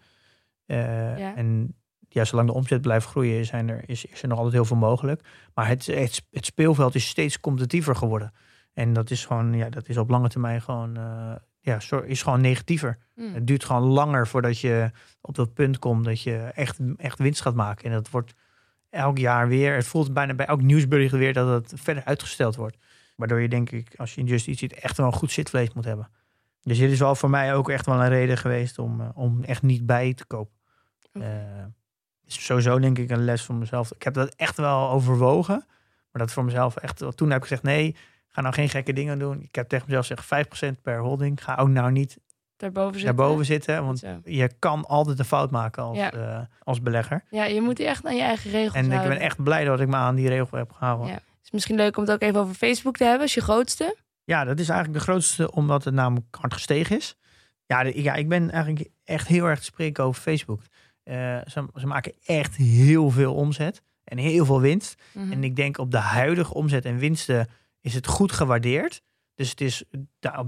Eh, 0.65 1.17
Ja. 1.17 1.35
En 1.35 1.75
ja, 2.15 2.25
zolang 2.25 2.47
de 2.47 2.53
omzet 2.53 2.81
blijft 2.81 3.05
groeien, 3.05 3.45
zijn 3.45 3.69
er, 3.69 3.83
is, 3.85 4.05
is 4.05 4.21
er 4.21 4.27
nog 4.27 4.37
altijd 4.37 4.55
heel 4.55 4.65
veel 4.65 4.77
mogelijk. 4.77 5.21
Maar 5.53 5.67
het, 5.67 5.85
het, 5.85 6.25
het 6.31 6.45
speelveld 6.45 6.95
is 6.95 7.07
steeds 7.07 7.39
competitiever 7.39 7.95
geworden. 7.95 8.33
En 8.73 8.93
dat 8.93 9.09
is 9.09 9.25
gewoon, 9.25 9.53
ja, 9.53 9.69
dat 9.69 9.87
is 9.87 9.97
op 9.97 10.09
lange 10.09 10.29
termijn 10.29 10.61
gewoon, 10.61 10.97
eh, 10.97 11.35
ja, 11.59 11.79
is 12.05 12.21
gewoon 12.23 12.41
negatiever. 12.41 12.97
Hm. 13.15 13.33
Het 13.33 13.47
duurt 13.47 13.63
gewoon 13.63 13.81
langer 13.83 14.27
voordat 14.27 14.59
je 14.59 14.91
op 15.21 15.35
dat 15.35 15.53
punt 15.53 15.79
komt 15.79 16.05
dat 16.05 16.21
je 16.21 16.35
echt, 16.37 16.79
echt 16.97 17.19
winst 17.19 17.41
gaat 17.41 17.55
maken. 17.55 17.85
En 17.85 17.91
dat 17.91 18.09
wordt 18.09 18.33
elk 18.89 19.17
jaar 19.17 19.47
weer. 19.47 19.75
Het 19.75 19.87
voelt 19.87 20.13
bijna 20.13 20.33
bij 20.33 20.45
elk 20.45 20.61
nieuwsbericht 20.61 21.13
weer 21.13 21.33
dat 21.33 21.69
het 21.69 21.81
verder 21.81 22.03
uitgesteld 22.03 22.55
wordt. 22.55 22.77
Waardoor 23.15 23.41
je 23.41 23.49
denk 23.49 23.69
ik, 23.69 23.93
als 23.95 24.15
je 24.15 24.21
in 24.21 24.27
Just 24.27 24.45
ziet, 24.45 24.73
echt 24.73 24.97
wel 24.97 25.05
een 25.05 25.13
goed 25.13 25.31
zitvlees 25.31 25.73
moet 25.73 25.85
hebben. 25.85 26.09
Dus 26.61 26.77
dit 26.77 26.91
is 26.91 26.99
wel 26.99 27.15
voor 27.15 27.29
mij 27.29 27.55
ook 27.55 27.69
echt 27.69 27.85
wel 27.85 28.01
een 28.01 28.09
reden 28.09 28.37
geweest 28.37 28.79
om, 28.79 29.01
eh, 29.01 29.09
om 29.13 29.43
echt 29.43 29.61
niet 29.61 29.85
bij 29.85 30.13
te 30.13 30.25
kopen. 30.25 30.53
Oké. 31.13 31.25
Eh, 31.25 31.65
is 32.27 32.45
sowieso 32.45 32.79
denk 32.79 32.97
ik 32.97 33.09
een 33.11 33.25
les 33.25 33.41
voor 33.43 33.55
mezelf. 33.55 33.91
Ik 33.91 34.03
heb 34.03 34.13
dat 34.13 34.33
echt 34.35 34.57
wel 34.57 34.89
overwogen. 34.89 35.65
Maar 36.11 36.21
dat 36.25 36.31
voor 36.33 36.45
mezelf 36.45 36.75
echt. 36.75 37.03
Toen 37.15 37.27
heb 37.29 37.37
ik 37.37 37.43
gezegd: 37.43 37.63
nee, 37.63 37.95
ga 38.27 38.41
nou 38.41 38.53
geen 38.53 38.69
gekke 38.69 38.93
dingen 38.93 39.19
doen. 39.19 39.41
Ik 39.41 39.55
heb 39.55 39.67
tegen 39.69 39.85
mezelf 39.87 40.07
gezegd: 40.07 40.47
5% 40.77 40.81
per 40.81 40.99
holding. 40.99 41.43
Ga 41.43 41.55
ook 41.55 41.67
nou 41.67 41.91
niet 41.91 42.19
Daarboven 42.57 42.99
zitten. 42.99 43.15
daarboven 43.15 43.45
zitten. 43.45 43.85
Want 43.85 43.99
Zo. 43.99 44.19
je 44.23 44.51
kan 44.59 44.85
altijd 44.85 45.19
een 45.19 45.25
fout 45.25 45.51
maken 45.51 45.83
als, 45.83 45.97
Ja. 45.97 46.11
eh, 46.11 46.39
als 46.63 46.81
belegger. 46.81 47.23
Ja, 47.29 47.43
je 47.45 47.61
moet 47.61 47.77
die 47.77 47.85
echt 47.87 48.05
aan 48.05 48.15
je 48.15 48.21
eigen 48.21 48.51
regels 48.51 48.73
En 48.73 48.91
ik 48.91 49.01
ben 49.07 49.19
echt 49.19 49.43
blij 49.43 49.63
dat 49.65 49.79
ik 49.79 49.87
me 49.87 49.95
aan 49.95 50.15
die 50.15 50.27
regel 50.27 50.57
heb 50.57 50.71
gehouden. 50.71 51.07
Ja. 51.07 51.13
Ja. 51.13 51.17
Het 51.19 51.43
is 51.43 51.51
misschien 51.51 51.75
leuk 51.75 51.97
om 51.97 52.03
het 52.03 52.11
ook 52.11 52.21
even 52.21 52.39
over 52.39 52.55
Facebook 52.55 52.97
te 52.97 53.03
hebben. 53.03 53.21
als 53.21 53.33
je 53.33 53.41
grootste. 53.41 53.95
dat 54.25 54.59
is 54.59 54.69
eigenlijk 54.69 54.93
de 54.93 54.99
grootste, 55.11 55.51
omdat 55.51 55.83
het 55.83 55.93
namelijk 55.93 56.35
hard 56.39 56.53
gestegen 56.53 56.95
is. 56.97 57.17
Ja, 57.65 57.83
de- 57.83 58.01
ja 58.01 58.13
ik 58.13 58.29
ben 58.29 58.51
eigenlijk 58.51 58.89
echt 59.03 59.27
heel 59.27 59.45
erg 59.45 59.59
te 59.59 59.65
spreken 59.65 60.03
over 60.03 60.21
Facebook. 60.21 60.61
Eh, 61.05 61.37
ze, 61.47 61.65
ze 61.75 61.87
maken 61.87 62.13
echt 62.25 62.55
heel 62.55 63.09
veel 63.09 63.33
omzet 63.33 63.81
en 64.03 64.17
heel 64.17 64.45
veel 64.45 64.61
winst. 64.61 65.01
Mhm. 65.11 65.31
En 65.31 65.43
ik 65.43 65.55
denk 65.55 65.77
op 65.77 65.91
de 65.91 65.97
huidige 65.97 66.53
omzet 66.53 66.85
en 66.85 66.97
winsten 66.97 67.47
is 67.81 67.93
het 67.93 68.07
goed 68.07 68.31
gewaardeerd. 68.31 69.01
Dus 69.35 69.49
het 69.49 69.61
is, 69.61 69.83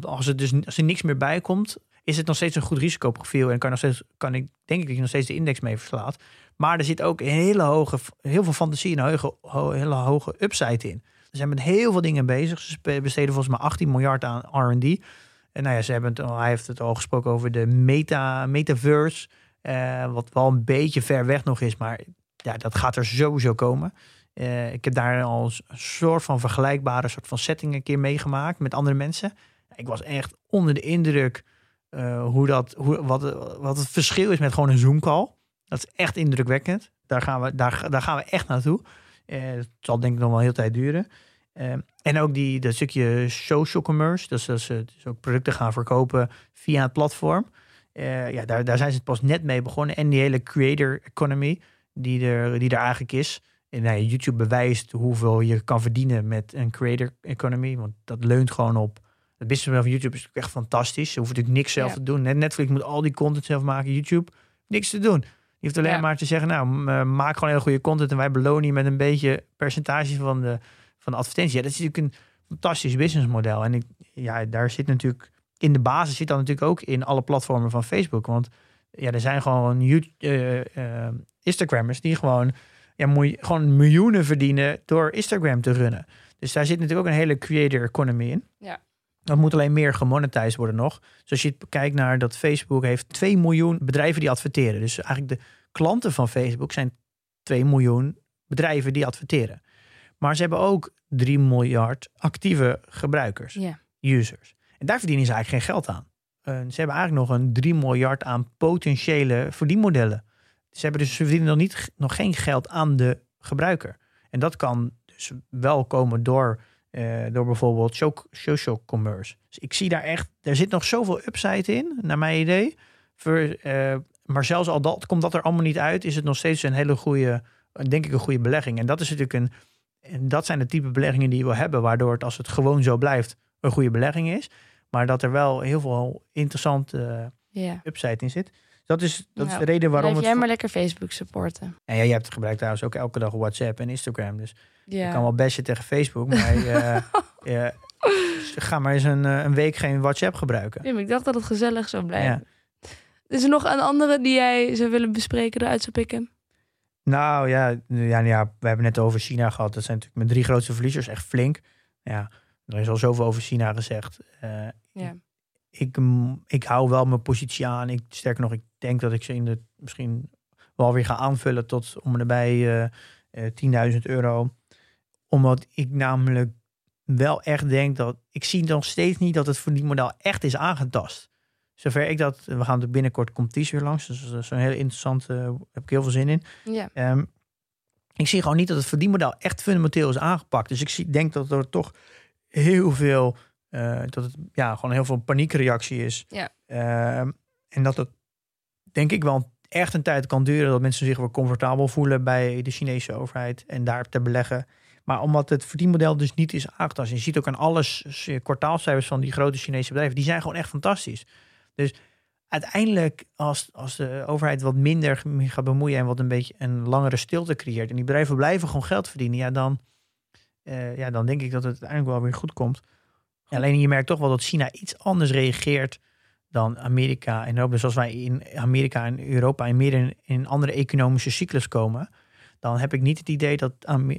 als, 0.01 0.27
er 0.27 0.35
dus, 0.35 0.53
als 0.65 0.77
er 0.77 0.83
niks 0.83 1.01
meer 1.01 1.17
bij 1.17 1.41
komt, 1.41 1.77
is 2.03 2.17
het 2.17 2.25
nog 2.27 2.35
steeds 2.35 2.55
een 2.55 2.61
goed 2.61 2.77
risicoprofiel. 2.77 3.51
En 3.51 3.59
kan, 3.59 3.69
nog 3.69 3.79
steeds, 3.79 4.01
kan 4.17 4.35
ik, 4.35 4.47
denk 4.65 4.79
ik 4.81 4.85
dat 4.85 4.95
je 4.95 5.01
nog 5.01 5.09
steeds 5.09 5.27
de 5.27 5.35
index 5.35 5.59
mee 5.59 5.77
verslaat. 5.77 6.23
Maar 6.55 6.77
er 6.77 6.85
zit 6.85 7.01
ook 7.01 7.21
een 7.21 7.27
hele 7.27 7.63
hoge, 7.63 7.97
heel 8.21 8.43
veel 8.43 8.53
fantasie 8.53 8.95
en 8.97 9.09
hoge, 9.09 9.33
ho- 9.41 9.71
hele 9.71 9.95
hoge 9.95 10.35
upside 10.39 10.89
in. 10.89 11.03
Ze 11.31 11.37
zijn 11.37 11.49
met 11.49 11.61
heel 11.61 11.91
veel 11.91 12.01
dingen 12.01 12.25
bezig. 12.25 12.59
Ze 12.59 12.77
besteden 13.01 13.33
volgens 13.33 13.57
mij 13.57 13.65
18 13.67 13.91
miljard 13.91 14.23
aan 14.23 14.69
R&D. 14.69 14.83
En 15.51 15.63
nou 15.63 15.75
ja, 15.75 15.81
ze 15.81 15.91
hebben 15.91 16.13
het, 16.13 16.29
hij 16.29 16.49
heeft 16.49 16.67
het 16.67 16.81
al 16.81 16.95
gesproken 16.95 17.31
over 17.31 17.51
de 17.51 17.65
meta, 17.65 18.45
metaverse. 18.45 19.27
Eh, 19.67 20.11
wat 20.13 20.29
wel 20.33 20.47
een 20.47 20.63
beetje 20.63 21.01
ver 21.01 21.25
weg 21.25 21.43
nog 21.43 21.61
is. 21.61 21.77
Maar 21.77 21.99
ja, 22.35 22.57
dat 22.57 22.75
gaat 22.75 22.95
er 22.95 23.05
sowieso 23.05 23.53
komen. 23.53 23.93
Eh, 24.33 24.73
ik 24.73 24.83
heb 24.85 24.93
daar 24.93 25.23
al 25.23 25.45
een 25.45 25.77
soort 25.77 26.23
van 26.23 26.39
vergelijkbare 26.39 27.07
soort 27.07 27.27
van 27.27 27.37
setting 27.37 27.73
een 27.73 27.83
keer 27.83 27.99
meegemaakt 27.99 28.59
met 28.59 28.73
andere 28.73 28.95
mensen. 28.95 29.33
Ik 29.75 29.87
was 29.87 30.01
echt 30.01 30.33
onder 30.49 30.73
de 30.73 30.79
indruk 30.79 31.43
eh, 31.89 32.25
hoe 32.25 32.47
dat, 32.47 32.73
hoe, 32.77 33.03
wat, 33.03 33.21
wat 33.59 33.77
het 33.77 33.87
verschil 33.87 34.31
is 34.31 34.39
met 34.39 34.53
gewoon 34.53 34.69
een 34.69 34.77
Zoom-call. 34.77 35.27
Dat 35.65 35.77
is 35.77 35.91
echt 35.95 36.17
indrukwekkend. 36.17 36.91
Daar 37.05 37.21
gaan 37.21 37.41
we, 37.41 37.55
daar, 37.55 37.89
daar 37.89 38.01
gaan 38.01 38.17
we 38.17 38.23
echt 38.23 38.47
naartoe. 38.47 38.81
Het 39.25 39.69
zal 39.79 39.99
denk 39.99 40.13
ik 40.13 40.19
nog 40.19 40.29
wel 40.29 40.39
hele 40.39 40.51
tijd 40.51 40.73
duren. 40.73 41.07
En 42.01 42.19
ook 42.19 42.33
die, 42.33 42.59
dat 42.59 42.73
stukje 42.73 43.29
social 43.29 43.83
commerce, 43.83 44.27
dus 44.27 44.45
dat 44.45 44.59
ze 44.59 44.85
dus 44.95 45.05
ook 45.05 45.19
producten 45.19 45.53
gaan 45.53 45.73
verkopen 45.73 46.29
via 46.53 46.81
het 46.81 46.93
platform. 46.93 47.45
Eh, 47.97 48.31
ja, 48.31 48.45
daar, 48.45 48.63
daar 48.63 48.77
zijn 48.77 48.91
ze 48.91 49.01
pas 49.03 49.21
net 49.21 49.43
mee 49.43 49.61
begonnen. 49.61 49.95
En 49.95 50.09
die 50.09 50.19
hele 50.19 50.43
creator 50.43 50.99
economy, 51.03 51.59
die 51.93 52.25
er, 52.25 52.59
die 52.59 52.69
er 52.69 52.77
eigenlijk 52.77 53.11
is. 53.11 53.41
En 53.69 53.81
nou, 53.81 53.99
YouTube 54.01 54.37
bewijst 54.37 54.91
hoeveel 54.91 55.39
je 55.39 55.61
kan 55.61 55.81
verdienen 55.81 56.27
met 56.27 56.53
een 56.53 56.69
creator 56.71 57.09
economy. 57.21 57.77
Want 57.77 57.93
dat 58.03 58.23
leunt 58.23 58.51
gewoon 58.51 58.75
op. 58.75 58.99
Het 59.37 59.47
business 59.47 59.81
van 59.81 59.91
YouTube 59.91 60.15
is 60.15 60.21
natuurlijk 60.21 60.35
echt 60.45 60.49
fantastisch. 60.49 61.11
Ze 61.11 61.19
hoeven 61.19 61.35
natuurlijk 61.35 61.63
niks 61.63 61.73
zelf 61.73 61.89
Ja. 61.89 61.95
te 61.97 62.03
doen. 62.03 62.21
Net 62.21 62.37
Netflix 62.37 62.71
moet 62.71 62.83
al 62.83 63.01
die 63.01 63.13
content 63.13 63.45
zelf 63.45 63.63
maken. 63.63 63.93
YouTube, 63.93 64.31
niks 64.67 64.89
te 64.89 64.99
doen. 64.99 65.19
Je 65.59 65.65
hoeft 65.67 65.77
alleen 65.77 65.91
Ja. 65.91 65.99
maar 65.99 66.17
te 66.17 66.25
zeggen, 66.25 66.47
nou, 66.47 66.87
eh, 66.87 67.03
maak 67.03 67.33
gewoon 67.33 67.49
hele 67.49 67.61
goede 67.61 67.81
content. 67.81 68.11
En 68.11 68.17
wij 68.17 68.31
belonen 68.31 68.65
je 68.65 68.73
met 68.73 68.85
een 68.85 68.97
beetje 68.97 69.43
percentage 69.55 70.15
van 70.15 70.41
de, 70.41 70.59
van 70.97 71.11
de 71.13 71.19
advertentie. 71.19 71.55
Ja, 71.57 71.61
dat 71.61 71.71
is 71.71 71.79
natuurlijk 71.79 72.13
een 72.13 72.19
fantastisch 72.47 72.95
businessmodel. 72.95 73.63
En 73.63 73.73
ik, 73.73 73.83
ja, 74.13 74.45
daar 74.45 74.69
zit 74.69 74.87
natuurlijk, 74.87 75.31
in 75.57 75.73
de 75.73 75.79
basis 75.79 76.15
zit 76.15 76.27
dan 76.27 76.37
natuurlijk 76.37 76.67
ook 76.67 76.81
in 76.81 77.03
alle 77.03 77.21
platformen 77.21 77.69
van 77.69 77.83
Facebook. 77.83 78.25
Want 78.25 78.47
ja, 78.91 79.11
er 79.11 79.19
zijn 79.19 79.41
gewoon 79.41 79.81
eh, 80.17 81.05
eh, 81.05 81.13
Instagrammers 81.43 82.01
die 82.01 82.15
gewoon, 82.15 82.51
ja, 82.95 83.07
moet 83.07 83.29
je, 83.29 83.37
gewoon 83.39 83.75
miljoenen 83.75 84.25
verdienen 84.25 84.79
door 84.85 85.11
Instagram 85.11 85.61
te 85.61 85.71
runnen. 85.71 86.05
Dus 86.39 86.53
daar 86.53 86.65
zit 86.65 86.79
natuurlijk 86.79 87.07
ook 87.07 87.13
een 87.13 87.19
hele 87.19 87.37
creator 87.37 87.83
economy 87.83 88.31
in. 88.31 88.43
Ja. 88.57 88.79
Dat 89.23 89.37
moet 89.37 89.53
alleen 89.53 89.73
meer 89.73 89.93
gemonetized 89.93 90.55
worden 90.55 90.75
nog. 90.75 90.99
Dus 91.21 91.31
als 91.31 91.41
je 91.41 91.57
kijkt 91.69 91.95
naar 91.95 92.17
dat 92.17 92.37
Facebook 92.37 92.83
heeft 92.83 93.09
2 93.09 93.37
miljoen 93.37 93.77
bedrijven 93.81 94.19
die 94.19 94.29
adverteren. 94.29 94.79
Dus 94.79 94.99
eigenlijk 94.99 95.39
de 95.39 95.45
klanten 95.71 96.13
van 96.13 96.29
Facebook 96.29 96.71
zijn 96.71 96.97
2 97.43 97.65
miljoen 97.65 98.17
bedrijven 98.47 98.93
die 98.93 99.05
adverteren. 99.05 99.61
Maar 100.17 100.35
ze 100.35 100.41
hebben 100.41 100.59
ook 100.59 100.93
3 101.07 101.39
miljard 101.39 102.09
actieve 102.17 102.79
gebruikers, 102.87 103.53
Ja. 103.53 103.79
users. 103.99 104.55
En 104.77 104.85
daar 104.85 104.99
verdienen 104.99 105.25
ze 105.25 105.33
eigenlijk 105.33 105.63
geen 105.63 105.73
geld 105.73 105.87
aan. 105.87 106.07
Eh, 106.41 106.53
ze 106.53 106.75
hebben 106.75 106.95
eigenlijk 106.95 107.27
nog 107.27 107.39
een 107.39 107.53
3 107.53 107.75
miljard 107.75 108.23
aan 108.23 108.47
potentiële 108.57 109.47
verdienmodellen. 109.49 110.23
Ze 110.71 110.81
hebben 110.81 111.01
dus 111.01 111.15
ze 111.15 111.23
verdienen 111.23 111.47
nog, 111.47 111.57
niet, 111.57 111.91
nog 111.95 112.15
geen 112.15 112.33
geld 112.33 112.69
aan 112.69 112.95
de 112.95 113.19
gebruiker. 113.39 113.97
En 114.29 114.39
dat 114.39 114.55
kan 114.55 114.91
dus 115.05 115.31
wel 115.49 115.85
komen 115.85 116.23
door, 116.23 116.59
eh, 116.89 117.25
door 117.31 117.45
bijvoorbeeld 117.45 117.95
so- 117.95 118.13
social 118.31 118.81
commerce. 118.85 119.35
Dus 119.47 119.57
ik 119.57 119.73
zie 119.73 119.89
daar 119.89 120.03
echt, 120.03 120.29
er 120.41 120.55
zit 120.55 120.69
nog 120.69 120.83
zoveel 120.83 121.21
upside 121.25 121.73
in, 121.73 121.99
naar 122.01 122.17
mijn 122.17 122.39
idee. 122.39 122.77
Voor, 123.15 123.37
eh, 123.37 123.95
maar 124.25 124.45
zelfs 124.45 124.67
al 124.67 124.81
dat 124.81 125.05
komt 125.05 125.21
dat 125.21 125.33
er 125.33 125.41
allemaal 125.41 125.63
niet 125.63 125.77
uit, 125.77 126.05
is 126.05 126.15
het 126.15 126.25
nog 126.25 126.37
steeds 126.37 126.63
een 126.63 126.73
hele 126.73 126.95
goede, 126.95 127.43
denk 127.89 128.05
ik, 128.05 128.11
een 128.11 128.19
goede 128.19 128.39
belegging. 128.39 128.79
En 128.79 128.85
dat 128.85 129.01
is 129.01 129.09
natuurlijk 129.09 129.33
een, 129.33 129.51
en 130.11 130.27
dat 130.27 130.45
zijn 130.45 130.59
de 130.59 130.65
type 130.65 130.89
beleggingen 130.91 131.29
die 131.29 131.39
je 131.39 131.45
wil 131.45 131.55
hebben, 131.55 131.81
waardoor 131.81 132.13
het 132.13 132.23
als 132.23 132.37
het 132.37 132.47
gewoon 132.47 132.83
zo 132.83 132.97
blijft 132.97 133.37
een 133.59 133.71
goede 133.71 133.91
belegging 133.91 134.29
is. 134.29 134.49
Maar 134.89 135.05
dat 135.05 135.23
er 135.23 135.31
wel 135.31 135.59
heel 135.61 135.79
veel 135.79 136.25
interessante 136.31 137.31
ja. 137.49 137.81
upside 137.83 138.15
in 138.17 138.29
zit. 138.29 138.51
Dat 138.85 139.01
is, 139.01 139.29
dat 139.33 139.47
is 139.47 139.57
de 139.57 139.65
reden 139.65 139.91
waarom 139.91 140.09
Blijf 140.11 140.15
het. 140.15 140.25
jij 140.25 140.35
maar 140.35 140.47
lekker 140.47 140.69
Facebook 140.69 141.11
supporten. 141.11 141.77
En 141.85 141.95
ja, 141.95 142.03
je 142.03 142.11
hebt 142.11 142.33
gebruikt 142.33 142.57
trouwens 142.57 142.83
ook 142.83 142.95
elke 142.95 143.19
dag 143.19 143.31
WhatsApp 143.31 143.79
en 143.79 143.89
Instagram. 143.89 144.37
Dus 144.37 144.55
Ja. 144.85 145.05
je 145.05 145.11
kan 145.11 145.21
wel 145.21 145.33
bashen 145.33 145.63
tegen 145.63 145.83
Facebook. 145.83 146.27
Maar 146.27 146.55
eh, 147.43 147.67
ga 148.55 148.79
maar 148.79 148.93
eens 148.93 149.03
een, 149.03 149.25
eh, 149.25 149.43
een 149.43 149.53
week 149.53 149.75
geen 149.75 150.01
WhatsApp 150.01 150.35
gebruiken. 150.35 150.81
Wim, 150.81 150.97
ik 150.97 151.07
dacht 151.07 151.25
dat 151.25 151.35
het 151.35 151.43
gezellig 151.43 151.89
zou 151.89 152.05
blijven. 152.05 152.45
Ja. 152.79 152.87
Is 153.27 153.43
er 153.43 153.49
nog 153.49 153.63
een 153.63 153.79
andere 153.79 154.21
die 154.21 154.33
jij 154.33 154.75
zou 154.75 154.89
willen 154.89 155.11
bespreken, 155.11 155.61
eruit 155.61 155.81
zou 155.81 155.91
pikken? 155.91 156.29
Nou 157.03 157.49
ja, 157.49 157.75
ja, 157.87 158.19
ja, 158.19 158.53
we 158.59 158.67
hebben 158.67 158.85
net 158.85 158.99
over 158.99 159.19
China 159.19 159.49
gehad. 159.49 159.73
Dat 159.73 159.83
zijn 159.83 159.97
natuurlijk 159.97 160.15
mijn 160.25 160.27
drie 160.29 160.43
grootste 160.43 160.73
verliezers. 160.73 161.07
Echt 161.07 161.25
flink. 161.25 161.59
Ja, 162.03 162.31
er 162.67 162.79
is 162.79 162.89
al 162.89 162.97
zoveel 162.97 163.25
over 163.25 163.41
China 163.41 163.73
gezegd. 163.73 164.19
Eh, 164.39 164.67
Ja. 164.91 165.15
ik, 165.69 165.97
mm, 165.97 166.43
ik 166.47 166.63
hou 166.63 166.89
wel 166.89 167.05
mijn 167.05 167.21
positie 167.21 167.67
aan. 167.67 167.89
Ik, 167.89 168.01
sterker 168.09 168.41
nog, 168.41 168.51
ik 168.51 168.63
denk 168.77 168.99
dat 168.99 169.11
ik 169.11 169.23
ze 169.23 169.33
in 169.33 169.45
de 169.45 169.59
misschien 169.75 170.29
wel 170.75 170.93
weer 170.93 171.05
ga 171.05 171.15
aanvullen 171.15 171.67
tot 171.67 171.95
om 172.01 172.19
erbij 172.19 172.83
eh 173.31 173.51
10.000 173.53 174.05
euro. 174.05 174.53
Omdat 175.27 175.67
ik 175.73 175.89
namelijk 175.89 176.51
wel 177.03 177.41
echt 177.41 177.69
denk 177.69 177.95
dat 177.95 178.17
ik 178.31 178.43
zie 178.43 178.63
nog 178.63 178.85
steeds 178.85 179.17
niet 179.17 179.33
dat 179.33 179.45
het 179.45 179.57
verdienmodel 179.57 180.11
echt 180.17 180.43
is 180.43 180.55
aangetast. 180.55 181.29
Zover 181.73 182.07
ik 182.07 182.17
dat, 182.17 182.39
we 182.45 182.51
gaan 182.51 182.57
natuurlijk 182.57 182.91
binnenkort 182.91 183.31
komt 183.31 183.53
weer 183.53 183.81
langs. 183.81 184.07
Dus 184.07 184.29
dat 184.29 184.43
is 184.43 184.49
een 184.49 184.57
hele 184.57 184.77
interessante, 184.77 185.33
eh, 185.33 185.53
heb 185.71 185.83
ik 185.83 185.89
heel 185.89 186.01
veel 186.01 186.11
zin 186.11 186.29
in. 186.29 186.41
Ja. 186.63 186.89
Ehm, 186.93 187.23
ik 188.13 188.27
zie 188.27 188.41
gewoon 188.41 188.57
niet 188.57 188.67
dat 188.67 188.77
het 188.77 188.85
verdienmodel 188.85 189.33
echt 189.33 189.61
fundamenteel 189.61 190.09
is 190.09 190.17
aangepakt. 190.17 190.69
Dus 190.69 190.81
ik 190.81 190.89
zie, 190.89 191.09
denk 191.09 191.33
dat 191.33 191.51
er 191.51 191.69
toch 191.69 191.91
heel 192.59 192.91
veel, 192.91 193.35
eh, 193.69 194.01
dat 194.05 194.23
het 194.23 194.35
ja, 194.53 194.75
gewoon 194.75 194.91
heel 194.91 195.05
veel 195.05 195.17
paniekreactie 195.17 196.05
is. 196.05 196.25
Ja. 196.27 196.49
Ehm, 196.65 197.31
en 197.67 197.83
dat 197.83 197.97
het, 197.97 198.09
denk 198.91 199.11
ik 199.11 199.23
wel, 199.23 199.51
echt 199.69 199.93
een 199.93 200.01
tijd 200.01 200.25
kan 200.25 200.43
duren 200.43 200.69
dat 200.69 200.81
mensen 200.81 201.05
zich 201.05 201.17
weer 201.17 201.31
comfortabel 201.31 201.87
voelen 201.87 202.23
bij 202.23 202.61
de 202.61 202.71
Chinese 202.71 203.13
overheid 203.13 203.65
en 203.65 203.83
daar 203.83 204.03
te 204.03 204.21
beleggen. 204.21 204.65
Maar 205.03 205.21
omdat 205.21 205.49
het 205.49 205.65
verdienmodel 205.65 206.17
dus 206.17 206.33
niet 206.33 206.53
is 206.53 206.71
aangetast. 206.71 207.11
Je 207.11 207.17
ziet 207.17 207.37
ook 207.37 207.47
aan 207.47 207.55
alles 207.55 208.05
kwartaalcijfers 208.43 209.07
van 209.07 209.19
die 209.19 209.31
grote 209.31 209.57
Chinese 209.57 209.87
bedrijven. 209.87 210.15
Die 210.15 210.23
zijn 210.23 210.41
gewoon 210.41 210.57
echt 210.57 210.69
fantastisch. 210.69 211.25
Dus 211.75 211.93
uiteindelijk, 212.47 213.23
als, 213.35 213.69
als 213.71 213.95
de 213.95 214.23
overheid 214.27 214.61
wat 214.61 214.75
minder 214.75 215.23
gaat 215.37 215.63
bemoeien 215.63 215.99
en 215.99 216.05
wat 216.05 216.19
een 216.19 216.27
beetje 216.27 216.53
een 216.57 216.87
langere 216.87 217.17
stilte 217.17 217.55
creëert. 217.55 217.89
En 217.89 217.95
die 217.95 218.05
bedrijven 218.05 218.35
blijven 218.35 218.67
gewoon 218.67 218.83
geld 218.83 219.09
verdienen. 219.09 219.37
Ja, 219.37 219.51
dan, 219.51 219.79
eh, 220.67 220.97
ja, 220.97 221.09
dan 221.09 221.25
denk 221.25 221.41
ik 221.41 221.51
dat 221.51 221.63
het 221.63 221.71
uiteindelijk 221.71 222.09
wel 222.09 222.21
weer 222.21 222.33
goed 222.33 222.53
komt. 222.53 222.79
Alleen 223.49 223.79
je 223.79 223.87
merkt 223.87 224.07
toch 224.07 224.19
wel 224.19 224.29
dat 224.29 224.41
China 224.43 224.71
iets 224.71 224.97
anders 224.97 225.31
reageert 225.31 225.99
dan 226.49 226.79
Amerika 226.79 227.45
en 227.45 227.55
Europa. 227.55 227.71
Dus 227.73 227.83
als 227.83 227.95
wij 227.95 228.13
in 228.13 228.43
Amerika 228.55 229.05
en 229.05 229.27
Europa 229.29 229.65
in 229.65 229.77
meer 229.77 230.13
in, 230.21 230.47
andere 230.47 230.71
economische 230.71 231.31
cyclus 231.31 231.67
komen, 231.67 232.09
dan 232.59 232.77
heb 232.79 232.93
ik 232.93 233.01
niet 233.01 233.17
het 233.17 233.29
idee 233.29 233.57
dat 233.57 233.73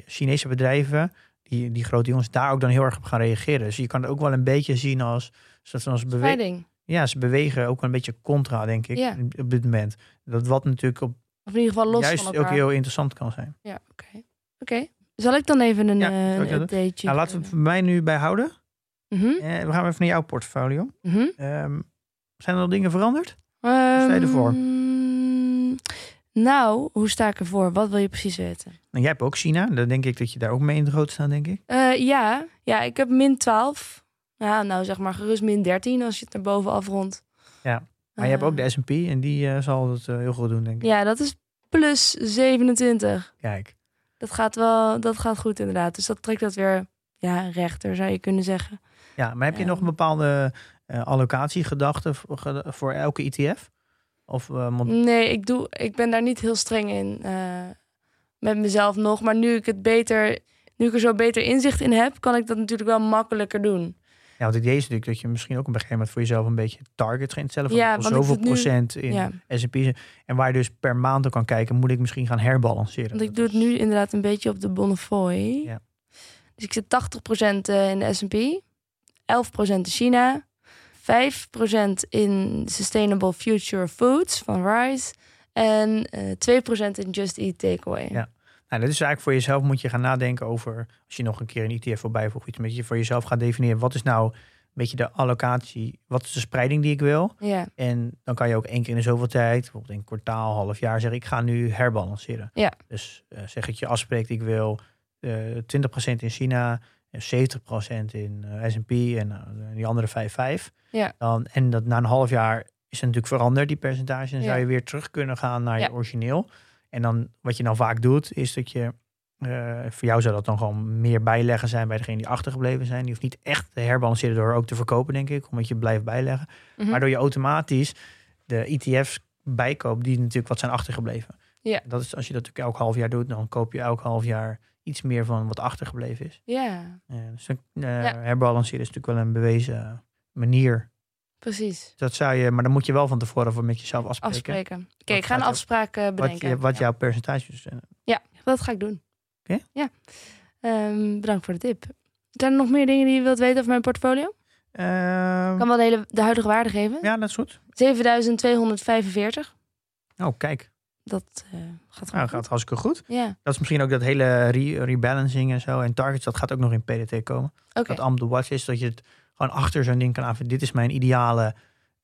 Chinese 0.07 0.49
bedrijven, 0.49 1.13
die, 1.43 1.71
die 1.71 1.85
grote 1.85 2.11
jongens, 2.11 2.31
daar 2.31 2.53
ook 2.53 2.61
dan 2.61 2.71
heel 2.71 2.83
erg 2.83 2.97
op 2.97 3.03
gaan 3.05 3.21
reageren. 3.21 3.67
Dus 3.67 3.77
je 3.77 3.87
kan 3.87 4.03
het 4.03 4.11
ook 4.11 4.21
wel 4.21 4.33
een 4.33 4.45
beetje 4.45 4.77
zien 4.77 5.01
als, 5.01 5.33
als, 5.73 5.87
als 5.87 6.05
bewe- 6.05 6.17
Scheiding. 6.23 6.67
ja, 6.85 7.07
ze 7.07 7.19
bewegen 7.19 7.67
ook 7.67 7.81
wel 7.81 7.85
een 7.91 7.97
beetje 7.97 8.17
contra, 8.23 8.65
denk 8.67 8.87
ik, 8.87 8.97
Ja. 8.97 9.17
op 9.39 9.51
dit 9.51 9.65
moment. 9.65 9.97
Dat 10.25 10.47
wat 10.47 10.65
natuurlijk 10.65 11.01
op, 11.03 11.17
Of 11.45 11.53
in 11.53 11.59
ieder 11.61 11.75
geval 11.75 11.91
los 11.93 12.03
juist 12.03 12.23
van 12.23 12.33
ook 12.33 12.37
elkaar. 12.39 12.53
heel 12.53 12.71
interessant 12.71 13.15
kan 13.15 13.33
zijn. 13.33 13.57
Ja, 13.63 13.79
oké. 13.91 14.23
Oké. 14.59 14.87
Zal 15.23 15.35
ik 15.35 15.47
dan 15.47 15.61
even 15.61 15.89
een 15.89 15.99
Ja, 15.99 16.11
eh, 16.11 16.41
updateje 16.41 16.93
Nou, 17.03 17.17
laten 17.17 17.33
we 17.37 17.39
het 17.41 17.49
voor 17.49 17.59
mij 17.59 17.81
nu 17.81 18.03
bij 18.03 18.17
houden. 18.17 18.51
Mhm, 19.09 19.25
Eh, 19.27 19.65
we 19.65 19.73
gaan 19.73 19.87
even 19.87 19.95
naar 19.99 20.09
jouw 20.09 20.23
portfolio. 20.23 20.91
mhm. 21.03 21.27
Ehm, 21.37 21.81
zijn 22.37 22.57
er 22.57 22.63
nog 22.63 22.71
dingen 22.71 22.91
veranderd? 22.91 23.37
sta 23.61 24.15
je 24.15 24.21
ervoor? 24.21 24.49
Ehm, 24.49 25.75
nou, 26.33 26.89
hoe 26.93 27.11
sta 27.11 27.29
ik 27.29 27.39
ervoor? 27.41 27.73
Wat 27.73 27.89
wil 27.89 27.99
je 27.99 28.09
precies 28.09 28.37
weten? 28.37 28.71
Nou, 28.71 28.81
jij 29.05 29.11
hebt 29.11 29.23
ook 29.23 29.37
China. 29.37 29.67
Dan 29.67 29.89
denk 29.89 30.05
ik 30.05 30.19
dat 30.19 30.33
je 30.33 30.39
daar 30.39 30.51
ook 30.51 30.61
mee 30.61 30.77
in 30.77 30.85
de 30.85 30.91
groot 30.91 31.11
staat, 31.11 31.31
denk 31.31 31.47
ik. 31.47 31.63
Eh, 31.67 31.97
ja. 31.99 32.47
ja, 32.63 32.81
ik 32.83 32.97
heb 32.97 33.09
min 33.09 33.37
12. 33.37 34.05
Ja, 34.37 34.63
nou 34.63 34.85
zeg 34.85 34.99
maar 34.99 35.15
gerust 35.15 35.43
min 35.43 35.63
13 35.63 36.03
als 36.03 36.19
je 36.19 36.25
het 36.25 36.35
erboven 36.35 36.71
afrondt. 36.73 37.23
Ja, 37.63 37.83
Maar 38.15 38.25
je 38.25 38.31
hebt 38.31 38.43
ook 38.43 38.57
de 38.57 38.69
S&P 38.71 38.91
en 38.91 39.21
die 39.21 39.63
zal 39.63 39.91
het 39.91 40.07
heel 40.07 40.33
goed 40.33 40.49
doen, 40.49 40.65
denk 40.65 40.77
ik. 40.83 40.89
Ja, 40.89 41.05
dat 41.05 41.21
is 41.21 41.37
plus 41.69 42.11
27. 42.11 43.35
Kijk. 43.41 43.77
Dat 44.19 44.31
gaat 44.31 44.55
wel, 44.55 45.01
dat 45.01 45.19
gaat 45.19 45.39
goed 45.39 45.59
inderdaad. 45.59 45.95
Dus 45.95 46.07
dat 46.07 46.23
trekt 46.23 46.41
dat 46.41 46.55
weer 46.55 46.87
ja, 47.17 47.49
rechter, 47.49 47.97
zou 47.97 48.11
je 48.11 48.19
kunnen 48.19 48.45
zeggen. 48.45 48.81
Ja, 49.17 49.35
maar 49.35 49.49
heb 49.49 49.59
je 49.59 49.65
nog 49.65 49.79
een 49.79 49.85
bepaalde 49.85 50.53
eh 50.87 51.03
allocatiegedachte 51.03 52.15
voor, 52.65 52.93
elke 52.93 53.23
ETF? 53.23 53.71
Of, 54.25 54.51
eh, 54.51 54.81
Nee, 54.81 55.31
ik, 55.31 55.47
doe, 55.47 55.67
ik 55.71 55.97
ben 55.97 56.11
daar 56.11 56.23
niet 56.23 56.41
heel 56.41 56.55
streng 56.55 56.91
in 56.91 57.19
eh, 57.23 57.33
met 58.39 58.59
mezelf 58.59 58.97
nog. 58.97 59.21
Maar 59.21 59.35
nu 59.35 59.55
ik 59.55 59.67
het 59.67 59.83
beter, 59.83 60.39
nu 60.77 60.87
ik 60.87 60.93
er 60.93 61.01
zo 61.01 61.15
beter 61.15 61.43
inzicht 61.43 61.81
in 61.81 61.93
heb, 61.93 62.21
kan 62.21 62.35
ik 62.35 62.47
dat 62.47 62.57
natuurlijk 62.57 62.89
wel 62.89 63.01
makkelijker 63.01 63.63
doen. 63.63 63.97
Ja, 64.39 64.45
want 64.45 64.55
het 64.55 64.63
idee 64.65 64.77
is 64.77 64.83
natuurlijk 64.83 65.07
dat 65.07 65.21
je 65.21 65.29
misschien 65.29 65.59
ook 65.59 65.67
een 65.67 65.73
gegeven 65.73 65.93
moment 65.93 66.11
voor 66.13 66.21
jezelf 66.23 66.47
een 66.47 66.55
beetje 66.55 66.79
targets 66.95 67.35
gaat 67.35 67.43
instellen. 67.43 67.71
Van 67.71 67.79
Ja, 67.79 68.01
zoveel 68.01 68.35
nu- 68.37 68.41
procent 68.45 68.97
in 68.97 69.13
Ja. 69.13 69.31
S&P. 69.49 69.77
En 70.27 70.37
waar 70.37 70.47
je 70.47 70.53
dus 70.53 70.71
per 70.81 70.97
maand 70.97 71.27
ook 71.27 71.33
kan 71.33 71.45
kijken, 71.45 71.77
moet 71.77 71.91
ik 71.91 71.99
misschien 71.99 72.27
gaan 72.27 72.39
herbalanceren. 72.39 73.09
Want 73.11 73.21
ik 73.21 73.27
Dat 73.27 73.37
doe 73.37 73.45
het 73.45 73.55
nu 73.55 73.79
inderdaad 73.79 74.13
een 74.13 74.21
beetje 74.21 74.51
op 74.51 74.61
de 74.61 74.69
Bonnefoy. 74.69 75.35
Ja. 75.65 75.81
Dus 76.55 76.65
ik 76.65 76.73
zit 76.73 76.89
80% 76.89 77.69
in 77.69 77.99
de 77.99 78.13
S&P, 78.13 78.35
11% 79.25 79.87
in 79.87 79.93
China, 79.93 80.47
5% 81.01 82.05
in 82.09 82.63
Sustainable 82.71 83.33
Future 83.33 83.89
Foods 83.89 84.39
van 84.39 84.67
Rise 84.69 85.13
en 85.53 86.05
eh 86.05 86.31
2% 86.39 86.99
in 86.99 87.11
Just 87.11 87.39
Eat 87.39 87.59
Takeaway. 87.59 88.09
Ja. 88.11 88.29
Nou, 88.69 88.83
dat 88.83 88.91
is 88.91 89.01
eigenlijk 89.01 89.21
voor 89.21 89.33
jezelf 89.33 89.63
moet 89.63 89.81
je 89.81 89.89
gaan 89.89 90.01
nadenken 90.01 90.47
over, 90.47 90.87
als 91.07 91.17
je 91.17 91.23
nog 91.23 91.41
een 91.41 91.47
keer 91.47 91.65
een 91.65 91.81
ETF 91.81 92.01
voorbij 92.01 92.31
voegt, 92.31 92.49
iets 92.49 92.59
met 92.59 92.77
je 92.77 92.85
voor 92.85 92.97
jezelf 92.97 93.25
gaat 93.25 93.41
definiëren. 93.41 93.79
Wat 93.79 93.95
is 93.95 94.03
nou 94.03 94.33
een 94.35 94.85
beetje 94.85 94.97
de 94.97 95.11
allocatie, 95.11 95.99
wat 96.07 96.23
is 96.23 96.33
de 96.33 96.41
spreiding 96.41 96.83
die 96.83 96.93
ik 96.93 97.01
wil? 97.01 97.33
Ja, 97.39 97.67
En 97.75 98.11
dan 98.25 98.35
kan 98.35 98.49
je 98.49 98.57
ook 98.57 98.65
één 98.67 98.81
keer 98.83 98.91
in 98.91 98.97
de 98.97 99.03
zoveel 99.03 99.27
tijd, 99.27 99.61
bijvoorbeeld 99.61 99.93
in 99.93 99.99
een 99.99 100.05
kwartaal, 100.05 100.55
half 100.55 100.79
jaar, 100.79 101.01
zeggen 101.01 101.19
ik 101.21 101.25
ga 101.27 101.41
nu 101.41 101.71
herbalanceren. 101.71 102.51
Ja. 102.55 102.73
Dus 102.87 103.25
eh, 103.29 103.43
zeg 103.47 103.67
dat 103.67 103.79
je 103.79 103.87
afspreekt, 103.87 104.29
ik 104.29 104.43
wil 104.43 104.81
eh 105.21 105.31
20% 105.57 106.15
in 106.17 106.31
China, 106.31 106.81
en 107.11 107.21
70% 107.21 108.05
in 108.13 108.45
eh, 108.45 108.71
S&P 108.71 108.91
en 108.91 109.31
eh, 109.33 109.75
die 109.75 109.87
andere 109.87 110.29
5,5. 110.59 110.65
Ja. 110.91 111.13
Dan, 111.19 111.47
en 111.53 111.71
dat 111.71 111.85
na 111.85 111.97
een 111.97 112.05
half 112.05 112.31
jaar 112.31 112.59
is 112.89 113.01
het 113.01 113.01
natuurlijk 113.01 113.27
veranderd, 113.27 113.69
die 113.69 113.77
percentage. 113.77 114.35
Dan 114.35 114.43
zou 114.43 114.59
je 114.59 114.67
weer 114.67 114.85
terug 114.85 115.11
kunnen 115.11 115.37
gaan 115.37 115.63
naar 115.63 115.79
Ja. 115.79 115.87
je 115.87 115.93
origineel. 115.93 116.49
En 116.89 117.03
dan 117.03 117.29
wat 117.41 117.57
je 117.57 117.63
dan 117.63 117.77
vaak 117.77 118.03
doet, 118.03 118.33
is 118.33 118.55
dat 118.55 118.71
je... 118.71 118.93
eh, 119.39 119.81
voor 119.89 120.09
jou 120.09 120.21
zou 120.21 120.35
dat 120.35 120.45
dan 120.45 120.59
gewoon 120.59 121.01
meer 121.01 121.23
bijleggen 121.23 121.69
zijn 121.69 121.89
bij 121.89 121.97
degene 121.97 122.17
die 122.17 122.29
achtergebleven 122.29 122.87
zijn. 122.87 123.01
Die 123.01 123.11
hoeft 123.11 123.23
niet 123.23 123.39
echt 123.43 123.73
te 123.73 123.81
herbalanceren 123.81 124.37
door 124.37 124.53
ook 124.53 124.67
te 124.67 124.75
verkopen, 124.75 125.15
denk 125.15 125.31
ik. 125.31 125.51
Omdat 125.51 125.69
je 125.69 125.77
blijft 125.77 126.05
bijleggen. 126.05 126.49
Mhm. 126.77 126.91
Waardoor 126.91 127.09
je 127.09 127.17
automatisch 127.17 127.95
de 128.45 128.65
ETF's 128.65 129.21
bijkoopt 129.43 130.05
die 130.05 130.19
natuurlijk 130.19 130.49
wat 130.49 130.59
zijn 130.59 130.73
achtergebleven. 130.73 131.35
Ja. 131.61 131.81
Dat 131.85 132.01
is, 132.01 132.17
als 132.17 132.27
je 132.27 132.33
dat 132.33 132.43
natuurlijk 132.43 132.69
elk 132.69 132.77
half 132.77 132.97
jaar 132.97 133.09
doet, 133.09 133.29
dan 133.29 133.49
koop 133.49 133.73
je 133.73 133.81
elk 133.81 134.01
half 134.01 134.25
jaar 134.25 134.61
iets 134.83 135.03
meer 135.03 135.25
van 135.25 135.47
wat 135.47 135.61
achtergebleven 135.61 136.27
is. 136.27 136.43
Ja, 136.45 137.01
Ja, 137.07 137.31
dus 137.31 137.49
eh, 137.49 137.55
herbalanceren 138.13 138.81
is 138.81 138.87
natuurlijk 138.87 139.07
wel 139.07 139.27
een 139.27 139.33
bewezen 139.33 140.03
manier. 140.33 140.91
Precies. 141.39 141.93
Dat 141.97 142.15
zou 142.15 142.35
je, 142.35 142.51
maar 142.51 142.63
dan 142.63 142.73
moet 142.73 142.87
je 142.87 142.93
wel 142.93 143.09
van 143.09 143.19
tevoren 143.19 143.53
voor 143.53 143.65
met 143.65 143.81
jezelf 143.81 144.07
afspreken. 144.07 144.37
Afspreken. 144.39 144.77
Oké, 144.77 145.05
Wat 145.13 145.17
ik 145.17 145.25
ga 145.25 145.35
een 145.35 145.43
afspraak 145.43 145.97
eh, 145.97 146.05
Wat, 146.05 146.15
bedenken. 146.15 146.59
wat 146.61 146.73
Ja. 146.75 146.81
jouw 146.81 146.93
percentages 146.93 147.63
zijn. 147.63 147.81
Ja, 148.05 148.23
dat 148.45 148.61
ga 148.61 148.73
ik 148.73 148.81
doen. 148.81 149.03
Oké. 149.43 149.59
Ja. 149.73 149.89
Ehm, 150.61 151.21
bedankt 151.21 151.45
voor 151.45 151.55
de 151.55 151.61
tip. 151.61 151.85
Zijn 152.31 152.53
er 152.53 152.59
nog 152.59 152.71
meer 152.71 152.87
dingen 152.87 153.07
die 153.07 153.15
je 153.15 153.23
wilt 153.23 153.39
weten 153.39 153.57
over 153.57 153.69
mijn 153.71 153.81
portfolio? 153.81 154.35
Ehm, 154.73 155.59
kan 155.59 155.69
wel 155.69 155.77
de, 155.77 155.83
hele, 155.83 156.05
de 156.09 156.23
huidige 156.23 156.49
waarde 156.49 156.69
geven. 156.71 156.99
ja, 157.03 157.17
dat 157.17 157.29
is 157.29 157.35
goed. 157.35 157.61
7245. 157.71 159.57
Oh, 160.19 160.37
kijk. 160.39 160.71
Dat 161.05 161.45
eh, 161.53 161.61
gaat 161.89 162.13
Nou, 162.13 162.29
gaat 162.29 162.47
hartstikke 162.47 162.83
goed. 162.83 163.03
Ja, 163.07 163.27
Dat 163.43 163.53
is 163.53 163.59
misschien 163.59 163.81
ook 163.81 163.91
dat 163.91 164.03
hele 164.03 164.49
re- 164.49 164.85
rebalancing 164.85 165.53
en 165.53 165.61
zo. 165.61 165.81
En 165.81 165.95
targets, 165.95 166.25
dat 166.25 166.37
gaat 166.37 166.53
ook 166.53 166.59
nog 166.59 166.73
in 166.73 166.83
PDT 166.85 167.23
komen. 167.23 167.53
Dat 167.73 168.01
am 168.01 168.17
the 168.17 168.27
watch 168.27 168.51
is 168.51 168.65
dat 168.65 168.79
je 168.79 168.85
het 168.85 169.03
gewoon 169.39 169.57
achter 169.63 169.85
zo'n 169.85 169.99
ding 169.99 170.13
kan 170.13 170.25
aanvullen. 170.25 170.51
Dit 170.51 170.63
is 170.63 170.73
mijn 170.73 170.95
ideale 170.95 171.55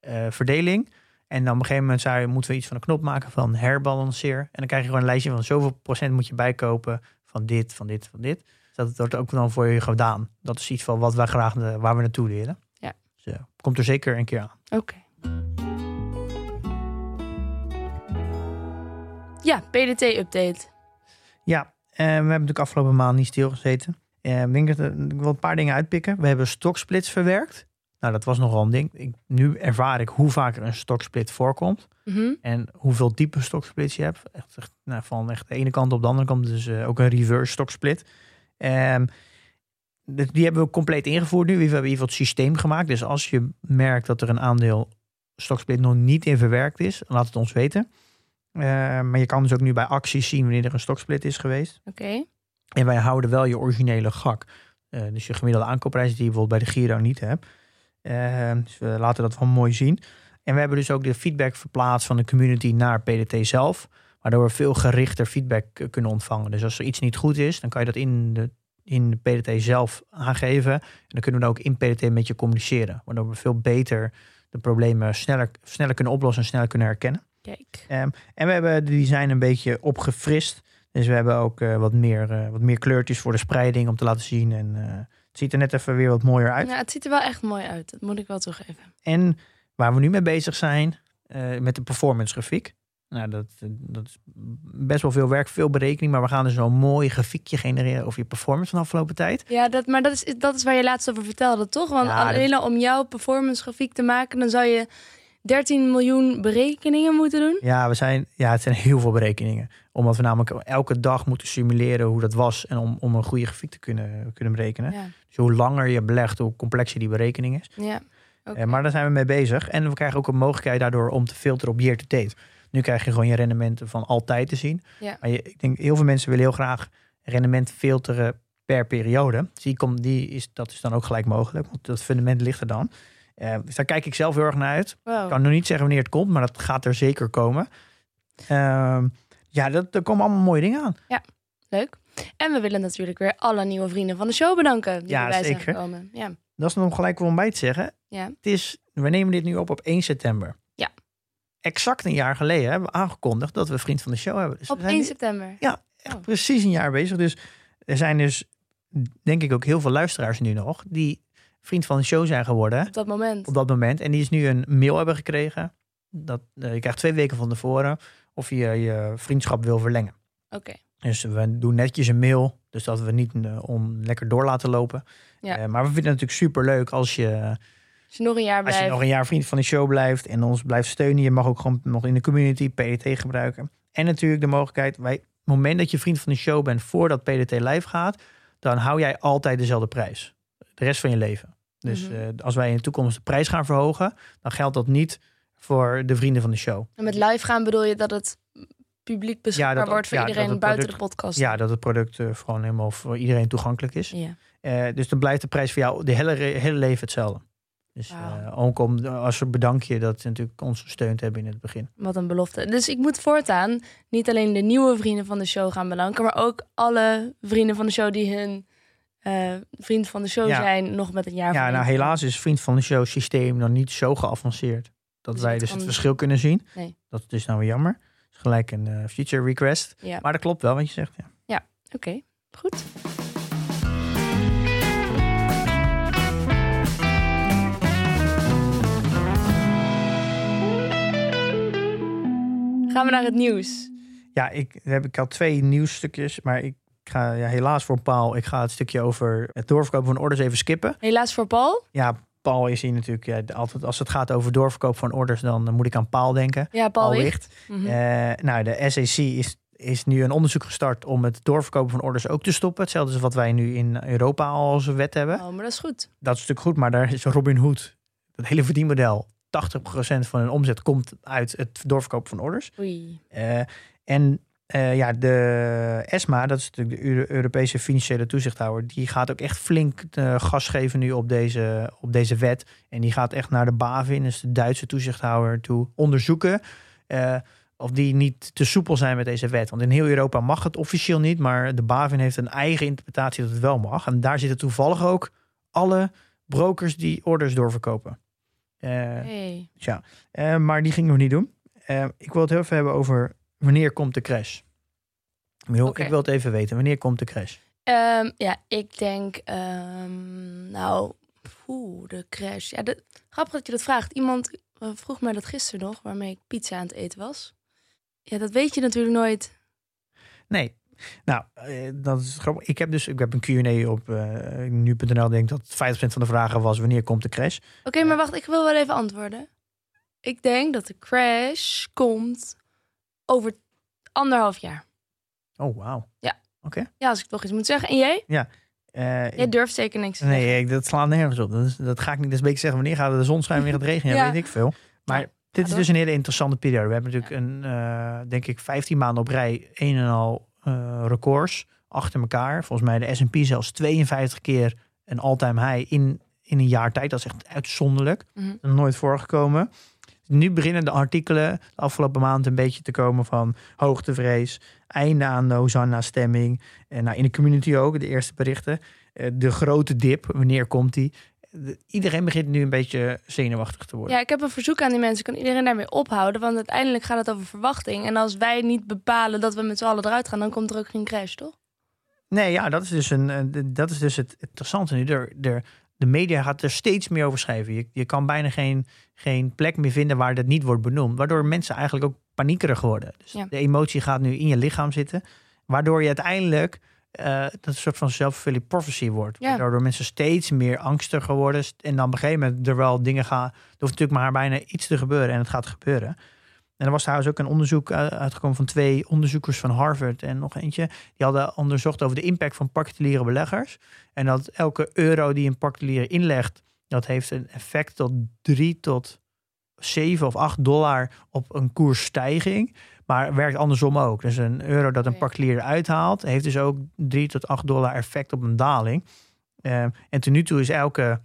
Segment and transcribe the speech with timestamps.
[0.00, 0.92] eh, verdeling.
[1.26, 3.30] En dan op een gegeven moment zou je, moeten we iets van een knop maken
[3.30, 4.38] van herbalanceer.
[4.38, 7.74] En dan krijg je gewoon een lijstje van zoveel procent moet je bijkopen van dit,
[7.74, 8.44] van dit, van dit.
[8.44, 10.28] Dus dat wordt ook dan voor je gedaan.
[10.42, 12.58] Dat is iets van wat wij graag eh, waar we naartoe willen.
[12.72, 12.92] Ja.
[13.16, 14.78] Dus, eh, komt er zeker een keer aan.
[14.78, 14.94] Oké.
[19.42, 20.60] Ja, PDT-update.
[21.44, 24.03] Ja, eh, we hebben natuurlijk afgelopen maand niet stilgezeten.
[24.24, 24.74] Eh, ik
[25.16, 26.20] wil een paar dingen uitpikken.
[26.20, 27.66] We hebben stocksplits verwerkt.
[28.00, 28.90] Nou, dat was nogal een ding.
[28.92, 31.88] Ik, nu ervaar ik hoe vaak er een stocksplit voorkomt.
[32.04, 32.32] Mhm.
[32.40, 34.22] En hoeveel type stocksplits je hebt.
[34.32, 36.46] Echt, echt, nou, van echt de ene kant op de andere kant.
[36.46, 38.04] Dus eh, ook een reverse stocksplit.
[38.56, 39.06] Ehm,
[40.04, 41.54] de- die hebben we compleet ingevoerd nu.
[41.56, 42.88] We hebben in ieder geval het systeem gemaakt.
[42.88, 44.88] Dus als je merkt dat er een aandeel
[45.36, 47.90] stocksplit nog niet in verwerkt is, laat het ons weten.
[48.52, 48.62] Eh,
[49.00, 51.80] maar je kan dus ook nu bij acties zien wanneer er een stocksplit is geweest.
[51.84, 52.24] Oké.
[52.74, 54.44] En wij houden wel je originele GAK.
[54.88, 57.46] Eh, dus je gemiddelde aankoopprijs die je bijvoorbeeld bij de Giro niet hebt.
[58.00, 59.98] Eh, dus we laten dat wel mooi zien.
[60.42, 63.88] En we hebben dus ook de feedback verplaatst van de community naar PDT zelf.
[64.20, 66.50] Waardoor we veel gerichter feedback kunnen ontvangen.
[66.50, 68.50] Dus als er iets niet goed is, dan kan je dat in de,
[68.84, 70.72] in de PDT zelf aangeven.
[70.72, 73.02] En dan kunnen we ook in PDT met je communiceren.
[73.04, 74.12] Waardoor we veel beter
[74.50, 77.26] de problemen sneller, sneller kunnen oplossen en sneller kunnen herkennen.
[77.40, 77.84] Kijk.
[77.88, 80.62] Ehm, en we hebben de design een beetje opgefrist.
[80.94, 83.96] Dus we hebben ook eh, wat, meer, eh, wat meer kleurtjes voor de spreiding om
[83.96, 84.52] te laten zien.
[84.52, 86.68] En eh, het ziet er net even weer wat mooier uit.
[86.68, 87.90] Ja, het ziet er wel echt mooi uit.
[87.90, 88.76] Dat moet ik wel toegeven.
[89.02, 89.38] En
[89.74, 90.98] waar we nu mee bezig zijn,
[91.60, 92.74] met de performance grafiek.
[93.08, 94.16] Nou, dat, dat is
[94.72, 96.12] best wel veel werk, veel berekening.
[96.12, 99.44] Maar we gaan dus zo'n mooi grafiekje genereren over je performance van de afgelopen tijd.
[99.48, 101.88] Ja, dat, maar dat is, dat is waar je laatst over vertelde, toch?
[101.88, 104.86] Want Ja, dat- alleen al om jouw performance grafiek te maken, dan zou je
[105.42, 107.58] 13 miljoen berekeningen moeten doen.
[107.60, 109.70] Ja, we zijn, ja, het zijn heel veel berekeningen.
[109.94, 112.66] Omdat we namelijk elke dag moeten simuleren hoe dat was.
[112.66, 114.92] En om, om een goede grafiek te kunnen, kunnen berekenen.
[114.92, 117.70] Ja, Dus hoe langer je belegt, hoe complexer die berekening is.
[117.74, 118.00] ja.
[118.44, 119.68] Eh, maar daar zijn we mee bezig.
[119.68, 122.34] En we krijgen ook een mogelijkheid daardoor om te filteren op year to date.
[122.70, 124.82] Nu krijg je gewoon je rendementen van altijd te zien.
[125.00, 125.16] Ja.
[125.20, 126.88] Maar je, ik denk, heel veel mensen willen heel graag
[127.22, 129.48] rendement filteren per periode.
[129.54, 131.66] Dus die komt, die is, dat is dan ook gelijk mogelijk.
[131.66, 132.90] Want dat fundament ligt er dan.
[133.34, 134.96] Eh, dus daar kijk ik zelf heel erg naar uit.
[135.02, 135.22] Wow.
[135.22, 137.68] Ik kan nog niet zeggen wanneer het komt, maar dat gaat er zeker komen.
[138.48, 139.08] Ehm,
[139.54, 140.94] ja, dat, er komen allemaal mooie dingen aan.
[141.68, 141.96] Leuk.
[142.36, 145.42] En we willen natuurlijk weer alle nieuwe vrienden van de show bedanken die Ja, erbij
[145.44, 145.74] zijn zeker.
[145.74, 146.08] gekomen.
[146.12, 146.34] Ja.
[146.56, 147.92] Dat is nog gelijk om bij te zeggen.
[148.08, 148.24] Ja.
[148.24, 150.56] Het is, we nemen dit nu op op 1 september.
[150.74, 150.88] Ja.
[151.60, 154.58] Exact een jaar geleden hebben we aangekondigd dat we vriend van de show hebben.
[154.58, 155.56] Dus Op we zijn 1 nu september.
[155.58, 155.78] echt
[156.14, 156.20] Oh.
[156.20, 157.16] precies een jaar bezig.
[157.16, 157.36] Dus
[157.78, 158.44] er zijn dus,
[159.22, 161.22] denk ik, ook heel veel luisteraars nu nog die
[161.60, 163.46] vriend van de show zijn geworden Op dat moment.
[163.48, 164.00] op dat moment.
[164.00, 165.72] En die is nu een mail hebben gekregen.
[166.10, 167.98] Dat, eh, je krijgt twee weken van tevoren
[168.34, 170.14] of je je vriendschap wil verlengen.
[170.50, 170.72] Oké.
[170.98, 174.70] Dus we doen netjes een mail, dus dat we niet eh, om lekker door laten
[174.70, 175.04] lopen.
[175.40, 175.56] Ja.
[175.58, 177.56] Eh, maar we vinden het natuurlijk super leuk als je
[178.06, 178.90] Als je nog een jaar als je blijft.
[178.92, 181.60] nog een jaar vriend van de show blijft en ons blijft steunen, je mag ook
[181.60, 183.70] gewoon nog in de community PDT gebruiken.
[183.92, 187.22] En natuurlijk de mogelijkheid, wij, het moment dat je vriend van de show bent voordat
[187.22, 188.22] PDT live gaat,
[188.58, 190.34] dan hou jij altijd dezelfde prijs.
[190.74, 191.54] De rest van je leven.
[191.78, 192.14] Dus Mhm.
[192.14, 195.20] eh, als wij in de toekomst de prijs gaan verhogen, dan geldt dat niet
[195.64, 196.86] voor de vrienden van de show.
[196.94, 198.36] En met live gaan bedoel je dat het
[199.02, 201.38] publiek beschikbaar dat- wordt voor ja, iedereen buiten de podcast.
[201.38, 204.10] Ja, dat het product eh, gewoon helemaal voor iedereen toegankelijk is.
[204.10, 204.36] Ja.
[204.60, 207.40] Eh, dus dan blijft de prijs voor jou de hele, hele leven hetzelfde.
[207.92, 211.60] Dus eh, ook om, als we bedankje dat ze natuurlijk ons gesteund hebben in het
[211.60, 211.88] begin.
[211.96, 212.66] Wat een belofte.
[212.66, 216.36] Dus ik moet voortaan niet alleen de nieuwe vrienden van de show gaan bedanken, maar
[216.36, 218.66] ook alle vrienden van de show die hun
[219.70, 220.56] vriend van de show Ja.
[220.56, 223.68] zijn, nog met een jaar Ja, nou helaas is vriend van de show systeem nog
[223.68, 224.90] niet zo geavanceerd
[225.24, 226.66] dat wij dus het verschil kunnen zien.
[226.74, 226.96] Nee.
[227.08, 227.98] Dat is dus nou weer jammer.
[228.30, 229.96] Is gelijk een eh, uh, feature request.
[230.20, 231.12] Maar dat klopt wel wat je zegt.
[231.16, 231.66] Ja, ja.
[231.90, 232.20] oké.
[232.58, 232.84] Goed.
[242.92, 243.90] Gaan we naar het nieuws?
[244.32, 248.36] Ja, ik, heb, ik al twee nieuwsstukjes, maar ik ga ja, helaas voor Paul.
[248.36, 250.96] Ik ga het stukje over het doorverkopen van orders even skippen.
[250.98, 251.84] Helaas voor Paul?
[251.90, 255.74] Ja, Paul is hier natuurlijk ja, altijd als het gaat over doorverkoop van orders, dan
[255.74, 256.68] moet ik aan Paul denken.
[256.72, 257.48] Ja, Paul Paul Wicht.
[257.48, 257.80] Wicht.
[257.82, 257.86] Mhm.
[257.86, 262.28] Eh, nou, de SEC is, is nu een onderzoek gestart om het doorverkopen van orders
[262.28, 262.82] ook te stoppen.
[262.82, 265.40] Hetzelfde als wat wij nu in Europa al als wet hebben.
[265.40, 266.10] Oh, maar dat is goed.
[266.18, 267.96] Dat is natuurlijk goed, maar daar is Robin Hood,
[268.34, 272.72] het hele verdienmodel, 80% van hun omzet komt uit het doorverkopen van orders.
[272.78, 273.20] Oei.
[273.28, 273.60] Eh,
[274.04, 279.30] en eh, ja, de ESMA, dat is natuurlijk de Euro- Europese financiële toezichthouder, die gaat
[279.30, 282.66] ook echt flink eh, gas geven nu op deze, op deze wet.
[282.88, 286.60] En die gaat echt naar de BaFin, dus de Duitse toezichthouder, toe onderzoeken
[287.06, 287.36] eh,
[287.76, 289.70] of die niet te soepel zijn met deze wet.
[289.70, 293.42] Want in heel Europa mag het officieel niet, maar de BaFin heeft een eigen interpretatie
[293.42, 294.06] dat het wel mag.
[294.06, 295.30] En daar zitten toevallig ook
[295.70, 296.10] alle
[296.46, 298.18] brokers die orders doorverkopen.
[298.78, 299.68] Hey.
[300.30, 301.50] eh, maar die ging nog niet doen.
[302.16, 304.58] Ik wil het heel even hebben over wanneer komt de crash.
[305.58, 306.00] Ik bedoel.
[306.00, 306.76] Ik wil het even weten.
[306.76, 307.56] Wanneer komt de crash?
[307.82, 311.12] Ehm, ja, ik denk, ehm, nou,
[311.68, 312.70] oeh, de crash.
[312.70, 314.12] Ja, de, grappig dat je dat vraagt.
[314.12, 317.54] Iemand eh, vroeg mij dat gisteren nog, waarmee ik pizza aan het eten was.
[318.22, 319.58] Ja, dat weet je natuurlijk nooit.
[320.48, 320.74] Nee.
[321.24, 322.68] Nou, eh, dat is grappig.
[322.68, 325.28] Ik heb dus ik heb een Q&A op eh, nu.nl.
[325.28, 327.58] Denk dat 50% van de vragen was wanneer komt de crash.
[327.84, 329.48] Oké, maar wacht, ik wil wel even antwoorden.
[330.20, 332.56] Ik denk dat de crash komt
[333.26, 333.52] over
[334.12, 334.84] anderhalf jaar.
[335.56, 336.08] Oh, wauw.
[336.98, 337.88] Ja, als ik toch iets moet zeggen.
[337.88, 338.24] En jij?
[338.90, 341.50] Eh, Jij durft zeker niks te nee, ik, dat slaat nergens op.
[341.50, 342.80] Dat, is- dat ga ik niet eens een beetje zeggen.
[342.80, 344.16] Wanneer gaat de zon schijnen, wanneer gaat het regenen?
[344.16, 344.32] Ja, Ja.
[344.32, 344.72] weet ik veel.
[345.04, 345.78] Maar Ja, dit is door.
[345.78, 346.86] dus een hele interessante periode.
[346.86, 351.04] We hebben natuurlijk een, eh, denk ik, 15 maanden op rij een en al eh,
[351.06, 352.64] records achter elkaar.
[352.64, 357.10] Volgens mij de S&P zelfs 52 keer een all-time high in, in een jaar tijd.
[357.10, 358.24] Dat is echt uitzonderlijk.
[358.34, 358.74] Mhm.
[358.74, 359.70] Nooit voorgekomen.
[360.26, 365.48] Nu beginnen de artikelen de afgelopen maand een beetje te komen van hoogtevrees, einde aan
[365.48, 366.60] de Hosanna-stemming.
[366.88, 368.78] En nou, in de community ook, de eerste berichten.
[369.12, 371.12] Eh, de grote dip, wanneer komt die?
[371.50, 374.14] De- Iedereen begint nu een beetje zenuwachtig te worden.
[374.16, 375.24] Ja, ik heb een verzoek aan die mensen.
[375.24, 376.40] Kan iedereen daarmee ophouden?
[376.40, 378.06] Want uiteindelijk gaat het over verwachting.
[378.06, 380.78] En als wij niet bepalen dat we met z'n allen eruit gaan, dan komt er
[380.78, 381.58] ook geen crash, toch?
[382.28, 385.04] Nee, ja, dat is dus, een, eh, dat is dus het interessante nu.
[385.04, 385.64] Er, er,
[385.96, 387.74] de media gaat er steeds meer over schrijven.
[387.74, 391.18] Je, je kan bijna geen, geen plek meer vinden waar dat niet wordt benoemd.
[391.18, 393.12] Waardoor mensen eigenlijk ook paniekerig worden.
[393.18, 393.46] Dus Ja.
[393.50, 395.22] de emotie gaat nu in je lichaam zitten.
[395.66, 396.80] Waardoor je uiteindelijk
[397.10, 399.36] eh, dat een soort van self-fulfilling prophecy wordt.
[399.40, 399.58] Ja.
[399.58, 401.64] Waardoor mensen steeds meer angstiger worden.
[401.80, 403.44] En dan op een gegeven moment er wel dingen gaan...
[403.44, 406.16] Er hoeft natuurlijk maar bijna iets te gebeuren en het gaat gebeuren.
[406.76, 410.38] En er was trouwens ook een onderzoek eh, uitgekomen van twee onderzoekers van Harvard en
[410.38, 410.86] nog eentje.
[410.86, 413.78] Die hadden onderzocht over de impact van particuliere beleggers.
[414.12, 418.12] En dat elke euro die een particulier inlegt, dat heeft een effect tot
[418.42, 419.20] 3 tot
[419.76, 422.76] 7 of 8 dollar op een koersstijging.
[423.06, 424.22] Maar werkt andersom ook.
[424.22, 428.32] Dus een euro dat een particulier uithaalt, heeft dus ook 3 tot 8 dollar effect
[428.32, 429.04] op een daling.
[429.60, 431.20] Ehm, en tot nu toe is elke,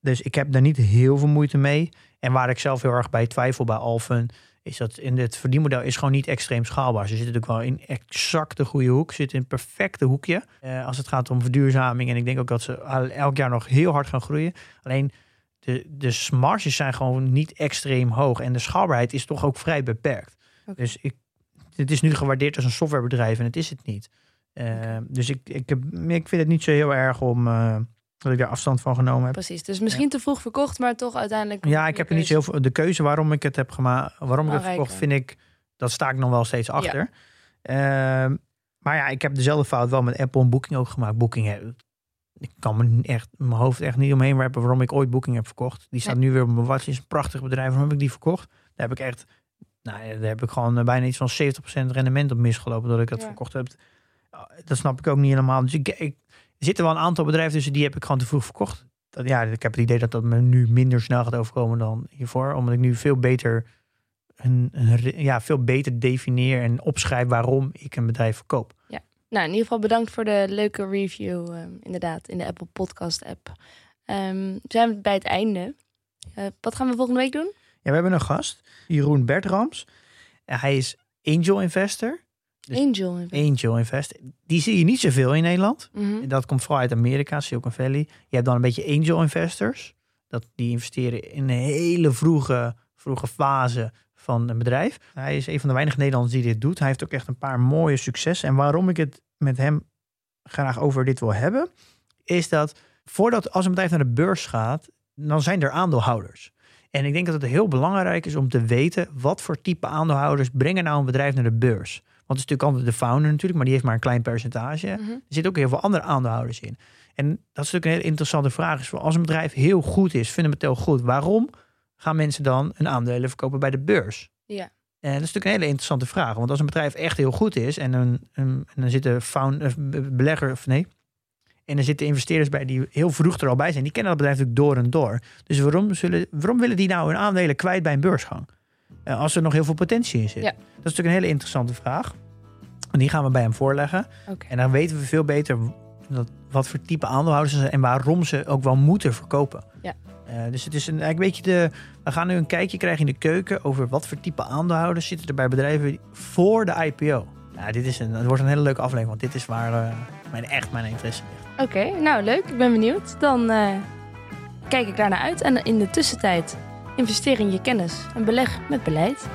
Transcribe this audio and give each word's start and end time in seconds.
dus 0.00 0.20
ik 0.20 0.34
heb 0.34 0.52
daar 0.52 0.62
niet 0.62 0.76
heel 0.76 1.18
veel 1.18 1.28
moeite 1.28 1.58
mee. 1.58 1.88
En 2.20 2.32
waar 2.32 2.50
ik 2.50 2.58
zelf 2.58 2.82
heel 2.82 2.92
erg 2.92 3.10
bij 3.10 3.26
twijfel 3.26 3.64
bij 3.64 3.76
Alphen, 3.76 4.28
is 4.66 4.76
dat 4.76 4.98
in 4.98 5.18
het 5.18 5.36
verdienmodel 5.36 5.82
is 5.82 5.96
gewoon 5.96 6.12
niet 6.12 6.26
extreem 6.26 6.64
schaalbaar. 6.64 7.08
Ze 7.08 7.16
zitten 7.16 7.34
natuurlijk 7.34 7.52
wel 7.52 7.76
in 7.76 7.86
exact 7.86 8.56
de 8.56 8.64
goede 8.64 8.88
hoek, 8.88 9.10
ze 9.10 9.16
zitten 9.16 9.36
in 9.36 9.44
het 9.48 9.50
perfecte 9.52 10.04
hoekje 10.04 10.44
eh, 10.60 10.86
als 10.86 10.96
het 10.96 11.08
gaat 11.08 11.30
om 11.30 11.40
verduurzaming. 11.40 12.10
En 12.10 12.16
ik 12.16 12.24
denk 12.24 12.38
ook 12.38 12.48
dat 12.48 12.62
ze 12.62 12.72
elk 13.10 13.36
jaar 13.36 13.50
nog 13.50 13.66
heel 13.66 13.92
hard 13.92 14.06
gaan 14.06 14.20
groeien. 14.20 14.52
Alleen 14.82 15.10
de, 15.58 15.84
de 15.88 16.28
marges 16.30 16.76
zijn 16.76 16.94
gewoon 16.94 17.32
niet 17.32 17.52
extreem 17.52 18.08
hoog. 18.08 18.40
En 18.40 18.52
de 18.52 18.58
schaalbaarheid 18.58 19.12
is 19.12 19.24
toch 19.24 19.44
ook 19.44 19.56
vrij 19.56 19.82
beperkt. 19.82 20.36
Dus 20.74 20.96
ik, 20.96 21.14
het 21.74 21.90
is 21.90 22.00
nu 22.00 22.14
gewaardeerd 22.14 22.56
als 22.56 22.64
een 22.64 22.70
softwarebedrijf 22.70 23.38
en 23.38 23.44
het 23.44 23.56
is 23.56 23.70
het 23.70 23.86
niet. 23.86 24.10
Eh. 24.52 24.96
Dus 25.08 25.30
ik, 25.30 25.40
ik, 25.44 25.68
heb, 25.68 25.84
ik 25.92 26.28
vind 26.28 26.30
het 26.42 26.48
niet 26.48 26.62
zo 26.62 26.70
heel 26.70 26.94
erg 26.94 27.20
om 27.20 27.46
eh, 27.46 27.76
dat 28.30 28.38
ik 28.38 28.44
daar 28.44 28.48
afstand 28.48 28.80
van 28.80 28.94
genomen 28.94 29.24
heb. 29.24 29.32
Precies. 29.32 29.62
Dus 29.62 29.80
misschien 29.80 30.08
te 30.08 30.18
vroeg 30.18 30.40
verkocht, 30.40 30.78
maar 30.78 30.94
toch 30.96 31.14
uiteindelijk. 31.14 31.64
Ja, 31.66 31.88
ik 31.88 31.96
heb 31.96 32.10
er 32.10 32.16
niet 32.16 32.28
heel 32.28 32.42
veel. 32.42 32.60
De 32.60 32.70
keuze 32.70 33.02
waarom 33.02 33.32
ik 33.32 33.42
het 33.42 33.56
heb 33.56 33.70
gemaakt, 33.70 34.14
waarom 34.18 34.46
ik 34.46 34.52
het 34.52 34.62
verkocht, 34.62 34.94
vind 34.94 35.12
ik, 35.12 35.36
dat 35.76 35.90
sta 35.90 36.10
ik 36.10 36.16
nog 36.16 36.30
wel 36.30 36.44
steeds 36.44 36.70
achter. 36.70 37.10
Ehm, 37.62 38.36
maar 38.78 38.96
ja, 38.96 39.06
ik 39.08 39.22
heb 39.22 39.34
dezelfde 39.34 39.64
fout 39.64 39.90
wel 39.90 40.02
met 40.02 40.18
Apple 40.18 40.40
en 40.40 40.50
Booking 40.50 40.78
ook 40.78 40.88
gemaakt. 40.88 41.16
Booking, 41.18 41.74
ik 42.38 42.50
kan 42.58 42.76
me 42.76 43.02
echt, 43.02 43.28
mijn 43.36 43.60
hoofd 43.60 43.80
echt 43.80 43.96
niet 43.96 44.12
omheen 44.12 44.36
werpen 44.36 44.60
waarom 44.60 44.80
ik 44.80 44.92
ooit 44.92 45.10
Booking 45.10 45.36
heb 45.36 45.46
verkocht. 45.46 45.86
Die 45.90 46.00
staat 46.00 46.16
nu 46.16 46.32
weer 46.32 46.42
op 46.42 46.48
mijn 46.48 46.66
watch, 46.66 46.86
is 46.86 46.98
een 46.98 47.06
prachtig 47.06 47.42
bedrijf. 47.42 47.66
Waarom 47.68 47.82
heb 47.82 47.92
ik 47.92 47.98
die 47.98 48.10
verkocht? 48.10 48.48
Daar 48.48 48.88
heb 48.88 48.98
ik 48.98 49.04
echt, 49.04 49.24
nou 49.82 49.98
daar 50.18 50.28
heb 50.28 50.42
ik 50.42 50.50
gewoon 50.50 50.78
eh, 50.78 50.84
bijna 50.84 51.06
iets 51.06 51.16
van 51.16 51.28
70% 51.30 51.90
rendement 51.90 52.30
op 52.32 52.38
misgelopen 52.38 52.88
dat 52.88 53.00
ik 53.00 53.08
dat 53.08 53.20
Ja. 53.20 53.26
verkocht 53.26 53.52
heb. 53.52 53.66
Dat 54.64 54.76
snap 54.76 54.98
ik 54.98 55.06
ook 55.06 55.16
niet 55.16 55.30
helemaal. 55.30 55.62
Dus 55.62 55.74
ik, 55.74 55.88
ik, 55.88 56.16
zitten 56.58 56.84
wel 56.84 56.92
een 56.92 57.00
aantal 57.00 57.24
bedrijven 57.24 57.52
tussen 57.52 57.72
die 57.72 57.82
heb 57.82 57.96
ik 57.96 58.02
gewoon 58.02 58.18
te 58.18 58.26
vroeg 58.26 58.44
verkocht. 58.44 58.86
Dat, 59.10 59.28
ja, 59.28 59.42
ik 59.42 59.62
heb 59.62 59.72
het 59.72 59.80
idee 59.80 59.98
dat 59.98 60.10
dat 60.10 60.22
me 60.22 60.40
nu 60.40 60.68
minder 60.68 61.00
snel 61.00 61.24
gaat 61.24 61.34
overkomen 61.34 61.78
dan 61.78 62.06
hiervoor. 62.10 62.52
Omdat 62.52 62.74
ik 62.74 62.80
nu 62.80 62.94
veel 62.94 63.18
beter, 63.18 63.66
een, 64.36 64.68
een 64.72 65.22
ja, 65.22 65.40
veel 65.40 65.64
beter 65.64 66.00
definieer 66.00 66.62
en 66.62 66.82
opschrijf 66.82 67.28
waarom 67.28 67.70
ik 67.72 67.96
een 67.96 68.06
bedrijf 68.06 68.36
verkoop. 68.36 68.74
Nou, 69.28 69.44
in 69.44 69.50
ieder 69.50 69.62
geval 69.62 69.78
bedankt 69.78 70.10
voor 70.10 70.24
de 70.24 70.46
leuke 70.48 70.88
review, 70.88 71.52
ehm, 71.52 71.70
inderdaad, 71.80 72.28
in 72.28 72.38
de 72.38 72.46
Apple 72.46 72.66
Podcast 72.66 73.24
app. 73.24 73.52
Ehm 74.04 74.58
zijn 74.62 74.88
we 74.88 74.96
bij 75.00 75.14
het 75.14 75.24
einde. 75.24 75.74
Eh, 76.34 76.46
wat 76.60 76.74
gaan 76.74 76.88
we 76.88 76.96
volgende 76.96 77.20
week 77.20 77.32
doen? 77.32 77.52
Ja, 77.54 77.90
we 77.90 77.92
hebben 77.92 78.12
een 78.12 78.20
gast, 78.20 78.62
Jeroen 78.86 79.24
Bertrams. 79.24 79.86
Hij 80.44 80.76
is 80.76 80.96
angel 81.22 81.62
investor. 81.62 82.24
Dus- 82.66 82.78
Angel. 82.78 83.18
Invest. 83.18 83.48
Angel 83.48 83.78
investor. 83.78 84.20
Die 84.46 84.60
zie 84.60 84.78
je 84.78 84.84
niet 84.84 85.00
zoveel 85.00 85.34
in 85.34 85.42
Nederland. 85.42 85.90
Mhm. 85.92 86.28
Dat 86.28 86.46
komt 86.46 86.62
vooral 86.62 86.78
uit 86.80 86.92
Amerika, 86.92 87.40
Silicon 87.40 87.72
Valley. 87.72 88.08
Je 88.28 88.34
hebt 88.34 88.44
dan 88.44 88.54
een 88.54 88.60
beetje 88.60 88.86
angel 88.86 89.22
investors. 89.22 89.94
Dat, 90.28 90.46
die 90.54 90.70
investeren 90.70 91.32
in 91.32 91.42
een 91.42 91.48
hele 91.48 92.12
vroege, 92.12 92.74
vroege 92.96 93.26
fase 93.26 93.92
van 94.14 94.48
een 94.48 94.58
bedrijf. 94.58 94.98
Hij 95.14 95.36
is 95.36 95.46
een 95.46 95.60
van 95.60 95.68
de 95.68 95.74
weinige 95.74 95.98
Nederlanders 95.98 96.34
die 96.34 96.42
dit 96.42 96.60
doet. 96.60 96.78
Hij 96.78 96.88
heeft 96.88 97.04
ook 97.04 97.12
echt 97.12 97.28
een 97.28 97.38
paar 97.38 97.60
mooie 97.60 97.96
successen. 97.96 98.48
En 98.48 98.54
waarom 98.54 98.88
ik 98.88 98.96
het 98.96 99.22
met 99.36 99.56
hem 99.56 99.82
graag 100.42 100.80
over 100.80 101.04
dit 101.04 101.20
wil 101.20 101.34
hebben, 101.34 101.68
is 102.24 102.48
dat 102.48 102.80
voordat 103.04 103.50
als 103.50 103.64
een 103.64 103.70
bedrijf 103.70 103.90
naar 103.90 103.98
de 103.98 104.12
beurs 104.12 104.46
gaat, 104.46 104.88
dan 105.14 105.42
zijn 105.42 105.62
er 105.62 105.70
aandeelhouders. 105.70 106.52
En 106.90 107.04
ik 107.04 107.12
denk 107.12 107.26
dat 107.26 107.34
het 107.34 107.50
heel 107.50 107.68
belangrijk 107.68 108.26
is 108.26 108.36
om 108.36 108.48
te 108.48 108.60
weten 108.60 109.08
wat 109.12 109.42
voor 109.42 109.60
type 109.60 109.86
aandeelhouders 109.86 110.48
brengen 110.52 110.84
nou 110.84 110.98
een 110.98 111.04
bedrijf 111.04 111.34
naar 111.34 111.44
de 111.44 111.52
beurs. 111.52 112.02
Want 112.26 112.40
het 112.40 112.50
is 112.50 112.56
natuurlijk 112.56 112.62
altijd 112.62 112.84
de 112.84 113.06
founder 113.06 113.30
natuurlijk, 113.30 113.54
maar 113.54 113.64
die 113.64 113.72
heeft 113.72 113.84
maar 113.84 113.94
een 113.94 114.00
klein 114.00 114.22
percentage. 114.22 114.86
Mhm. 114.86 115.10
Er 115.10 115.20
zitten 115.28 115.50
ook 115.52 115.58
heel 115.58 115.68
veel 115.68 115.80
andere 115.80 116.02
aandeelhouders 116.02 116.60
in. 116.60 116.76
En 117.14 117.28
dat 117.28 117.36
is 117.64 117.72
natuurlijk 117.72 117.84
een 117.84 117.90
hele 117.90 118.02
interessante 118.02 118.50
vraag. 118.50 118.80
Is 118.80 118.88
voor 118.88 118.98
als 118.98 119.14
een 119.14 119.20
bedrijf 119.20 119.52
heel 119.52 119.82
goed 119.82 120.14
is, 120.14 120.28
fundamenteel 120.28 120.74
goed, 120.74 121.00
waarom 121.00 121.50
gaan 121.96 122.16
mensen 122.16 122.42
dan 122.42 122.72
hun 122.74 122.88
aandelen 122.88 123.28
verkopen 123.28 123.58
bij 123.58 123.70
de 123.70 123.78
beurs? 123.78 124.30
Ja. 124.46 124.70
En 125.00 125.12
dat 125.12 125.22
is 125.22 125.32
natuurlijk 125.32 125.44
een 125.44 125.50
hele 125.50 125.66
interessante 125.66 126.06
vraag. 126.06 126.34
Want 126.34 126.50
als 126.50 126.58
een 126.58 126.66
bedrijf 126.66 126.94
echt 126.94 127.16
heel 127.16 127.32
goed 127.32 127.56
is 127.56 127.78
en, 127.78 127.92
een, 127.92 128.28
een, 128.32 128.66
en 128.74 128.82
er 128.82 128.90
zitten 128.90 129.22
found, 129.22 129.62
eh, 129.62 129.72
belegger, 130.10 130.50
of 130.50 130.66
nee, 130.66 130.86
en 131.66 131.78
er 131.78 131.84
zitten 131.84 132.06
investeerders 132.06 132.48
bij 132.48 132.64
die 132.64 132.86
heel 132.90 133.10
vroeg 133.10 133.38
er 133.38 133.48
al 133.48 133.56
bij 133.56 133.72
zijn, 133.72 133.84
die 133.84 133.92
kennen 133.92 134.16
dat 134.16 134.20
bedrijf 134.20 134.38
natuurlijk 134.38 134.66
door 134.66 134.84
en 134.84 134.90
door. 134.90 135.20
Dus 135.44 135.58
waarom, 135.58 135.94
zullen, 135.94 136.26
waarom 136.30 136.58
willen 136.58 136.76
die 136.76 136.88
nou 136.88 137.08
hun 137.08 137.16
aandelen 137.16 137.56
kwijt 137.56 137.82
bij 137.82 137.92
een 137.92 138.00
beursgang? 138.00 138.48
Eh, 139.06 139.20
als 139.20 139.36
er 139.36 139.42
nog 139.42 139.52
heel 139.52 139.64
veel 139.64 139.74
potentie 139.74 140.20
in 140.20 140.28
zit. 140.28 140.42
Ja. 140.42 140.50
Dat 140.50 140.58
is 140.58 140.82
natuurlijk 140.82 141.08
een 141.08 141.20
hele 141.20 141.28
interessante 141.28 141.74
vraag. 141.74 142.14
En 142.90 142.98
die 142.98 143.08
gaan 143.08 143.24
we 143.24 143.30
bij 143.30 143.42
hem 143.42 143.52
voorleggen. 143.52 144.06
En 144.48 144.56
dan 144.56 144.70
weten 144.70 144.98
we 144.98 145.04
veel 145.04 145.24
beter 145.24 145.58
dat, 146.08 146.30
wat 146.50 146.68
voor 146.68 146.80
type 146.80 147.06
aandeelhouders 147.06 147.52
ze 147.52 147.58
zijn 147.58 147.70
en 147.70 147.80
waarom 147.80 148.24
ze 148.24 148.46
ook 148.46 148.62
wel 148.62 148.76
moeten 148.76 149.14
verkopen. 149.14 149.64
Ja. 149.82 149.94
Eh, 150.26 150.36
dus 150.50 150.64
het 150.64 150.74
is 150.74 150.86
een, 150.86 151.00
eigenlijk 151.00 151.36
een 151.36 151.42
beetje 151.42 151.70
de. 151.70 151.70
We 152.04 152.12
gaan 152.12 152.26
nu 152.26 152.34
een 152.34 152.46
kijkje 152.46 152.76
krijgen 152.76 153.06
in 153.06 153.12
de 153.12 153.18
keuken 153.18 153.64
over 153.64 153.88
wat 153.88 154.06
voor 154.06 154.20
type 154.20 154.44
aandeelhouders 154.44 155.06
zitten 155.06 155.26
er 155.26 155.34
bij 155.34 155.48
bedrijven 155.48 155.98
voor 156.12 156.64
de 156.64 156.84
IPO. 156.84 157.26
Ja, 157.56 157.72
dit 157.72 157.86
is 157.86 157.98
een, 157.98 158.14
het 158.14 158.26
wordt 158.26 158.42
een 158.42 158.48
hele 158.48 158.60
leuke 158.60 158.80
aflevering, 158.80 159.08
want 159.08 159.20
dit 159.20 159.34
is 159.34 159.46
waar 159.46 159.72
eh, 159.72 159.94
mijn, 160.30 160.44
echt 160.44 160.72
mijn 160.72 160.84
interesse 160.84 161.22
ligt. 161.30 161.70
Oké, 161.70 162.00
nou 162.00 162.22
leuk. 162.22 162.44
Ik 162.44 162.58
ben 162.58 162.72
benieuwd. 162.72 163.20
Dan 163.20 163.46
kijk 164.68 164.88
ik 164.88 164.96
daar 164.96 165.08
naar 165.08 165.18
uit. 165.18 165.42
En 165.42 165.64
in 165.64 165.78
de 165.78 165.90
tussentijd 165.90 166.56
Investeer 166.96 167.40
in 167.40 167.50
je 167.50 167.60
kennis 167.60 167.94
en 168.14 168.24
beleg 168.24 168.58
met 168.68 168.82
beleid. 168.82 169.28